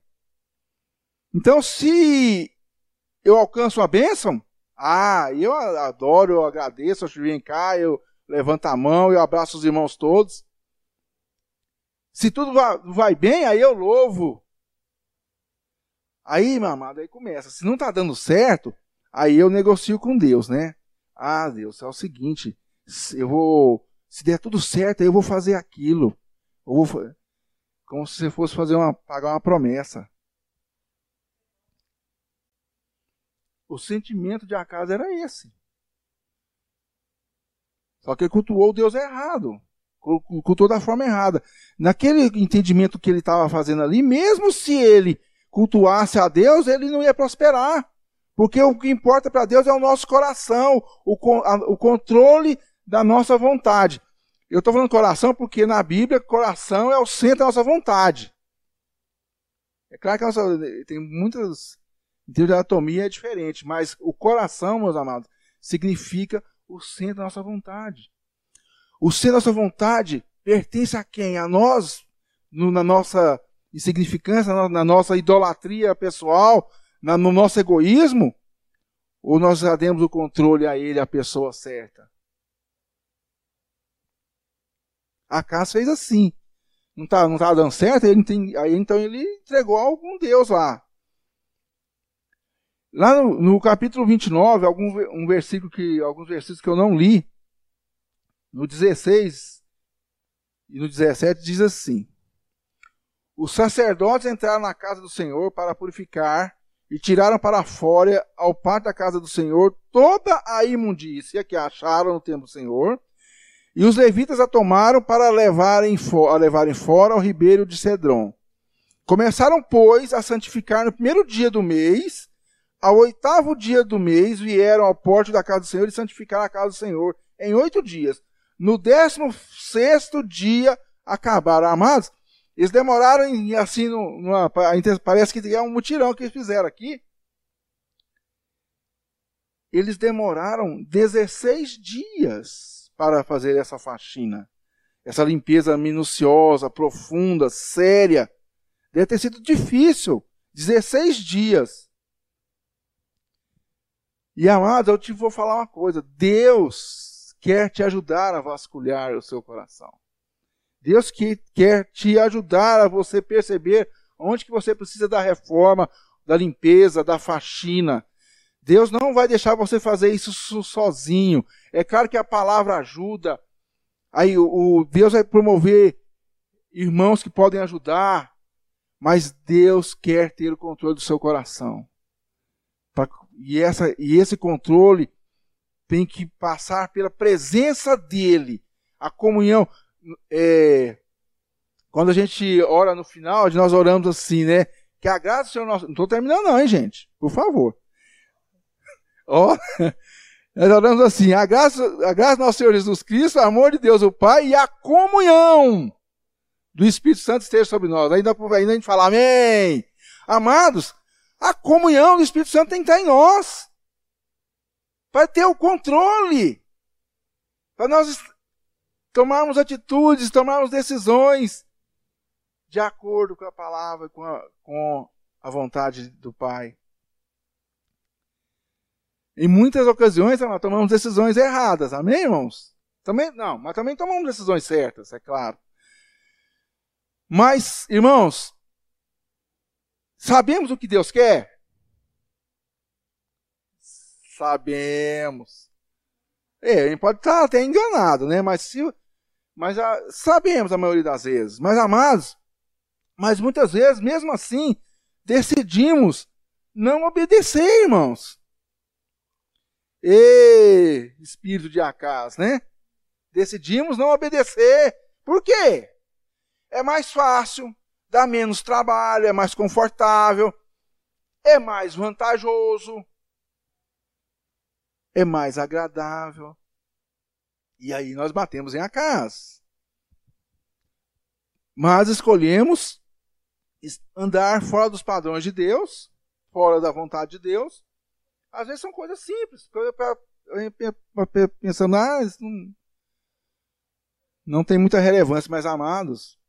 Então, 1.35 1.61
se 1.61 2.51
eu 3.23 3.37
alcanço 3.37 3.79
a 3.79 3.87
bênção, 3.87 4.43
ah, 4.77 5.33
eu 5.33 5.53
adoro, 5.53 6.33
eu 6.33 6.45
agradeço, 6.45 7.05
eu 7.05 7.09
vem 7.09 7.41
cá, 7.41 7.77
eu 7.77 8.01
levanto 8.27 8.67
a 8.67 8.77
mão, 8.77 9.11
eu 9.11 9.19
abraço 9.19 9.57
os 9.57 9.65
irmãos 9.65 9.97
todos. 9.97 10.45
Se 12.13 12.29
tudo 12.29 12.53
vai, 12.53 12.77
vai 12.79 13.15
bem, 13.15 13.45
aí 13.45 13.59
eu 13.59 13.73
louvo. 13.73 14.43
Aí, 16.23 16.59
meu 16.59 16.69
amado, 16.69 16.99
aí 16.99 17.07
começa. 17.07 17.49
Se 17.49 17.63
não 17.63 17.73
está 17.73 17.89
dando 17.89 18.15
certo, 18.15 18.73
aí 19.11 19.37
eu 19.37 19.49
negocio 19.49 19.97
com 19.97 20.17
Deus, 20.17 20.49
né? 20.49 20.75
Ah, 21.15 21.49
Deus, 21.49 21.81
é 21.81 21.85
o 21.87 21.93
seguinte, 21.93 22.57
eu 23.15 23.27
vou, 23.27 23.87
se 24.07 24.23
der 24.23 24.37
tudo 24.37 24.61
certo, 24.61 25.01
aí 25.01 25.07
eu 25.07 25.13
vou 25.13 25.21
fazer 25.23 25.55
aquilo. 25.55 26.15
Eu 26.65 26.83
vou, 26.83 27.11
como 27.85 28.05
se 28.05 28.17
você 28.17 28.29
fosse 28.29 28.55
fazer 28.55 28.75
uma, 28.75 28.93
pagar 28.93 29.29
uma 29.29 29.39
promessa. 29.39 30.07
O 33.67 33.77
sentimento 33.77 34.45
de 34.45 34.55
Acas 34.55 34.89
era 34.89 35.11
esse. 35.23 35.51
Só 37.99 38.15
que 38.15 38.23
ele 38.23 38.29
cultuou 38.29 38.69
o 38.69 38.73
Deus 38.73 38.93
errado. 38.93 39.59
Cultuou 39.99 40.69
da 40.69 40.79
forma 40.79 41.03
errada. 41.03 41.43
Naquele 41.77 42.27
entendimento 42.41 42.97
que 42.97 43.09
ele 43.09 43.19
estava 43.19 43.49
fazendo 43.49 43.83
ali, 43.83 44.01
mesmo 44.01 44.51
se 44.51 44.73
ele 44.73 45.19
cultuasse 45.49 46.17
a 46.17 46.29
Deus, 46.29 46.67
ele 46.67 46.89
não 46.89 47.03
ia 47.03 47.13
prosperar. 47.13 47.85
Porque 48.35 48.61
o 48.61 48.77
que 48.77 48.89
importa 48.89 49.29
para 49.29 49.45
Deus 49.45 49.67
é 49.67 49.73
o 49.73 49.79
nosso 49.79 50.07
coração, 50.07 50.81
o, 51.05 51.17
a, 51.43 51.55
o 51.69 51.75
controle 51.75 52.57
da 52.85 53.03
nossa 53.03 53.37
vontade. 53.37 53.99
Eu 54.49 54.59
estou 54.59 54.71
falando 54.71 54.89
coração 54.89 55.33
porque 55.33 55.65
na 55.65 55.83
Bíblia, 55.83 56.21
coração 56.21 56.91
é 56.91 56.97
o 56.97 57.05
centro 57.05 57.39
da 57.39 57.45
nossa 57.45 57.63
vontade. 57.63 58.33
É 59.91 59.97
claro 59.97 60.19
que 60.19 60.25
nossa, 60.25 60.41
tem 60.85 60.99
muitas 60.99 61.77
termos 62.33 62.49
de 62.49 62.53
anatomia 62.53 63.05
é 63.05 63.09
diferente, 63.09 63.65
mas 63.65 63.95
o 63.99 64.13
coração, 64.13 64.79
meus 64.79 64.95
amados, 64.95 65.29
significa 65.61 66.43
o 66.67 66.79
centro 66.79 67.15
da 67.15 67.23
nossa 67.23 67.41
vontade. 67.41 68.11
O 68.99 69.11
centro 69.11 69.31
da 69.31 69.37
nossa 69.37 69.51
vontade 69.51 70.23
pertence 70.43 70.97
a 70.97 71.03
quem? 71.03 71.37
A 71.37 71.47
nós, 71.47 72.05
no, 72.51 72.71
na 72.71 72.83
nossa 72.83 73.39
insignificância, 73.73 74.53
na, 74.53 74.67
na 74.67 74.83
nossa 74.83 75.15
idolatria 75.15 75.95
pessoal, 75.95 76.69
na, 77.01 77.17
no 77.17 77.31
nosso 77.31 77.59
egoísmo? 77.59 78.33
Ou 79.21 79.39
nós 79.39 79.59
já 79.59 79.75
demos 79.75 80.01
o 80.01 80.09
controle 80.09 80.65
a 80.67 80.77
ele, 80.77 80.99
a 80.99 81.07
pessoa 81.07 81.51
certa? 81.51 82.09
A 85.29 85.65
fez 85.65 85.87
assim. 85.87 86.31
Não 86.95 87.05
estava 87.05 87.27
não 87.27 87.37
tá 87.37 87.53
dando 87.53 87.71
certo, 87.71 88.05
ele 88.05 88.23
tem, 88.23 88.55
aí 88.57 88.73
então 88.73 88.97
ele 88.97 89.21
entregou 89.21 89.77
a 89.77 89.81
algum 89.81 90.17
Deus 90.17 90.49
lá. 90.49 90.81
Lá 92.93 93.21
no, 93.21 93.39
no, 93.41 93.59
capítulo 93.59 94.05
29, 94.05 94.65
algum, 94.65 94.97
um 95.11 95.27
versículo 95.27 95.69
que, 95.69 96.01
alguns 96.01 96.27
versículos 96.27 96.61
que 96.61 96.69
eu 96.69 96.75
não 96.75 96.95
li, 96.95 97.27
no 98.51 98.65
16 98.65 99.63
e 100.69 100.79
no 100.79 100.87
17 100.87 101.43
diz 101.43 101.61
assim: 101.61 102.07
Os 103.35 103.51
sacerdotes 103.51 104.25
entraram 104.25 104.61
na 104.61 104.73
casa 104.73 105.01
do 105.01 105.09
Senhor 105.09 105.51
para 105.51 105.75
purificar 105.75 106.57
e 106.89 106.97
tiraram 106.97 107.37
para 107.37 107.63
fora, 107.63 108.25
ao 108.37 108.55
pátio 108.55 108.85
da 108.85 108.93
casa 108.93 109.19
do 109.19 109.27
Senhor, 109.27 109.75
toda 109.91 110.41
a 110.47 110.63
imundícia 110.63 111.43
que 111.43 111.55
acharam 111.55 112.13
no 112.13 112.21
templo 112.21 112.43
do 112.43 112.49
Senhor, 112.49 112.99
e 113.75 113.83
os 113.83 113.97
levitas 113.97 114.39
a 114.39 114.47
tomaram 114.47 115.01
para 115.01 115.29
levarem, 115.29 115.97
a 116.29 116.37
levarem 116.37 116.73
fora 116.73 117.13
ao 117.13 117.19
ribeiro 117.19 117.65
de 117.65 117.77
Cedron. 117.77 118.33
Começaram, 119.05 119.61
pois, 119.61 120.13
a 120.13 120.21
santificar 120.21 120.85
no 120.85 120.91
primeiro 120.91 121.25
dia 121.25 121.51
do 121.51 121.61
mês, 121.61 122.26
ao 122.81 122.97
oitavo 122.97 123.55
dia 123.55 123.83
do 123.83 123.97
mês 123.97 124.39
vieram 124.39 124.85
ao 124.85 124.95
porte 124.95 125.31
da 125.31 125.43
casa 125.43 125.61
do 125.61 125.65
Senhor 125.65 125.87
e 125.87 125.91
santificaram 125.91 126.43
a 126.43 126.49
casa 126.49 126.67
do 126.67 126.75
Senhor 126.75 127.15
em 127.39 127.53
oito 127.53 127.81
dias. 127.81 128.21
No 128.59 128.77
décimo 128.77 129.31
sexto 129.33 130.23
dia 130.23 130.77
acabaram. 131.05 131.67
Amados, 131.67 132.11
eles 132.55 132.71
demoraram 132.71 133.25
em, 133.25 133.55
assim, 133.55 133.87
numa, 133.87 134.49
parece 135.03 135.33
que 135.33 135.55
é 135.55 135.61
um 135.61 135.69
mutirão 135.69 136.13
que 136.13 136.23
eles 136.23 136.33
fizeram 136.33 136.67
aqui. 136.67 137.01
Eles 139.71 139.97
demoraram 139.97 140.83
16 140.83 141.71
dias 141.71 142.91
para 142.97 143.23
fazer 143.23 143.57
essa 143.57 143.77
faxina. 143.77 144.49
Essa 145.05 145.23
limpeza 145.23 145.77
minuciosa, 145.77 146.69
profunda, 146.69 147.49
séria. 147.49 148.29
Deve 148.91 149.05
ter 149.05 149.19
sido 149.19 149.41
difícil. 149.41 150.25
16 150.53 151.17
dias. 151.17 151.86
E 154.39 154.47
amados, 154.47 154.87
eu 154.87 154.99
te 154.99 155.11
vou 155.11 155.31
falar 155.31 155.55
uma 155.55 155.65
coisa: 155.65 155.99
Deus 156.15 157.35
quer 157.41 157.71
te 157.71 157.81
ajudar 157.81 158.35
a 158.35 158.41
vasculhar 158.41 159.17
o 159.17 159.21
seu 159.21 159.41
coração. 159.41 159.91
Deus 160.79 161.09
que 161.09 161.37
quer 161.55 161.89
te 161.91 162.19
ajudar 162.19 162.81
a 162.81 162.87
você 162.87 163.19
perceber 163.19 163.89
onde 164.17 164.45
que 164.45 164.51
você 164.51 164.75
precisa 164.75 165.09
da 165.09 165.19
reforma, 165.19 165.89
da 166.23 166.37
limpeza, 166.37 167.03
da 167.03 167.17
faxina. 167.17 168.05
Deus 168.61 168.91
não 168.91 169.11
vai 169.11 169.27
deixar 169.27 169.55
você 169.55 169.79
fazer 169.79 170.13
isso 170.13 170.31
sozinho. 170.63 171.43
É 171.73 171.83
claro 171.83 172.07
que 172.07 172.17
a 172.17 172.23
palavra 172.23 172.77
ajuda. 172.77 173.41
Aí 174.11 174.37
o, 174.37 174.85
Deus 174.85 175.13
vai 175.13 175.23
promover 175.23 175.99
irmãos 176.71 177.23
que 177.23 177.29
podem 177.29 177.59
ajudar, 177.59 178.31
mas 178.99 179.31
Deus 179.31 179.95
quer 179.95 180.35
ter 180.35 180.53
o 180.53 180.57
controle 180.57 180.93
do 180.93 181.01
seu 181.01 181.19
coração. 181.19 181.87
E, 183.37 183.61
essa, 183.61 183.95
e 183.99 184.17
esse 184.17 184.35
controle 184.35 185.09
tem 185.87 186.05
que 186.05 186.25
passar 186.25 186.89
pela 186.89 187.09
presença 187.09 187.95
dele. 187.95 188.63
A 188.99 189.09
comunhão. 189.09 189.67
é, 190.31 190.97
quando 191.91 192.09
a 192.09 192.13
gente 192.13 192.61
ora 192.63 192.93
no 192.95 193.03
final, 193.03 193.49
nós 193.51 193.73
oramos 193.73 194.07
assim, 194.07 194.45
né? 194.45 194.65
Que 194.99 195.07
a 195.07 195.17
graça 195.17 195.43
do 195.43 195.53
Senhor 195.53 195.65
nosso. 195.65 195.85
Não 195.85 195.91
estou 195.91 196.07
terminando, 196.07 196.43
não, 196.43 196.59
hein, 196.59 196.67
gente? 196.67 197.09
Por 197.19 197.29
favor. 197.29 197.77
Ó, 199.27 199.55
nós 200.55 200.71
oramos 200.71 201.01
assim: 201.01 201.33
a 201.33 201.45
graça, 201.45 201.83
a 202.05 202.13
graça 202.13 202.37
do 202.37 202.45
nosso 202.45 202.57
Senhor 202.57 202.73
Jesus 202.73 203.03
Cristo, 203.03 203.39
o 203.39 203.43
amor 203.43 203.71
de 203.71 203.77
Deus, 203.77 204.01
o 204.01 204.11
Pai 204.11 204.47
e 204.47 204.55
a 204.55 204.67
comunhão 204.67 205.91
do 206.73 206.85
Espírito 206.85 207.21
Santo 207.21 207.43
esteja 207.43 207.65
sobre 207.65 207.87
nós. 207.87 208.11
Ainda, 208.11 208.31
ainda 208.31 208.71
a 208.71 208.75
gente 208.75 208.85
fala 208.85 209.07
amém. 209.07 209.83
Amados, 210.27 210.93
a 211.39 211.53
comunhão 211.53 212.17
do 212.17 212.23
Espírito 212.23 212.49
Santo 212.49 212.69
tem 212.69 212.83
que 212.83 212.89
estar 212.89 213.01
em 213.01 213.05
nós. 213.05 213.69
Para 215.11 215.27
ter 215.27 215.45
o 215.45 215.55
controle. 215.55 216.63
Para 217.75 217.87
nós 217.87 218.23
tomarmos 219.13 219.57
atitudes, 219.57 220.29
tomarmos 220.29 220.69
decisões 220.69 221.65
de 222.67 222.79
acordo 222.79 223.35
com 223.35 223.45
a 223.45 223.51
palavra, 223.51 224.09
com 224.09 224.23
a, 224.23 224.47
com 224.61 225.09
a 225.41 225.49
vontade 225.49 226.09
do 226.09 226.33
Pai. 226.33 226.77
Em 229.35 229.47
muitas 229.47 229.85
ocasiões, 229.87 230.39
nós 230.39 230.59
tomamos 230.59 230.89
decisões 230.89 231.37
erradas, 231.37 231.93
amém, 231.93 232.23
irmãos? 232.23 232.75
Também 233.03 233.31
não, 233.31 233.57
mas 233.57 233.75
também 233.75 233.95
tomamos 233.95 234.25
decisões 234.25 234.63
certas, 234.65 235.13
é 235.13 235.19
claro. 235.19 235.57
Mas, 237.29 237.87
irmãos, 237.89 238.56
sabemos 240.17 240.71
o 240.71 240.77
que 240.77 240.87
Deus 240.87 241.11
quer? 241.11 241.59
Sabemos. 244.37 245.69
É, 246.61 246.81
a 246.83 246.89
gente 246.89 246.99
pode 246.99 247.19
estar 247.19 247.43
até 247.43 247.63
enganado, 247.63 248.27
né? 248.27 248.41
Mas, 248.41 248.61
se, 248.61 248.81
mas 249.55 249.79
a, 249.79 250.11
sabemos 250.11 250.71
a 250.71 250.77
maioria 250.77 251.03
das 251.03 251.23
vezes. 251.23 251.59
Mas, 251.59 251.77
amados, 251.77 252.37
mas 253.15 253.39
muitas 253.39 253.73
vezes, 253.73 253.99
mesmo 253.99 254.31
assim, 254.31 254.75
decidimos 255.25 256.27
não 256.73 257.03
obedecer, 257.03 257.83
irmãos. 257.83 258.39
E 260.03 261.11
espírito 261.19 261.69
de 261.69 261.81
Acas, 261.81 262.37
né? 262.37 262.61
Decidimos 263.31 263.97
não 263.97 264.09
obedecer. 264.09 264.95
Por 265.25 265.41
quê? 265.41 265.89
É 266.69 266.83
mais 266.83 267.11
fácil, 267.11 267.75
dá 268.09 268.25
menos 268.25 268.61
trabalho, 268.61 269.25
é 269.25 269.33
mais 269.33 269.53
confortável, 269.53 270.53
é 271.43 271.59
mais 271.59 271.95
vantajoso, 271.95 273.05
é 275.13 275.25
mais 275.25 275.57
agradável. 275.57 276.55
E 277.79 277.93
aí 277.93 278.13
nós 278.13 278.31
batemos 278.31 278.73
em 278.73 278.79
Acas. 278.79 279.63
Mas 281.75 282.07
escolhemos 282.07 283.01
andar 284.15 284.63
fora 284.63 284.89
dos 284.89 285.03
padrões 285.03 285.43
de 285.43 285.51
Deus, 285.51 286.11
fora 286.51 286.81
da 286.81 286.91
vontade 286.91 287.31
de 287.31 287.39
Deus. 287.39 287.85
Às 288.51 288.67
vezes 288.67 288.81
são 288.81 288.91
coisas 288.91 289.19
simples, 289.19 289.69
pensando, 291.61 291.95
ah, 291.95 292.19
não, 292.39 292.75
não 294.45 294.63
tem 294.63 294.77
muita 294.77 294.99
relevância, 294.99 295.51
mas 295.51 295.65
amados, 295.65 296.39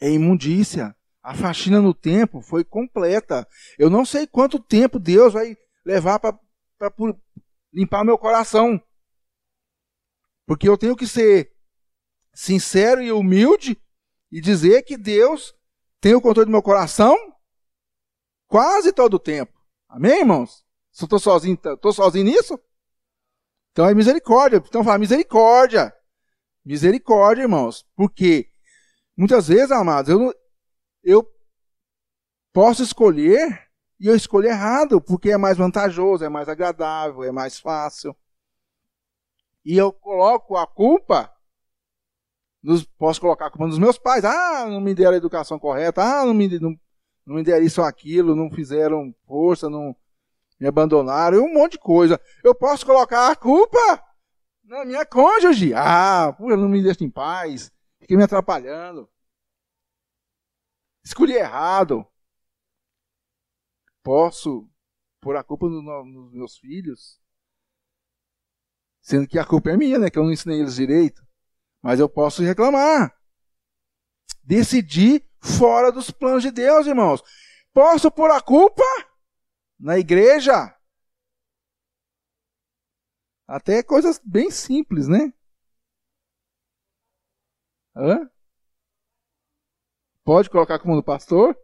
é 0.00 0.10
imundícia. 0.10 0.94
A 1.22 1.34
faxina 1.34 1.80
no 1.80 1.92
tempo 1.92 2.40
foi 2.40 2.64
completa. 2.64 3.46
Eu 3.78 3.90
não 3.90 4.04
sei 4.04 4.26
quanto 4.26 4.60
tempo 4.60 4.98
Deus 4.98 5.32
vai 5.32 5.56
levar 5.84 6.18
para 6.18 6.38
limpar 7.72 8.04
meu 8.04 8.16
coração. 8.16 8.80
Porque 10.46 10.68
eu 10.68 10.78
tenho 10.78 10.94
que 10.94 11.06
ser 11.06 11.52
sincero 12.32 13.02
e 13.02 13.10
humilde 13.10 13.80
e 14.30 14.40
dizer 14.40 14.82
que 14.82 14.96
Deus 14.96 15.54
tem 16.00 16.14
o 16.14 16.20
controle 16.20 16.46
do 16.46 16.52
meu 16.52 16.62
coração 16.62 17.16
quase 18.46 18.92
todo 18.92 19.14
o 19.14 19.18
tempo. 19.18 19.52
Amém, 19.88 20.20
irmãos? 20.20 20.64
Se 20.92 21.02
eu 21.02 21.06
estou 21.06 21.18
sozinho, 21.18 21.58
estou 21.64 21.92
sozinho 21.92 22.24
nisso? 22.24 22.58
Então 23.72 23.88
é 23.88 23.94
misericórdia. 23.94 24.62
Então 24.64 24.84
fala 24.84 24.98
misericórdia. 24.98 25.94
Misericórdia, 26.64 27.42
irmãos. 27.42 27.84
Porque 27.94 28.50
muitas 29.16 29.48
vezes, 29.48 29.70
amados, 29.70 30.10
eu, 30.10 30.34
eu 31.02 31.26
posso 32.52 32.82
escolher 32.82 33.66
e 33.98 34.06
eu 34.06 34.14
escolho 34.14 34.48
errado, 34.48 35.00
porque 35.00 35.30
é 35.30 35.36
mais 35.36 35.56
vantajoso, 35.56 36.24
é 36.24 36.28
mais 36.28 36.48
agradável, 36.48 37.24
é 37.24 37.32
mais 37.32 37.58
fácil. 37.58 38.14
E 39.64 39.76
eu 39.76 39.92
coloco 39.92 40.56
a 40.56 40.66
culpa 40.66 41.32
nos, 42.62 42.84
posso 42.84 43.20
colocar 43.20 43.46
a 43.46 43.50
culpa 43.50 43.66
nos 43.66 43.78
meus 43.78 43.98
pais. 43.98 44.24
Ah, 44.24 44.66
não 44.68 44.80
me 44.80 44.94
deram 44.94 45.12
a 45.12 45.16
educação 45.16 45.58
correta. 45.58 46.02
Ah, 46.02 46.24
não 46.24 46.34
me, 46.34 46.58
não, 46.58 46.76
não 47.24 47.36
me 47.36 47.42
deram 47.42 47.64
isso 47.64 47.80
ou 47.80 47.86
aquilo. 47.86 48.34
Não 48.34 48.50
fizeram 48.50 49.14
força, 49.26 49.70
não 49.70 49.94
me 50.58 50.66
abandonaram. 50.66 51.44
Um 51.44 51.52
monte 51.54 51.72
de 51.72 51.78
coisa. 51.78 52.20
Eu 52.44 52.54
posso 52.54 52.84
colocar 52.84 53.30
a 53.30 53.36
culpa 53.36 53.78
na 54.64 54.84
minha 54.84 55.06
cônjuge. 55.06 55.72
Ah, 55.74 56.36
não 56.38 56.68
me 56.68 56.82
deixa 56.82 57.04
em 57.04 57.10
paz. 57.10 57.72
Fiquei 58.06 58.16
me 58.16 58.22
atrapalhando. 58.22 59.10
Escolhi 61.04 61.34
errado. 61.34 62.06
Posso 64.02 64.70
pôr 65.20 65.36
a 65.36 65.42
culpa 65.42 65.66
no, 65.68 65.82
no, 65.82 66.04
nos 66.04 66.32
meus 66.32 66.56
filhos. 66.56 67.20
Sendo 69.00 69.26
que 69.26 69.38
a 69.38 69.44
culpa 69.44 69.70
é 69.70 69.76
minha, 69.76 69.98
né? 69.98 70.08
Que 70.08 70.18
eu 70.18 70.22
não 70.22 70.32
ensinei 70.32 70.60
eles 70.60 70.76
direito 70.76 71.26
mas 71.86 72.00
eu 72.00 72.08
posso 72.08 72.42
reclamar. 72.42 73.16
Decidir 74.42 75.24
fora 75.40 75.92
dos 75.92 76.10
planos 76.10 76.42
de 76.42 76.50
Deus, 76.50 76.84
irmãos. 76.84 77.22
Posso 77.72 78.10
pôr 78.10 78.28
a 78.28 78.40
culpa 78.40 78.82
na 79.78 79.96
igreja? 79.96 80.76
Até 83.46 83.84
coisas 83.84 84.20
bem 84.24 84.50
simples, 84.50 85.06
né? 85.06 85.32
Hã? 87.96 88.28
Pode 90.24 90.50
colocar 90.50 90.78
como 90.78 90.94
no 90.94 91.02
pastor? 91.02 91.56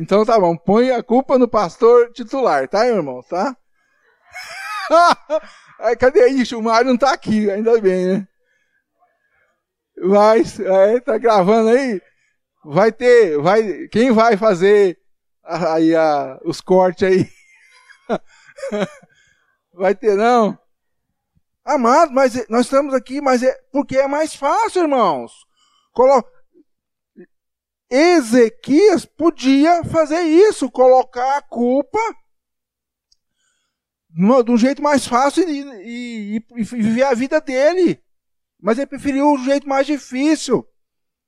Então 0.00 0.24
tá 0.24 0.38
bom, 0.38 0.56
põe 0.56 0.90
a 0.90 1.02
culpa 1.02 1.38
no 1.38 1.48
pastor 1.48 2.12
titular, 2.12 2.68
tá, 2.68 2.86
irmão? 2.86 3.20
Tá? 3.22 3.56
Cadê 5.98 6.28
isso? 6.28 6.58
O 6.58 6.62
Mário 6.62 6.88
não 6.88 6.96
tá 6.96 7.12
aqui, 7.12 7.50
ainda 7.50 7.80
bem, 7.80 8.06
né? 8.06 8.28
Mas, 9.98 10.60
é, 10.60 11.00
tá 11.00 11.18
gravando 11.18 11.70
aí? 11.70 12.00
Vai 12.64 12.92
ter, 12.92 13.38
vai, 13.38 13.88
quem 13.88 14.12
vai 14.12 14.36
fazer 14.36 14.98
aí 15.42 15.94
a, 15.96 16.38
os 16.44 16.60
cortes 16.60 17.08
aí? 17.08 17.28
vai 19.74 19.94
ter 19.94 20.14
não? 20.16 20.58
Amado, 21.66 22.12
mas 22.12 22.48
nós 22.48 22.66
estamos 22.66 22.94
aqui, 22.94 23.20
mas 23.20 23.42
é 23.42 23.52
porque 23.72 23.98
é 23.98 24.06
mais 24.06 24.36
fácil, 24.36 24.82
irmãos. 24.82 25.32
Colo... 25.92 26.24
Ezequias 27.90 29.04
podia 29.04 29.82
fazer 29.84 30.20
isso, 30.20 30.70
colocar 30.70 31.38
a 31.38 31.42
culpa 31.42 31.98
de 34.44 34.50
um 34.50 34.56
jeito 34.56 34.80
mais 34.80 35.08
fácil 35.08 35.48
e, 35.48 36.36
e, 36.36 36.36
e, 36.36 36.62
viver 36.62 37.02
a 37.02 37.14
vida 37.14 37.40
dele. 37.40 38.00
Mas 38.60 38.78
ele 38.78 38.86
preferiu 38.86 39.32
o 39.32 39.38
jeito 39.38 39.68
mais 39.68 39.88
difícil. 39.88 40.64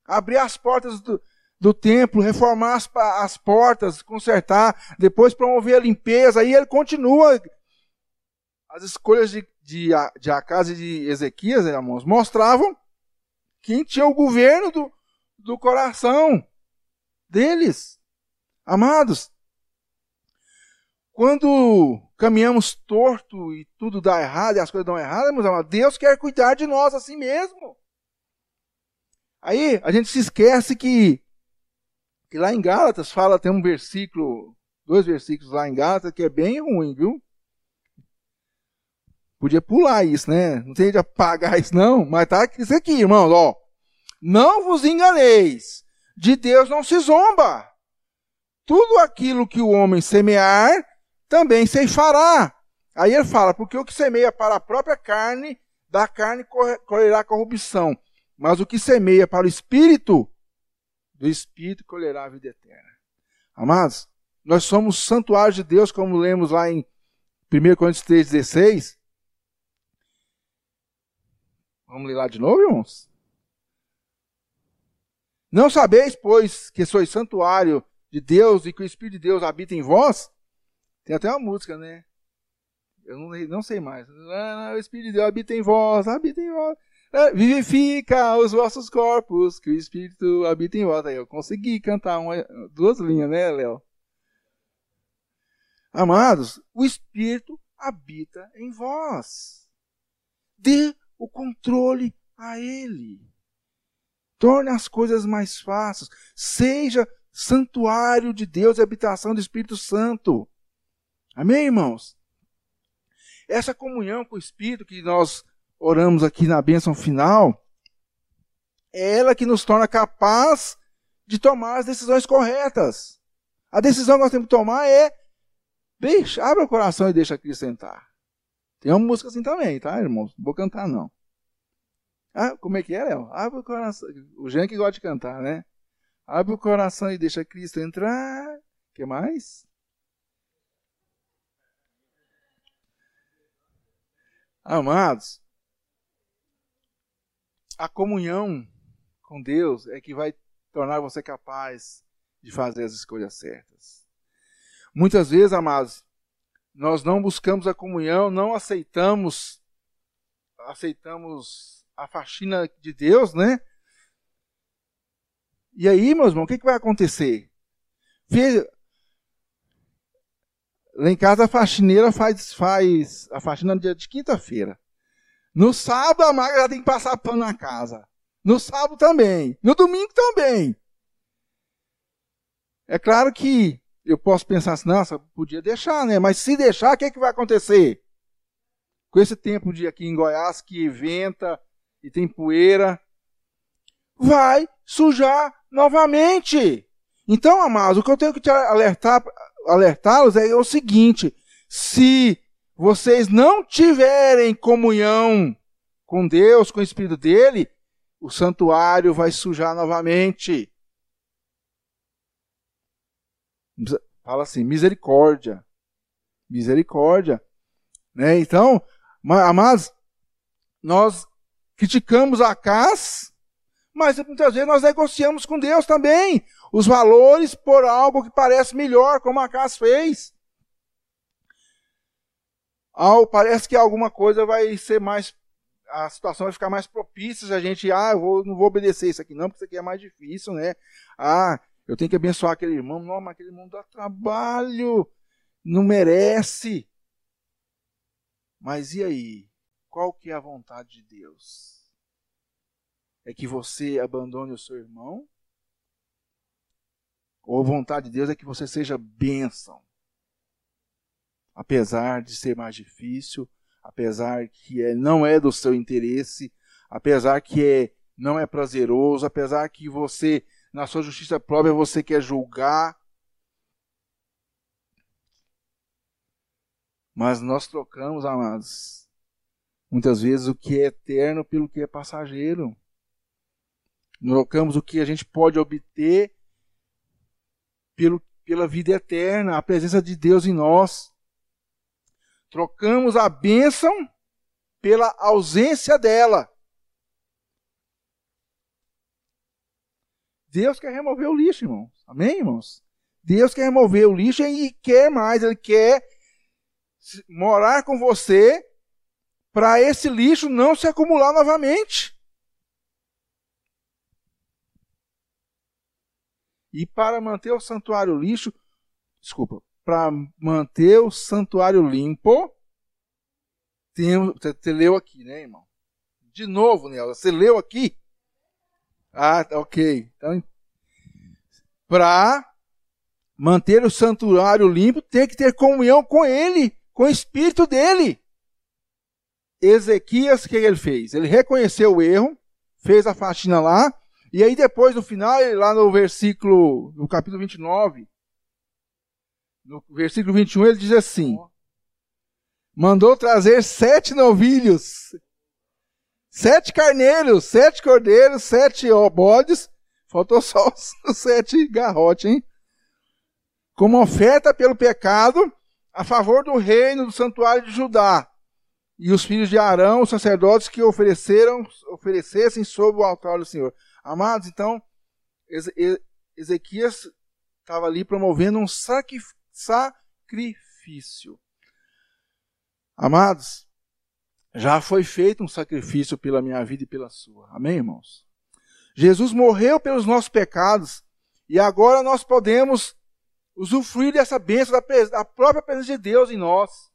Abrir 0.05 0.37
as 0.37 0.55
portas 0.55 1.01
do, 1.01 1.21
do 1.59 1.73
templo, 1.73 2.21
reformar 2.21 2.75
as, 2.75 2.89
as 2.95 3.37
portas, 3.37 4.01
consertar, 4.01 4.95
depois 4.97 5.33
promover 5.33 5.75
a 5.75 5.79
limpeza. 5.79 6.39
Aí 6.39 6.55
ele 6.55 6.65
continua. 6.65 7.41
As 8.69 8.83
escolhas 8.83 9.31
de, 9.31 9.45
de, 9.69 9.89
de 10.19 10.31
Acas 10.31 10.69
e 10.69 10.75
de 10.75 11.07
Ezequias, 11.07 11.65
irmãos, 11.65 12.03
mostravam 12.03 12.75
quem 13.61 13.83
tinha 13.83 14.05
o 14.05 14.13
governo 14.13 14.71
do, 14.71 14.91
do 15.37 15.59
coração 15.59 16.43
deles. 17.29 17.99
Amados, 18.65 19.31
quando 21.11 22.01
caminhamos 22.17 22.73
torto 22.73 23.53
e 23.53 23.67
tudo 23.77 24.01
dá 24.01 24.19
errado 24.21 24.57
e 24.57 24.59
as 24.59 24.71
coisas 24.71 24.85
dão 24.85 24.97
errado, 24.97 25.31
meus 25.33 25.45
amados, 25.45 25.69
Deus 25.69 25.97
quer 25.97 26.17
cuidar 26.17 26.55
de 26.55 26.65
nós 26.65 26.95
assim 26.95 27.15
mesmo. 27.15 27.77
Aí 29.41 29.79
a 29.83 29.91
gente 29.91 30.09
se 30.09 30.19
esquece 30.19 30.75
que, 30.75 31.23
que 32.31 32.39
lá 32.39 32.51
em 32.53 32.61
Gálatas 32.61 33.11
fala, 33.11 33.39
tem 33.39 33.51
um 33.51 33.61
versículo, 33.61 34.55
dois 34.83 35.05
versículos 35.05 35.53
lá 35.53 35.69
em 35.69 35.75
Gálatas 35.75 36.11
que 36.11 36.23
é 36.23 36.29
bem 36.29 36.59
ruim, 36.59 36.95
viu? 36.95 37.21
Podia 39.39 39.61
pular 39.61 40.03
isso, 40.03 40.29
né? 40.29 40.55
Não 40.65 40.73
tem 40.73 40.91
de 40.91 40.97
apagar 40.97 41.57
isso 41.57 41.73
não, 41.73 42.05
mas 42.05 42.27
tá 42.27 42.45
isso 42.57 42.75
aqui, 42.75 42.91
irmãos, 42.91 43.31
ó. 43.31 43.55
Não 44.21 44.65
vos 44.65 44.83
enganeis, 44.83 45.85
de 46.15 46.35
Deus 46.35 46.69
não 46.69 46.83
se 46.83 46.99
zomba. 46.99 47.65
Tudo 48.65 48.99
aquilo 48.99 49.47
que 49.47 49.61
o 49.61 49.69
homem 49.69 50.01
semear, 50.01 50.71
também 51.29 51.65
ceifará. 51.65 52.53
Aí 52.93 53.13
ele 53.13 53.23
fala, 53.23 53.53
porque 53.53 53.77
o 53.77 53.85
que 53.85 53.93
semeia 53.93 54.29
para 54.29 54.55
a 54.55 54.59
própria 54.59 54.97
carne, 54.97 55.57
da 55.89 56.05
carne 56.05 56.45
colherá 56.85 57.23
corrupção, 57.23 57.97
mas 58.37 58.59
o 58.59 58.65
que 58.65 58.77
semeia 58.77 59.25
para 59.25 59.45
o 59.45 59.49
espírito, 59.49 60.29
do 61.15 61.27
espírito 61.27 61.85
colherá 61.85 62.25
a 62.25 62.29
vida 62.29 62.49
eterna. 62.49 62.89
Amados, 63.55 64.07
nós 64.43 64.65
somos 64.65 65.03
santuários 65.03 65.55
de 65.55 65.63
Deus, 65.63 65.91
como 65.91 66.17
lemos 66.17 66.51
lá 66.51 66.69
em 66.69 66.85
1 67.51 67.75
Coríntios 67.75 68.05
3,16. 68.05 68.98
Vamos 71.89 72.07
ler 72.07 72.13
lá 72.13 72.27
de 72.27 72.39
novo, 72.39 72.61
irmãos? 72.61 73.09
Não 75.51 75.71
sabeis, 75.71 76.15
pois, 76.15 76.69
que 76.69 76.85
sois 76.85 77.09
santuário 77.09 77.83
de 78.11 78.21
Deus 78.21 78.67
e 78.67 78.71
que 78.71 78.83
o 78.83 78.85
Espírito 78.85 79.13
de 79.13 79.27
Deus 79.27 79.41
habita 79.41 79.73
em 79.73 79.81
vós? 79.81 80.31
Tem 81.03 81.15
até 81.15 81.27
uma 81.27 81.39
música, 81.39 81.75
né? 81.75 82.05
Eu 83.03 83.17
não, 83.17 83.29
não 83.47 83.63
sei 83.63 83.79
mais. 83.79 84.07
Ah, 84.07 84.73
o 84.75 84.77
Espírito 84.77 85.07
de 85.07 85.13
Deus 85.13 85.25
habita 85.25 85.55
em 85.55 85.63
vós, 85.63 86.07
habita 86.07 86.39
em 86.39 86.51
vós. 86.51 86.77
Ah, 87.11 87.31
vivifica 87.31 88.37
os 88.37 88.51
vossos 88.51 88.87
corpos, 88.87 89.59
que 89.59 89.71
o 89.71 89.75
Espírito 89.75 90.45
habita 90.45 90.77
em 90.77 90.85
vós. 90.85 91.03
Aí 91.07 91.15
eu 91.15 91.25
consegui 91.25 91.79
cantar 91.79 92.19
uma, 92.19 92.35
duas 92.71 92.99
linhas, 92.99 93.31
né, 93.31 93.49
Léo? 93.49 93.81
Amados, 95.91 96.61
o 96.71 96.85
Espírito 96.85 97.59
habita 97.75 98.47
em 98.55 98.69
vós. 98.69 99.67
Dê 100.55 100.93
o 101.19 101.27
controle 101.29 102.15
a 102.37 102.57
Ele. 102.57 103.21
Torne 104.39 104.69
as 104.69 104.87
coisas 104.87 105.25
mais 105.25 105.59
fáceis. 105.59 106.09
Seja 106.33 107.05
santuário 107.31 108.33
de 108.33 108.45
Deus 108.45 108.77
e 108.77 108.81
habitação 108.81 109.35
do 109.35 109.41
Espírito 109.41 109.75
Santo. 109.77 110.49
Amém, 111.35 111.65
irmãos? 111.65 112.17
Essa 113.47 113.73
comunhão 113.73 114.23
com 114.23 114.35
o 114.35 114.39
Espírito 114.39 114.85
que 114.85 115.01
nós 115.01 115.43
oramos 115.77 116.23
aqui 116.23 116.47
na 116.47 116.61
bênção 116.61 116.93
final, 116.93 117.65
é 118.93 119.17
ela 119.19 119.35
que 119.35 119.45
nos 119.45 119.63
torna 119.63 119.87
capaz 119.87 120.77
de 121.25 121.39
tomar 121.39 121.77
as 121.77 121.85
decisões 121.85 122.25
corretas. 122.25 123.19
A 123.71 123.79
decisão 123.79 124.17
que 124.17 124.23
nós 124.23 124.31
temos 124.31 124.47
que 124.47 124.55
tomar 124.55 124.87
é 124.87 125.11
deixa, 125.99 126.43
abre 126.43 126.63
o 126.63 126.67
coração 126.67 127.09
e 127.09 127.13
deixa 127.13 127.37
Cristo 127.37 127.61
sentar. 127.61 128.08
Tem 128.79 128.91
uma 128.91 128.99
música 128.99 129.29
assim 129.29 129.43
também, 129.43 129.79
tá, 129.79 129.99
irmãos? 129.99 130.33
Não 130.37 130.45
vou 130.45 130.53
cantar, 130.53 130.87
não. 130.87 131.11
Ah, 132.33 132.55
como 132.57 132.77
é 132.77 132.83
que 132.83 132.95
é, 132.95 133.03
Léo? 133.03 133.29
Abre 133.33 133.59
o 133.59 133.63
coração. 133.63 134.07
O 134.37 134.49
Jean 134.49 134.67
que 134.67 134.77
gosta 134.77 134.93
de 134.93 135.01
cantar, 135.01 135.41
né? 135.41 135.65
Abre 136.27 136.53
o 136.53 136.57
coração 136.57 137.11
e 137.11 137.17
deixa 137.17 137.43
Cristo 137.45 137.79
entrar. 137.79 138.59
Que 138.93 139.05
mais? 139.05 139.67
Amados, 144.63 145.41
a 147.77 147.89
comunhão 147.89 148.67
com 149.23 149.41
Deus 149.41 149.87
é 149.87 149.99
que 149.99 150.13
vai 150.13 150.33
tornar 150.71 150.99
você 150.99 151.23
capaz 151.23 152.03
de 152.43 152.51
fazer 152.51 152.83
as 152.83 152.93
escolhas 152.93 153.33
certas. 153.33 154.05
Muitas 154.93 155.29
vezes, 155.31 155.53
amados, 155.53 156.05
nós 156.79 157.03
não 157.03 157.21
buscamos 157.21 157.67
a 157.67 157.73
comunhão, 157.73 158.31
não 158.31 158.55
aceitamos 158.55 159.61
aceitamos 160.59 161.85
a 161.97 162.07
faxina 162.07 162.69
de 162.79 162.93
Deus, 162.93 163.33
né? 163.33 163.59
E 165.73 165.89
aí, 165.89 166.15
meus 166.15 166.29
irmãos, 166.29 166.45
o 166.45 166.47
que, 166.47 166.57
que 166.57 166.65
vai 166.65 166.75
acontecer? 166.75 167.51
Lá 170.95 171.09
em 171.09 171.17
casa 171.17 171.45
a 171.45 171.47
faxineira 171.49 172.13
faz, 172.13 172.53
faz 172.53 173.29
a 173.31 173.41
faxina 173.41 173.75
no 173.75 173.81
dia 173.81 173.93
de 173.93 174.07
quinta-feira. 174.07 174.79
No 175.53 175.73
sábado 175.73 176.23
a 176.23 176.31
magra 176.31 176.69
tem 176.69 176.79
que 176.79 176.85
passar 176.85 177.17
pano 177.17 177.39
na 177.39 177.53
casa. 177.53 178.07
No 178.41 178.57
sábado 178.57 178.95
também. 178.95 179.57
No 179.61 179.75
domingo 179.75 180.13
também. 180.13 180.73
É 182.87 182.97
claro 182.97 183.33
que 183.33 183.81
eu 184.09 184.17
posso 184.17 184.45
pensar 184.45 184.73
assim, 184.73 184.89
nossa, 184.89 185.19
podia 185.19 185.61
deixar, 185.61 186.05
né? 186.05 186.17
Mas 186.19 186.37
se 186.37 186.57
deixar, 186.57 186.95
o 186.95 186.97
que, 186.97 187.05
é 187.05 187.11
que 187.11 187.19
vai 187.19 187.29
acontecer? 187.29 188.01
Com 189.11 189.19
esse 189.19 189.35
tempo 189.35 189.71
de 189.71 189.87
aqui 189.87 190.05
em 190.05 190.15
Goiás 190.15 190.61
que 190.61 190.89
venta 190.89 191.59
e 192.03 192.09
tem 192.09 192.27
poeira, 192.27 192.99
vai 194.17 194.67
sujar 194.85 195.53
novamente. 195.71 196.85
Então, 197.27 197.61
amados, 197.61 197.97
o 197.97 198.03
que 198.03 198.11
eu 198.11 198.17
tenho 198.17 198.33
que 198.33 198.39
te 198.39 198.49
alertar 198.49 199.23
alertá-los 199.67 200.35
é 200.35 200.55
o 200.55 200.63
seguinte: 200.63 201.35
se 201.67 202.37
vocês 202.75 203.27
não 203.27 203.63
tiverem 203.63 204.55
comunhão 204.55 205.55
com 206.05 206.27
Deus, 206.27 206.71
com 206.71 206.79
o 206.79 206.83
Espírito 206.83 207.15
dele, 207.15 207.69
o 208.19 208.29
santuário 208.29 209.13
vai 209.13 209.31
sujar 209.31 209.75
novamente. 209.75 210.71
Fala 214.23 214.43
assim, 214.43 214.63
misericórdia. 214.63 215.63
Misericórdia. 216.49 217.41
Né? 218.13 218.39
Então, 218.39 218.81
amados, 219.23 219.91
nós 220.81 221.25
criticamos 221.75 222.41
a 222.41 222.55
casa, 222.55 223.31
mas 223.93 224.17
muitas 224.19 224.53
vezes 224.53 224.67
nós 224.67 224.83
negociamos 224.83 225.45
com 225.45 225.59
Deus 225.59 225.85
também 225.85 226.45
os 226.71 226.85
valores 226.85 227.55
por 227.55 227.83
algo 227.83 228.23
que 228.23 228.29
parece 228.29 228.75
melhor, 228.75 229.19
como 229.19 229.39
a 229.39 229.49
Cas 229.49 229.77
fez. 229.77 230.33
Ao, 232.93 233.25
parece 233.25 233.67
que 233.67 233.75
alguma 233.75 234.11
coisa 234.11 234.45
vai 234.45 234.77
ser 234.77 234.99
mais. 234.99 235.33
A 235.87 236.09
situação 236.09 236.45
vai 236.45 236.53
ficar 236.53 236.69
mais 236.69 236.85
propícia 236.85 237.47
se 237.47 237.53
a 237.53 237.59
gente, 237.59 237.91
ah, 237.91 238.11
eu 238.11 238.19
vou, 238.19 238.45
não 238.45 238.55
vou 238.55 238.67
obedecer 238.67 239.09
isso 239.09 239.21
aqui, 239.21 239.33
não, 239.33 239.49
porque 239.49 239.57
isso 239.57 239.65
aqui 239.65 239.77
é 239.77 239.81
mais 239.81 239.99
difícil, 239.99 240.53
né? 240.53 240.75
Ah, 241.17 241.59
eu 241.89 241.97
tenho 241.97 242.09
que 242.09 242.15
abençoar 242.15 242.53
aquele 242.53 242.73
irmão. 242.73 242.99
Não, 243.01 243.19
mas 243.19 243.33
aquele 243.33 243.49
irmão 243.49 243.67
dá 243.67 243.83
trabalho, 243.83 245.09
não 245.63 245.83
merece. 245.83 246.89
Mas 248.59 248.93
e 248.93 249.03
aí? 249.03 249.49
Qual 249.89 250.13
que 250.13 250.29
é 250.29 250.33
a 250.33 250.39
vontade 250.39 250.89
de 250.89 251.03
Deus? 251.03 251.89
É 253.25 253.33
que 253.33 253.47
você 253.47 253.99
abandone 253.99 254.53
o 254.53 254.57
seu 254.57 254.77
irmão? 254.77 255.27
ou 257.49 257.61
a 257.61 257.63
vontade 257.63 258.11
de 258.11 258.11
Deus 258.11 258.29
é 258.29 258.35
que 258.35 258.45
você 258.45 258.67
seja 258.67 258.95
bênção. 258.95 259.81
Apesar 261.55 262.21
de 262.21 262.35
ser 262.35 262.55
mais 262.55 262.75
difícil, 262.75 263.49
apesar 263.81 264.47
que 264.47 264.83
é, 264.83 264.93
não 264.93 265.25
é 265.25 265.39
do 265.39 265.51
seu 265.51 265.73
interesse, 265.73 266.53
apesar 266.91 267.41
que 267.41 267.65
é, 267.65 267.93
não 268.15 268.39
é 268.39 268.45
prazeroso, 268.45 269.25
apesar 269.25 269.67
que 269.67 269.89
você, 269.89 270.45
na 270.71 270.87
sua 270.87 271.01
justiça 271.01 271.39
própria, 271.39 271.73
você 271.73 272.03
quer 272.03 272.21
julgar. 272.21 272.99
Mas 277.13 277.41
nós 277.41 277.67
trocamos, 277.67 278.23
amados, 278.25 279.09
muitas 279.91 280.21
vezes 280.21 280.47
o 280.47 280.55
que 280.55 280.79
é 280.79 280.85
eterno 280.85 281.43
pelo 281.43 281.67
que 281.67 281.81
é 281.81 281.87
passageiro. 281.87 282.75
Trocamos 284.21 284.75
o 284.75 284.81
que 284.81 284.99
a 284.99 285.05
gente 285.05 285.25
pode 285.25 285.57
obter 285.57 286.35
pelo, 287.95 288.21
pela 288.45 288.67
vida 288.67 288.91
eterna, 288.91 289.57
a 289.57 289.61
presença 289.61 290.01
de 290.01 290.15
Deus 290.15 290.45
em 290.45 290.53
nós. 290.53 291.13
Trocamos 292.49 293.15
a 293.15 293.29
bênção 293.29 293.93
pela 294.81 295.13
ausência 295.19 295.97
dela. 295.97 296.51
Deus 300.51 300.79
quer 300.79 300.91
remover 300.91 301.29
o 301.29 301.35
lixo, 301.35 301.65
irmãos. 301.65 301.91
Amém, 302.07 302.39
irmãos? 302.39 302.83
Deus 303.23 303.53
quer 303.53 303.63
remover 303.63 304.07
o 304.07 304.15
lixo 304.15 304.43
e 304.43 304.73
quer 304.81 305.09
mais, 305.09 305.43
Ele 305.43 305.55
quer 305.55 306.01
morar 307.27 307.83
com 307.83 307.97
você 307.99 308.65
para 309.51 309.81
esse 309.81 310.09
lixo 310.09 310.49
não 310.49 310.75
se 310.75 310.87
acumular 310.87 311.33
novamente. 311.33 312.17
E 316.71 316.85
para 316.85 317.19
manter 317.19 317.51
o 317.51 317.59
santuário 317.59 318.15
lixo, 318.15 318.53
desculpa, 319.19 319.61
para 319.83 320.11
manter 320.37 320.99
o 320.99 321.09
santuário 321.09 321.87
limpo, 321.87 322.55
tem, 323.93 324.17
você, 324.33 324.53
você 324.53 324.71
leu 324.71 324.95
aqui, 324.95 325.23
né, 325.23 325.41
irmão? 325.41 325.67
De 326.31 326.45
novo, 326.45 326.89
Nelson, 326.89 327.13
você 327.13 327.31
leu 327.31 327.57
aqui? 327.57 327.97
Ah, 329.11 329.43
tá, 329.43 329.59
ok. 329.59 330.09
Então, 330.17 330.43
para 331.87 332.45
manter 333.37 333.83
o 333.83 333.89
santuário 333.89 334.67
limpo, 334.67 335.01
tem 335.01 335.27
que 335.27 335.35
ter 335.35 335.53
comunhão 335.53 336.03
com 336.03 336.25
ele, 336.25 336.77
com 336.93 337.03
o 337.03 337.09
espírito 337.09 337.65
dele. 337.65 338.19
Ezequias, 339.61 340.45
o 340.45 340.49
que 340.49 340.55
ele 340.55 340.75
fez? 340.75 341.13
Ele 341.13 341.27
reconheceu 341.27 341.95
o 341.95 342.01
erro, 342.01 342.37
fez 342.77 343.07
a 343.07 343.13
faxina 343.13 343.59
lá, 343.59 343.93
e 344.31 344.43
aí 344.43 344.55
depois, 344.55 344.95
no 344.95 345.01
final, 345.01 345.39
lá 345.55 345.73
no 345.73 345.91
versículo, 345.91 346.93
no 346.95 347.07
capítulo 347.07 347.39
29, 347.39 348.07
no 349.65 349.83
versículo 349.89 350.33
21, 350.33 350.65
ele 350.67 350.77
diz 350.77 350.91
assim, 350.91 351.37
mandou 352.75 353.17
trazer 353.17 353.63
sete 353.63 354.13
novilhos. 354.13 355.15
Sete 356.29 356.71
carneiros, 356.71 357.45
sete 357.45 357.81
cordeiros, 357.81 358.43
sete 358.43 358.87
bodes. 359.13 359.69
Faltou 360.07 360.41
só 360.41 360.69
os 360.69 360.91
sete 361.17 361.67
garrotes, 361.67 362.25
hein? 362.25 362.43
Como 363.75 364.01
oferta 364.01 364.53
pelo 364.53 364.75
pecado 364.75 365.51
a 365.93 366.03
favor 366.03 366.43
do 366.43 366.57
reino 366.57 367.05
do 367.05 367.11
santuário 367.11 367.65
de 367.65 367.71
Judá. 367.71 368.29
E 368.97 369.11
os 369.11 369.23
filhos 369.23 369.49
de 369.49 369.57
Arão, 369.57 370.01
os 370.01 370.09
sacerdotes 370.09 370.67
que 370.67 370.83
ofereceram, 370.83 371.65
oferecessem 371.91 372.65
sobre 372.65 373.01
o 373.01 373.05
altar 373.05 373.39
do 373.39 373.45
Senhor. 373.45 373.73
Amados, 374.03 374.47
então, 374.47 374.81
Ezequias 376.35 377.09
estava 377.61 377.85
ali 377.85 378.03
promovendo 378.03 378.59
um 378.59 378.67
sacrifício. 378.67 381.39
Amados, 382.97 383.68
já 384.53 384.81
foi 384.81 385.03
feito 385.03 385.43
um 385.43 385.47
sacrifício 385.47 386.17
pela 386.17 386.41
minha 386.41 386.63
vida 386.63 386.83
e 386.83 386.87
pela 386.87 387.09
sua. 387.09 387.49
Amém, 387.51 387.77
irmãos? 387.77 388.25
Jesus 388.95 389.31
morreu 389.31 389.79
pelos 389.79 390.05
nossos 390.05 390.29
pecados 390.29 391.03
e 391.47 391.59
agora 391.59 392.03
nós 392.03 392.23
podemos 392.23 392.95
usufruir 393.55 394.13
dessa 394.13 394.39
bênção 394.39 394.73
da, 394.73 395.05
da 395.09 395.25
própria 395.25 395.61
presença 395.61 395.91
de 395.93 395.97
Deus 395.97 396.31
em 396.31 396.37
nós. 396.37 396.91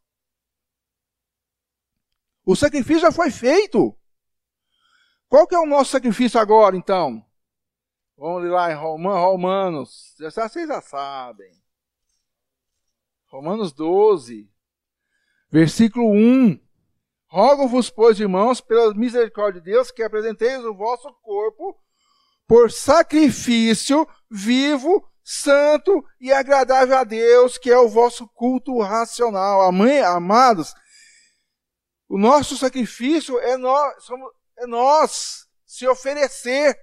O 2.44 2.54
sacrifício 2.54 3.02
já 3.02 3.12
foi 3.12 3.30
feito. 3.30 3.96
Qual 5.28 5.46
que 5.46 5.54
é 5.54 5.58
o 5.58 5.66
nosso 5.66 5.90
sacrifício 5.90 6.38
agora, 6.38 6.76
então? 6.76 7.24
Vamos 8.16 8.48
lá 8.50 8.70
em 8.70 8.76
Romanos. 8.76 10.14
Vocês 10.18 10.68
já 10.68 10.80
sabem. 10.80 11.50
Romanos 13.26 13.72
12, 13.72 14.48
versículo 15.50 16.12
1. 16.12 16.60
Rogo-vos, 17.34 17.90
pois, 17.90 18.20
irmãos, 18.20 18.60
pela 18.60 18.94
misericórdia 18.94 19.60
de 19.60 19.72
Deus, 19.72 19.90
que 19.90 20.04
apresenteis 20.04 20.64
o 20.64 20.72
vosso 20.72 21.12
corpo 21.14 21.76
por 22.46 22.70
sacrifício 22.70 24.06
vivo, 24.30 25.04
santo 25.24 26.04
e 26.20 26.32
agradável 26.32 26.96
a 26.96 27.02
Deus, 27.02 27.58
que 27.58 27.72
é 27.72 27.76
o 27.76 27.88
vosso 27.88 28.28
culto 28.28 28.80
racional. 28.80 29.62
Amém, 29.62 30.00
amados? 30.00 30.74
O 32.08 32.16
nosso 32.16 32.56
sacrifício 32.56 33.36
é 33.40 33.56
nós, 33.56 34.04
somos, 34.04 34.30
é 34.56 34.64
nós 34.68 35.48
se 35.66 35.88
oferecer, 35.88 36.78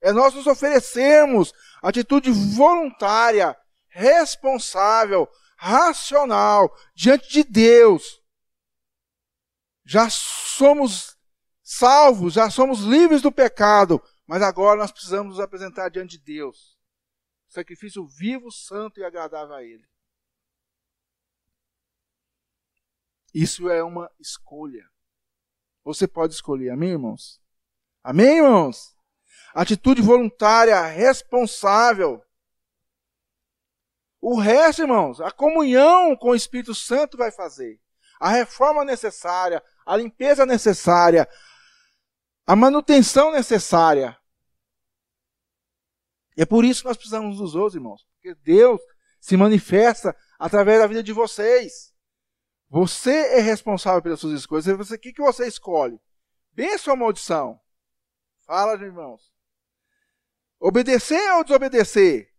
é 0.00 0.12
nós 0.12 0.32
nos 0.32 0.46
oferecermos 0.46 1.52
atitude 1.82 2.30
voluntária, 2.30 3.54
responsável, 3.90 5.28
racional 5.58 6.74
diante 6.94 7.28
de 7.28 7.44
Deus 7.44 8.17
já 9.88 10.10
somos 10.10 11.16
salvos, 11.62 12.34
já 12.34 12.50
somos 12.50 12.80
livres 12.80 13.22
do 13.22 13.32
pecado, 13.32 14.02
mas 14.26 14.42
agora 14.42 14.78
nós 14.78 14.92
precisamos 14.92 15.30
nos 15.30 15.40
apresentar 15.40 15.88
diante 15.88 16.18
de 16.18 16.24
Deus. 16.24 16.78
Sacrifício 17.48 18.06
vivo, 18.06 18.52
santo 18.52 19.00
e 19.00 19.04
agradável 19.04 19.54
a 19.54 19.64
Ele. 19.64 19.88
Isso 23.32 23.70
é 23.70 23.82
uma 23.82 24.10
escolha. 24.20 24.86
Você 25.82 26.06
pode 26.06 26.34
escolher, 26.34 26.68
amém, 26.68 26.90
irmãos? 26.90 27.40
Amém, 28.04 28.36
irmãos? 28.36 28.94
Atitude 29.54 30.02
voluntária, 30.02 30.82
responsável. 30.82 32.22
O 34.20 34.38
resto, 34.38 34.82
irmãos, 34.82 35.18
a 35.18 35.30
comunhão 35.30 36.14
com 36.14 36.28
o 36.28 36.34
Espírito 36.34 36.74
Santo 36.74 37.16
vai 37.16 37.32
fazer. 37.32 37.80
A 38.18 38.30
reforma 38.30 38.84
necessária, 38.84 39.62
a 39.86 39.96
limpeza 39.96 40.44
necessária, 40.44 41.28
a 42.46 42.56
manutenção 42.56 43.30
necessária. 43.32 44.18
E 46.36 46.42
é 46.42 46.46
por 46.46 46.64
isso 46.64 46.82
que 46.82 46.88
nós 46.88 46.96
precisamos 46.96 47.38
dos 47.38 47.54
outros, 47.54 47.74
irmãos. 47.74 48.06
Porque 48.14 48.34
Deus 48.36 48.80
se 49.20 49.36
manifesta 49.36 50.16
através 50.38 50.78
da 50.78 50.86
vida 50.86 51.02
de 51.02 51.12
vocês. 51.12 51.92
Você 52.68 53.10
é 53.10 53.40
responsável 53.40 54.02
pelas 54.02 54.20
suas 54.20 54.38
escolhas. 54.40 54.66
O 54.66 54.98
que, 54.98 55.12
que 55.12 55.22
você 55.22 55.46
escolhe? 55.46 56.00
Bênção 56.52 56.94
ou 56.94 56.98
maldição? 57.00 57.60
Fala, 58.46 58.74
irmãos. 58.74 59.32
Obedecer 60.60 61.32
ou 61.34 61.44
desobedecer? 61.44 62.32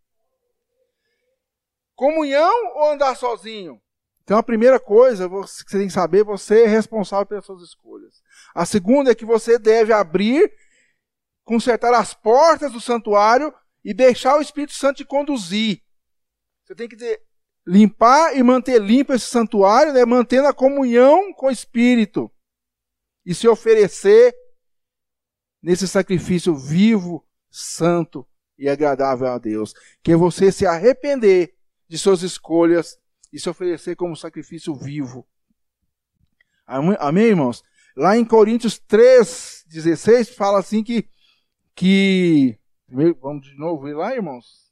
Comunhão 1.95 2.75
ou 2.75 2.91
andar 2.91 3.15
sozinho? 3.15 3.81
Então 4.29 4.37
a 4.37 4.43
primeira 4.43 4.79
coisa 4.79 5.27
que 5.27 5.35
você 5.35 5.79
tem 5.79 5.87
que 5.87 5.93
saber, 5.93 6.23
você 6.23 6.65
é 6.65 6.67
responsável 6.67 7.25
pelas 7.25 7.47
suas 7.47 7.63
escolhas. 7.63 8.21
A 8.53 8.63
segunda 8.63 9.09
é 9.09 9.15
que 9.15 9.25
você 9.25 9.57
deve 9.57 9.91
abrir, 9.91 10.53
consertar 11.43 11.95
as 11.95 12.13
portas 12.13 12.71
do 12.71 12.79
santuário 12.79 13.51
e 13.83 13.91
deixar 13.91 14.37
o 14.37 14.41
Espírito 14.41 14.73
Santo 14.73 14.97
te 14.97 15.05
conduzir. 15.05 15.81
Você 16.63 16.75
tem 16.75 16.87
que 16.87 16.95
ter, 16.95 17.23
limpar 17.65 18.37
e 18.37 18.43
manter 18.43 18.79
limpo 18.79 19.13
esse 19.13 19.25
santuário, 19.25 19.93
né, 19.93 20.05
mantendo 20.05 20.47
a 20.47 20.53
comunhão 20.53 21.33
com 21.33 21.47
o 21.47 21.51
Espírito. 21.51 22.31
E 23.25 23.33
se 23.33 23.47
oferecer 23.47 24.31
nesse 25.59 25.87
sacrifício 25.87 26.55
vivo, 26.55 27.27
santo 27.49 28.27
e 28.59 28.69
agradável 28.69 29.29
a 29.29 29.39
Deus. 29.39 29.73
Que 30.03 30.11
é 30.11 30.15
você 30.15 30.51
se 30.51 30.67
arrepender 30.67 31.55
de 31.87 31.97
suas 31.97 32.21
escolhas 32.21 32.95
e 33.31 33.39
se 33.39 33.49
oferecer 33.49 33.95
como 33.95 34.15
sacrifício 34.15 34.75
vivo. 34.75 35.27
Amém, 36.65 37.25
irmãos? 37.25 37.63
Lá 37.95 38.15
em 38.15 38.23
Coríntios 38.23 38.77
3, 38.79 39.65
16, 39.67 40.29
fala 40.35 40.59
assim 40.59 40.83
que. 40.83 41.09
que 41.75 42.59
vamos 43.19 43.47
de 43.47 43.55
novo 43.57 43.83
ver 43.83 43.95
lá, 43.95 44.13
irmãos? 44.13 44.71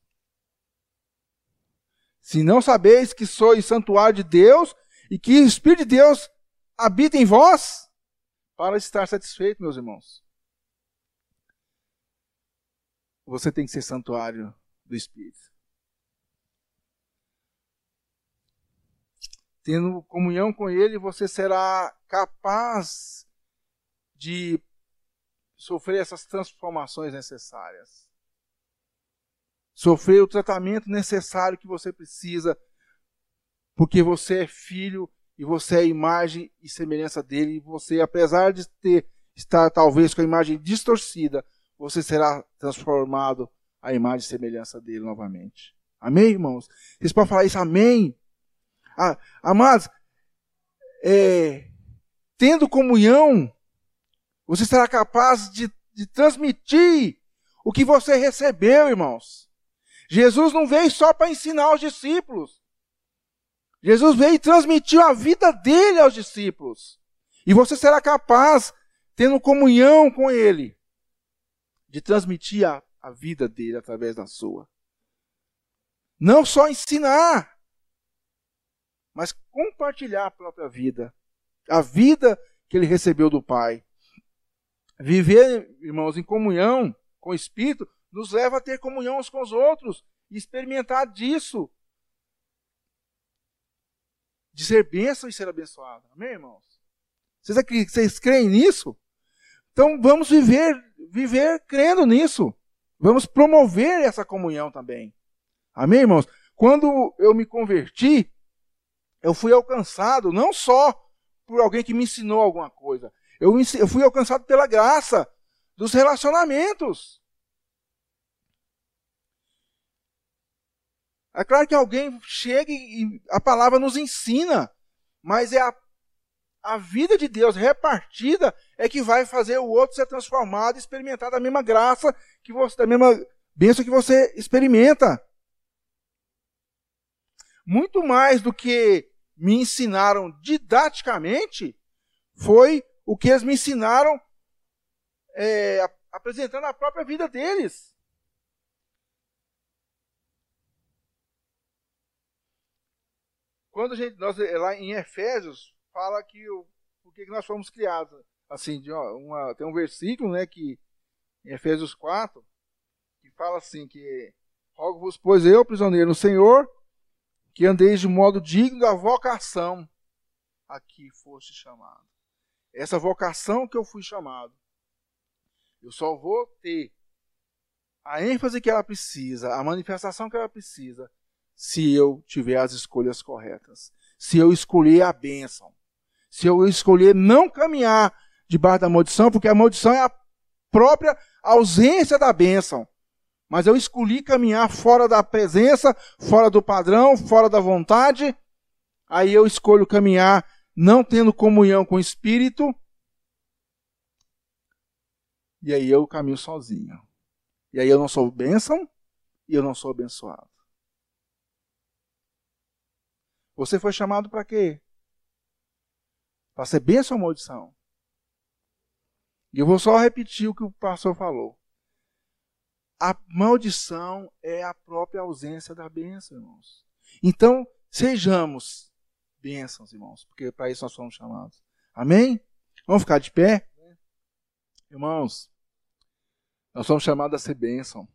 Se 2.22 2.44
não 2.44 2.62
sabeis 2.62 3.14
que 3.14 3.26
sois 3.26 3.66
santuário 3.66 4.18
de 4.18 4.24
Deus 4.24 4.76
e 5.10 5.18
que 5.18 5.42
o 5.42 5.48
Espírito 5.48 5.80
de 5.80 5.96
Deus 5.96 6.30
habita 6.78 7.18
em 7.18 7.26
vós, 7.26 7.88
para 8.58 8.76
estar 8.76 9.08
satisfeito, 9.08 9.62
meus 9.62 9.78
irmãos. 9.78 10.24
Você 13.26 13.52
tem 13.52 13.66
que 13.66 13.72
ser 13.72 13.84
santuário 13.84 14.54
do 14.84 14.96
Espírito. 14.96 15.47
Tendo 19.68 20.02
comunhão 20.04 20.54
com 20.54 20.70
Ele, 20.70 20.98
você 20.98 21.28
será 21.28 21.94
capaz 22.08 23.28
de 24.16 24.64
sofrer 25.58 26.00
essas 26.00 26.26
transformações 26.26 27.12
necessárias. 27.12 28.08
Sofrer 29.74 30.22
o 30.22 30.28
tratamento 30.28 30.90
necessário 30.90 31.58
que 31.58 31.68
você 31.68 31.92
precisa, 31.92 32.58
porque 33.76 34.02
você 34.02 34.44
é 34.44 34.48
filho 34.48 35.12
e 35.38 35.44
você 35.44 35.80
é 35.80 35.86
imagem 35.86 36.50
e 36.62 36.70
semelhança 36.70 37.22
dele, 37.22 37.58
e 37.58 37.60
você, 37.60 38.00
apesar 38.00 38.54
de 38.54 38.66
ter 38.80 39.06
estar 39.36 39.70
talvez 39.70 40.14
com 40.14 40.22
a 40.22 40.24
imagem 40.24 40.58
distorcida, 40.58 41.46
você 41.78 42.02
será 42.02 42.42
transformado 42.58 43.50
à 43.82 43.94
imagem 43.94 44.26
e 44.26 44.30
semelhança 44.30 44.80
dele 44.80 45.02
novamente. 45.02 45.76
Amém, 46.00 46.30
irmãos? 46.30 46.70
Vocês 46.98 47.12
podem 47.12 47.28
falar 47.28 47.44
isso, 47.44 47.60
amém? 47.60 48.18
Amados, 49.44 49.88
é, 51.04 51.70
tendo 52.38 52.68
comunhão, 52.68 53.54
você 54.46 54.66
será 54.66 54.88
capaz 54.88 55.50
de, 55.52 55.72
de 55.94 56.08
transmitir 56.08 57.20
o 57.64 57.72
que 57.72 57.86
você 57.86 58.16
recebeu, 58.16 58.90
irmãos. 58.90 59.50
Jesus 60.10 60.54
não 60.54 60.66
veio 60.66 60.90
só 60.90 61.14
para 61.14 61.30
ensinar 61.30 61.74
os 61.74 61.82
discípulos. 61.82 62.62
Jesus 63.84 64.16
veio 64.16 64.36
e 64.36 64.40
transmitiu 64.40 65.02
a 65.02 65.14
vida 65.14 65.52
dele 65.52 66.00
aos 66.00 66.14
discípulos. 66.14 67.00
E 67.46 67.54
você 67.54 67.76
será 67.76 68.02
capaz, 68.02 68.74
tendo 69.16 69.40
comunhão 69.40 70.10
com 70.10 70.32
ele, 70.32 70.78
de 71.88 72.02
transmitir 72.02 72.68
a, 72.68 72.82
a 73.02 73.12
vida 73.12 73.48
dele 73.48 73.78
através 73.78 74.16
da 74.16 74.26
sua. 74.26 74.68
Não 76.20 76.46
só 76.46 76.68
ensinar, 76.68 77.57
mas 79.18 79.32
compartilhar 79.50 80.28
a 80.28 80.32
própria 80.32 80.70
vida, 80.70 81.12
a 81.68 81.82
vida 81.82 82.40
que 82.70 82.78
ele 82.78 82.86
recebeu 82.86 83.32
do 83.32 83.42
Pai. 83.42 83.84
Viver, 85.00 85.76
irmãos, 85.82 86.18
em 86.18 86.24
comunhão 86.24 86.96
com 87.20 87.32
o 87.32 87.34
Espírito 87.34 87.90
nos 88.12 88.32
leva 88.32 88.58
a 88.58 88.62
ter 88.62 88.78
comunhão 88.78 89.18
uns 89.18 89.28
com 89.28 89.42
os 89.42 89.52
outros 89.52 90.06
e 90.30 90.38
experimentar 90.38 91.12
disso. 91.12 91.68
De 94.54 94.64
ser 94.64 94.88
bênção 94.88 95.28
e 95.28 95.34
ser 95.34 95.48
abençoado. 95.48 96.06
Amém, 96.12 96.34
irmãos? 96.34 96.80
Vocês, 97.42 97.58
aqui, 97.58 97.90
vocês 97.90 98.20
creem 98.20 98.48
nisso? 98.48 98.96
Então 99.72 100.00
vamos 100.00 100.30
viver, 100.30 100.76
viver 101.10 101.60
crendo 101.66 102.06
nisso. 102.06 102.54
Vamos 103.00 103.26
promover 103.26 104.04
essa 104.04 104.24
comunhão 104.24 104.72
também. 104.72 105.12
Amém, 105.74 106.02
irmãos? 106.02 106.28
Quando 106.56 107.16
eu 107.18 107.34
me 107.34 107.48
converti, 107.48 108.32
eu 109.22 109.34
fui 109.34 109.52
alcançado 109.52 110.32
não 110.32 110.54
só 110.54 110.94
por 111.46 111.62
alguém 111.62 111.84
que 111.84 111.94
me 111.94 112.04
ensinou 112.04 112.42
alguma 112.42 112.70
coisa. 112.70 113.12
Eu, 113.40 113.54
fui 113.88 114.04
alcançado 114.04 114.44
pela 114.46 114.68
graça 114.68 115.28
dos 115.76 115.94
relacionamentos. 115.94 117.22
É 121.34 121.44
claro 121.44 121.68
que 121.68 121.76
alguém 121.76 122.20
chega 122.24 122.72
e 122.72 123.22
a 123.30 123.40
palavra 123.40 123.78
nos 123.78 123.96
ensina, 123.96 124.72
mas 125.22 125.54
é 125.54 125.62
a, 125.62 125.74
a 126.64 126.78
vida 126.78 127.16
de 127.16 127.28
Deus 127.28 127.56
repartida 127.56 128.54
é 128.76 128.90
que 128.90 129.04
vai 129.04 129.24
fazer 129.24 129.60
o 129.60 129.68
outro 129.68 129.96
ser 129.96 130.08
transformado 130.08 130.76
e 130.76 130.80
experimentar 130.80 131.30
da 131.30 131.40
mesma 131.40 131.62
graça 131.62 132.14
que 132.44 132.52
você, 132.52 132.76
da 132.76 132.88
mesma 132.88 133.24
bênção 133.56 133.86
que 133.86 133.92
você 133.92 134.34
experimenta. 134.36 135.24
Muito 137.70 138.02
mais 138.02 138.42
do 138.42 138.54
que 138.54 139.12
me 139.36 139.56
ensinaram 139.56 140.32
didaticamente, 140.40 141.78
foi 142.34 142.82
o 143.06 143.18
que 143.18 143.28
eles 143.28 143.44
me 143.44 143.56
ensinaram 143.56 144.18
é, 145.36 145.82
apresentando 146.10 146.64
a 146.64 146.74
própria 146.74 147.04
vida 147.04 147.28
deles. 147.28 147.94
Quando 153.70 153.92
a 153.92 153.96
gente, 153.98 154.18
nós, 154.18 154.38
lá 154.38 154.74
em 154.74 154.94
Efésios, 154.94 155.76
fala 155.92 156.24
que 156.24 156.50
o, 156.50 156.66
por 157.04 157.14
que 157.14 157.26
nós 157.26 157.46
fomos 157.46 157.70
criados. 157.70 158.26
Assim, 158.50 158.82
uma, 158.90 159.54
tem 159.56 159.68
um 159.68 159.74
versículo, 159.74 160.32
né, 160.32 160.48
que 160.48 160.80
em 161.44 161.54
Efésios 161.54 161.94
4, 161.94 162.42
que 163.20 163.30
fala 163.32 163.58
assim, 163.58 163.90
que 163.90 164.34
rogo-vos, 164.74 165.18
pois 165.18 165.46
eu, 165.46 165.66
prisioneiro 165.66 166.08
no 166.08 166.16
Senhor, 166.16 166.66
que 167.58 167.66
andeis 167.66 168.00
de 168.00 168.08
modo 168.08 168.40
digno 168.40 168.82
da 168.82 168.94
vocação 168.94 169.90
a 170.70 170.80
que 170.80 171.10
foste 171.10 171.56
chamado. 171.56 172.06
Essa 172.72 173.00
vocação 173.00 173.68
que 173.68 173.76
eu 173.76 173.84
fui 173.84 174.04
chamado, 174.04 174.54
eu 175.82 175.92
só 175.92 176.16
vou 176.16 176.46
ter 176.62 176.94
a 178.06 178.22
ênfase 178.24 178.62
que 178.62 178.70
ela 178.70 178.84
precisa, 178.84 179.56
a 179.56 179.64
manifestação 179.64 180.30
que 180.30 180.38
ela 180.38 180.48
precisa, 180.48 181.10
se 181.56 181.96
eu 181.96 182.24
tiver 182.28 182.58
as 182.58 182.74
escolhas 182.74 183.24
corretas. 183.24 183.92
Se 184.20 184.38
eu 184.38 184.54
escolher 184.54 185.02
a 185.02 185.12
bênção. 185.12 185.74
Se 186.30 186.46
eu 186.46 186.64
escolher 186.68 187.16
não 187.16 187.50
caminhar 187.50 188.16
debaixo 188.48 188.82
da 188.82 188.90
maldição, 188.90 189.32
porque 189.32 189.48
a 189.48 189.56
maldição 189.56 189.94
é 189.94 190.04
a 190.04 190.16
própria 190.70 191.18
ausência 191.42 192.20
da 192.20 192.32
bênção. 192.32 192.88
Mas 193.50 193.66
eu 193.66 193.76
escolhi 193.76 194.22
caminhar 194.22 194.70
fora 194.70 195.08
da 195.08 195.24
presença, 195.24 195.96
fora 196.20 196.50
do 196.50 196.62
padrão, 196.62 197.16
fora 197.16 197.50
da 197.50 197.60
vontade. 197.60 198.36
Aí 199.10 199.34
eu 199.34 199.48
escolho 199.48 199.88
caminhar 199.88 200.46
não 200.76 201.04
tendo 201.04 201.34
comunhão 201.34 201.86
com 201.86 201.96
o 201.96 202.00
Espírito. 202.00 202.74
E 205.62 205.74
aí 205.74 205.90
eu 205.90 206.06
caminho 206.06 206.38
sozinho. 206.38 207.02
E 207.74 207.80
aí 207.80 207.88
eu 207.88 207.98
não 207.98 208.08
sou 208.08 208.30
bênção 208.30 208.88
e 209.48 209.56
eu 209.56 209.64
não 209.64 209.74
sou 209.74 209.92
abençoado. 209.92 210.50
Você 213.56 213.80
foi 213.80 213.92
chamado 213.92 214.30
para 214.30 214.46
quê? 214.46 214.80
Para 216.54 216.66
ser 216.66 216.80
bênção 216.80 217.18
ou 217.18 217.24
maldição? 217.24 217.76
E 219.52 219.60
eu 219.60 219.66
vou 219.66 219.80
só 219.80 219.98
repetir 219.98 220.48
o 220.48 220.54
que 220.54 220.64
o 220.64 220.72
pastor 220.72 221.16
falou. 221.16 221.57
A 223.00 223.16
maldição 223.28 224.32
é 224.42 224.64
a 224.64 224.74
própria 224.74 225.22
ausência 225.22 225.76
da 225.76 225.88
bênção, 225.88 226.38
irmãos. 226.38 226.86
Então, 227.22 227.68
sejamos 227.92 228.92
bênçãos, 229.40 229.94
irmãos, 229.94 230.26
porque 230.26 230.52
para 230.52 230.70
isso 230.72 230.84
nós 230.84 230.94
somos 230.94 231.14
chamados. 231.14 231.64
Amém? 231.94 232.40
Vamos 232.88 233.04
ficar 233.04 233.20
de 233.20 233.32
pé? 233.32 233.70
Irmãos, 234.90 235.52
nós 236.74 236.88
somos 236.88 237.04
chamados 237.04 237.42
a 237.42 237.44
ser 237.44 237.54
bênção. 237.54 238.08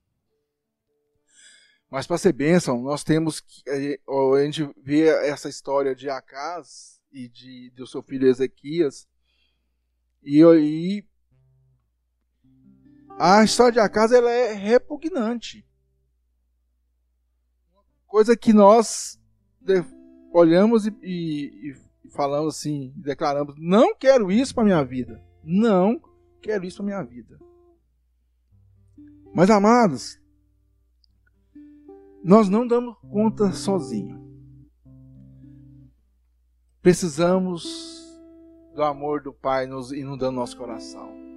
Mas 1.90 2.06
para 2.06 2.16
ser 2.16 2.32
bênção, 2.32 2.80
nós 2.80 3.04
temos 3.04 3.38
que. 3.40 3.62
A 3.68 4.44
gente 4.44 4.72
vê 4.78 5.08
essa 5.26 5.48
história 5.48 5.94
de 5.94 6.08
Acas 6.08 6.98
e 7.10 7.28
de, 7.28 7.70
do 7.70 7.86
seu 7.86 8.02
filho 8.02 8.26
Ezequias. 8.26 9.06
E 10.22 10.42
aí. 10.42 11.06
A 13.24 13.44
história 13.44 13.74
de 13.74 13.78
Acas 13.78 14.10
ela 14.10 14.32
é 14.32 14.52
repugnante. 14.52 15.64
Coisa 18.04 18.36
que 18.36 18.52
nós 18.52 19.16
olhamos 20.32 20.88
e, 20.88 20.90
e, 21.00 21.70
e 22.04 22.10
falamos 22.10 22.56
assim, 22.56 22.92
declaramos: 22.96 23.54
não 23.56 23.94
quero 23.94 24.32
isso 24.32 24.52
para 24.52 24.64
minha 24.64 24.84
vida. 24.84 25.22
Não 25.44 26.02
quero 26.40 26.64
isso 26.64 26.78
para 26.78 26.86
minha 26.86 27.02
vida. 27.04 27.38
Mas 29.32 29.50
amados, 29.50 30.20
nós 32.24 32.48
não 32.48 32.66
damos 32.66 32.98
conta 33.08 33.52
sozinho. 33.52 34.20
Precisamos 36.82 38.02
do 38.74 38.82
amor 38.82 39.22
do 39.22 39.32
Pai 39.32 39.64
nos 39.64 39.92
inundando 39.92 40.32
nosso 40.32 40.56
coração. 40.56 41.31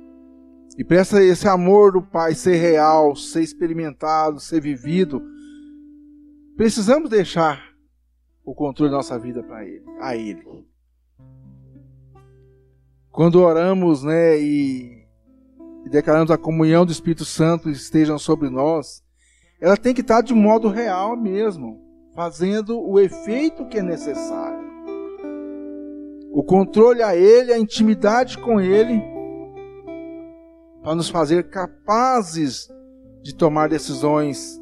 E 0.77 0.83
para 0.83 0.97
esse 0.97 1.47
amor 1.47 1.93
do 1.93 2.01
Pai 2.01 2.35
ser 2.35 2.57
real, 2.57 3.15
ser 3.15 3.41
experimentado, 3.41 4.39
ser 4.39 4.59
vivido, 4.59 5.21
precisamos 6.57 7.09
deixar 7.09 7.73
o 8.43 8.53
controle 8.53 8.91
da 8.91 8.97
nossa 8.97 9.17
vida 9.17 9.41
para 9.41 9.65
Ele, 9.65 9.85
a 10.01 10.15
Ele. 10.15 10.43
Quando 13.09 13.41
oramos, 13.41 14.03
né, 14.03 14.37
e, 14.37 15.05
e 15.85 15.89
declaramos 15.89 16.29
a 16.29 16.37
comunhão 16.37 16.85
do 16.85 16.91
Espírito 16.91 17.23
Santo 17.23 17.69
estejam 17.69 18.19
sobre 18.19 18.49
nós, 18.49 19.01
ela 19.61 19.77
tem 19.77 19.93
que 19.93 20.01
estar 20.01 20.21
de 20.21 20.33
modo 20.33 20.67
real 20.67 21.15
mesmo, 21.15 21.81
fazendo 22.13 22.77
o 22.77 22.99
efeito 22.99 23.65
que 23.67 23.79
é 23.79 23.81
necessário. 23.81 24.65
O 26.33 26.43
controle 26.43 27.01
a 27.01 27.15
Ele, 27.15 27.53
a 27.53 27.57
intimidade 27.57 28.37
com 28.37 28.59
Ele, 28.59 29.01
para 30.85 30.93
nos 30.93 31.09
fazer 31.09 31.49
capazes 31.49 32.69
de 33.23 33.33
tomar 33.33 33.67
decisões 33.67 34.61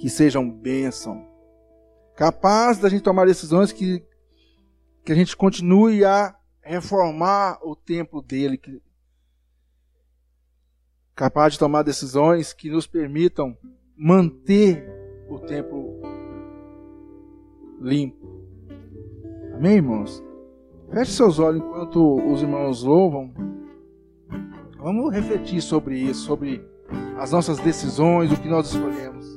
que 0.00 0.10
sejam 0.10 0.50
bênção. 0.50 1.24
Capaz 2.16 2.78
da 2.78 2.88
gente 2.88 3.04
tomar 3.04 3.24
decisões 3.24 3.70
que, 3.70 4.04
que 5.04 5.12
a 5.12 5.14
gente 5.14 5.36
continue 5.36 6.04
a 6.04 6.36
reformar 6.60 7.60
o 7.62 7.76
templo 7.76 8.20
dele, 8.20 8.58
que, 8.58 8.82
capaz 11.14 11.52
de 11.52 11.60
tomar 11.60 11.84
decisões 11.84 12.52
que 12.52 12.68
nos 12.68 12.88
permitam 12.88 13.56
manter 13.96 14.84
o 15.30 15.38
templo 15.38 16.02
limpo. 17.80 18.26
Amém, 19.54 19.76
irmãos? 19.76 20.20
Feche 20.90 21.12
seus 21.12 21.38
olhos 21.38 21.62
enquanto 21.62 22.16
os 22.28 22.42
irmãos 22.42 22.82
louvam. 22.82 23.32
Vamos 24.78 25.12
refletir 25.12 25.60
sobre 25.60 25.98
isso, 25.98 26.26
sobre 26.26 26.64
as 27.18 27.32
nossas 27.32 27.58
decisões, 27.58 28.30
o 28.30 28.40
que 28.40 28.48
nós 28.48 28.68
escolhemos. 28.72 29.35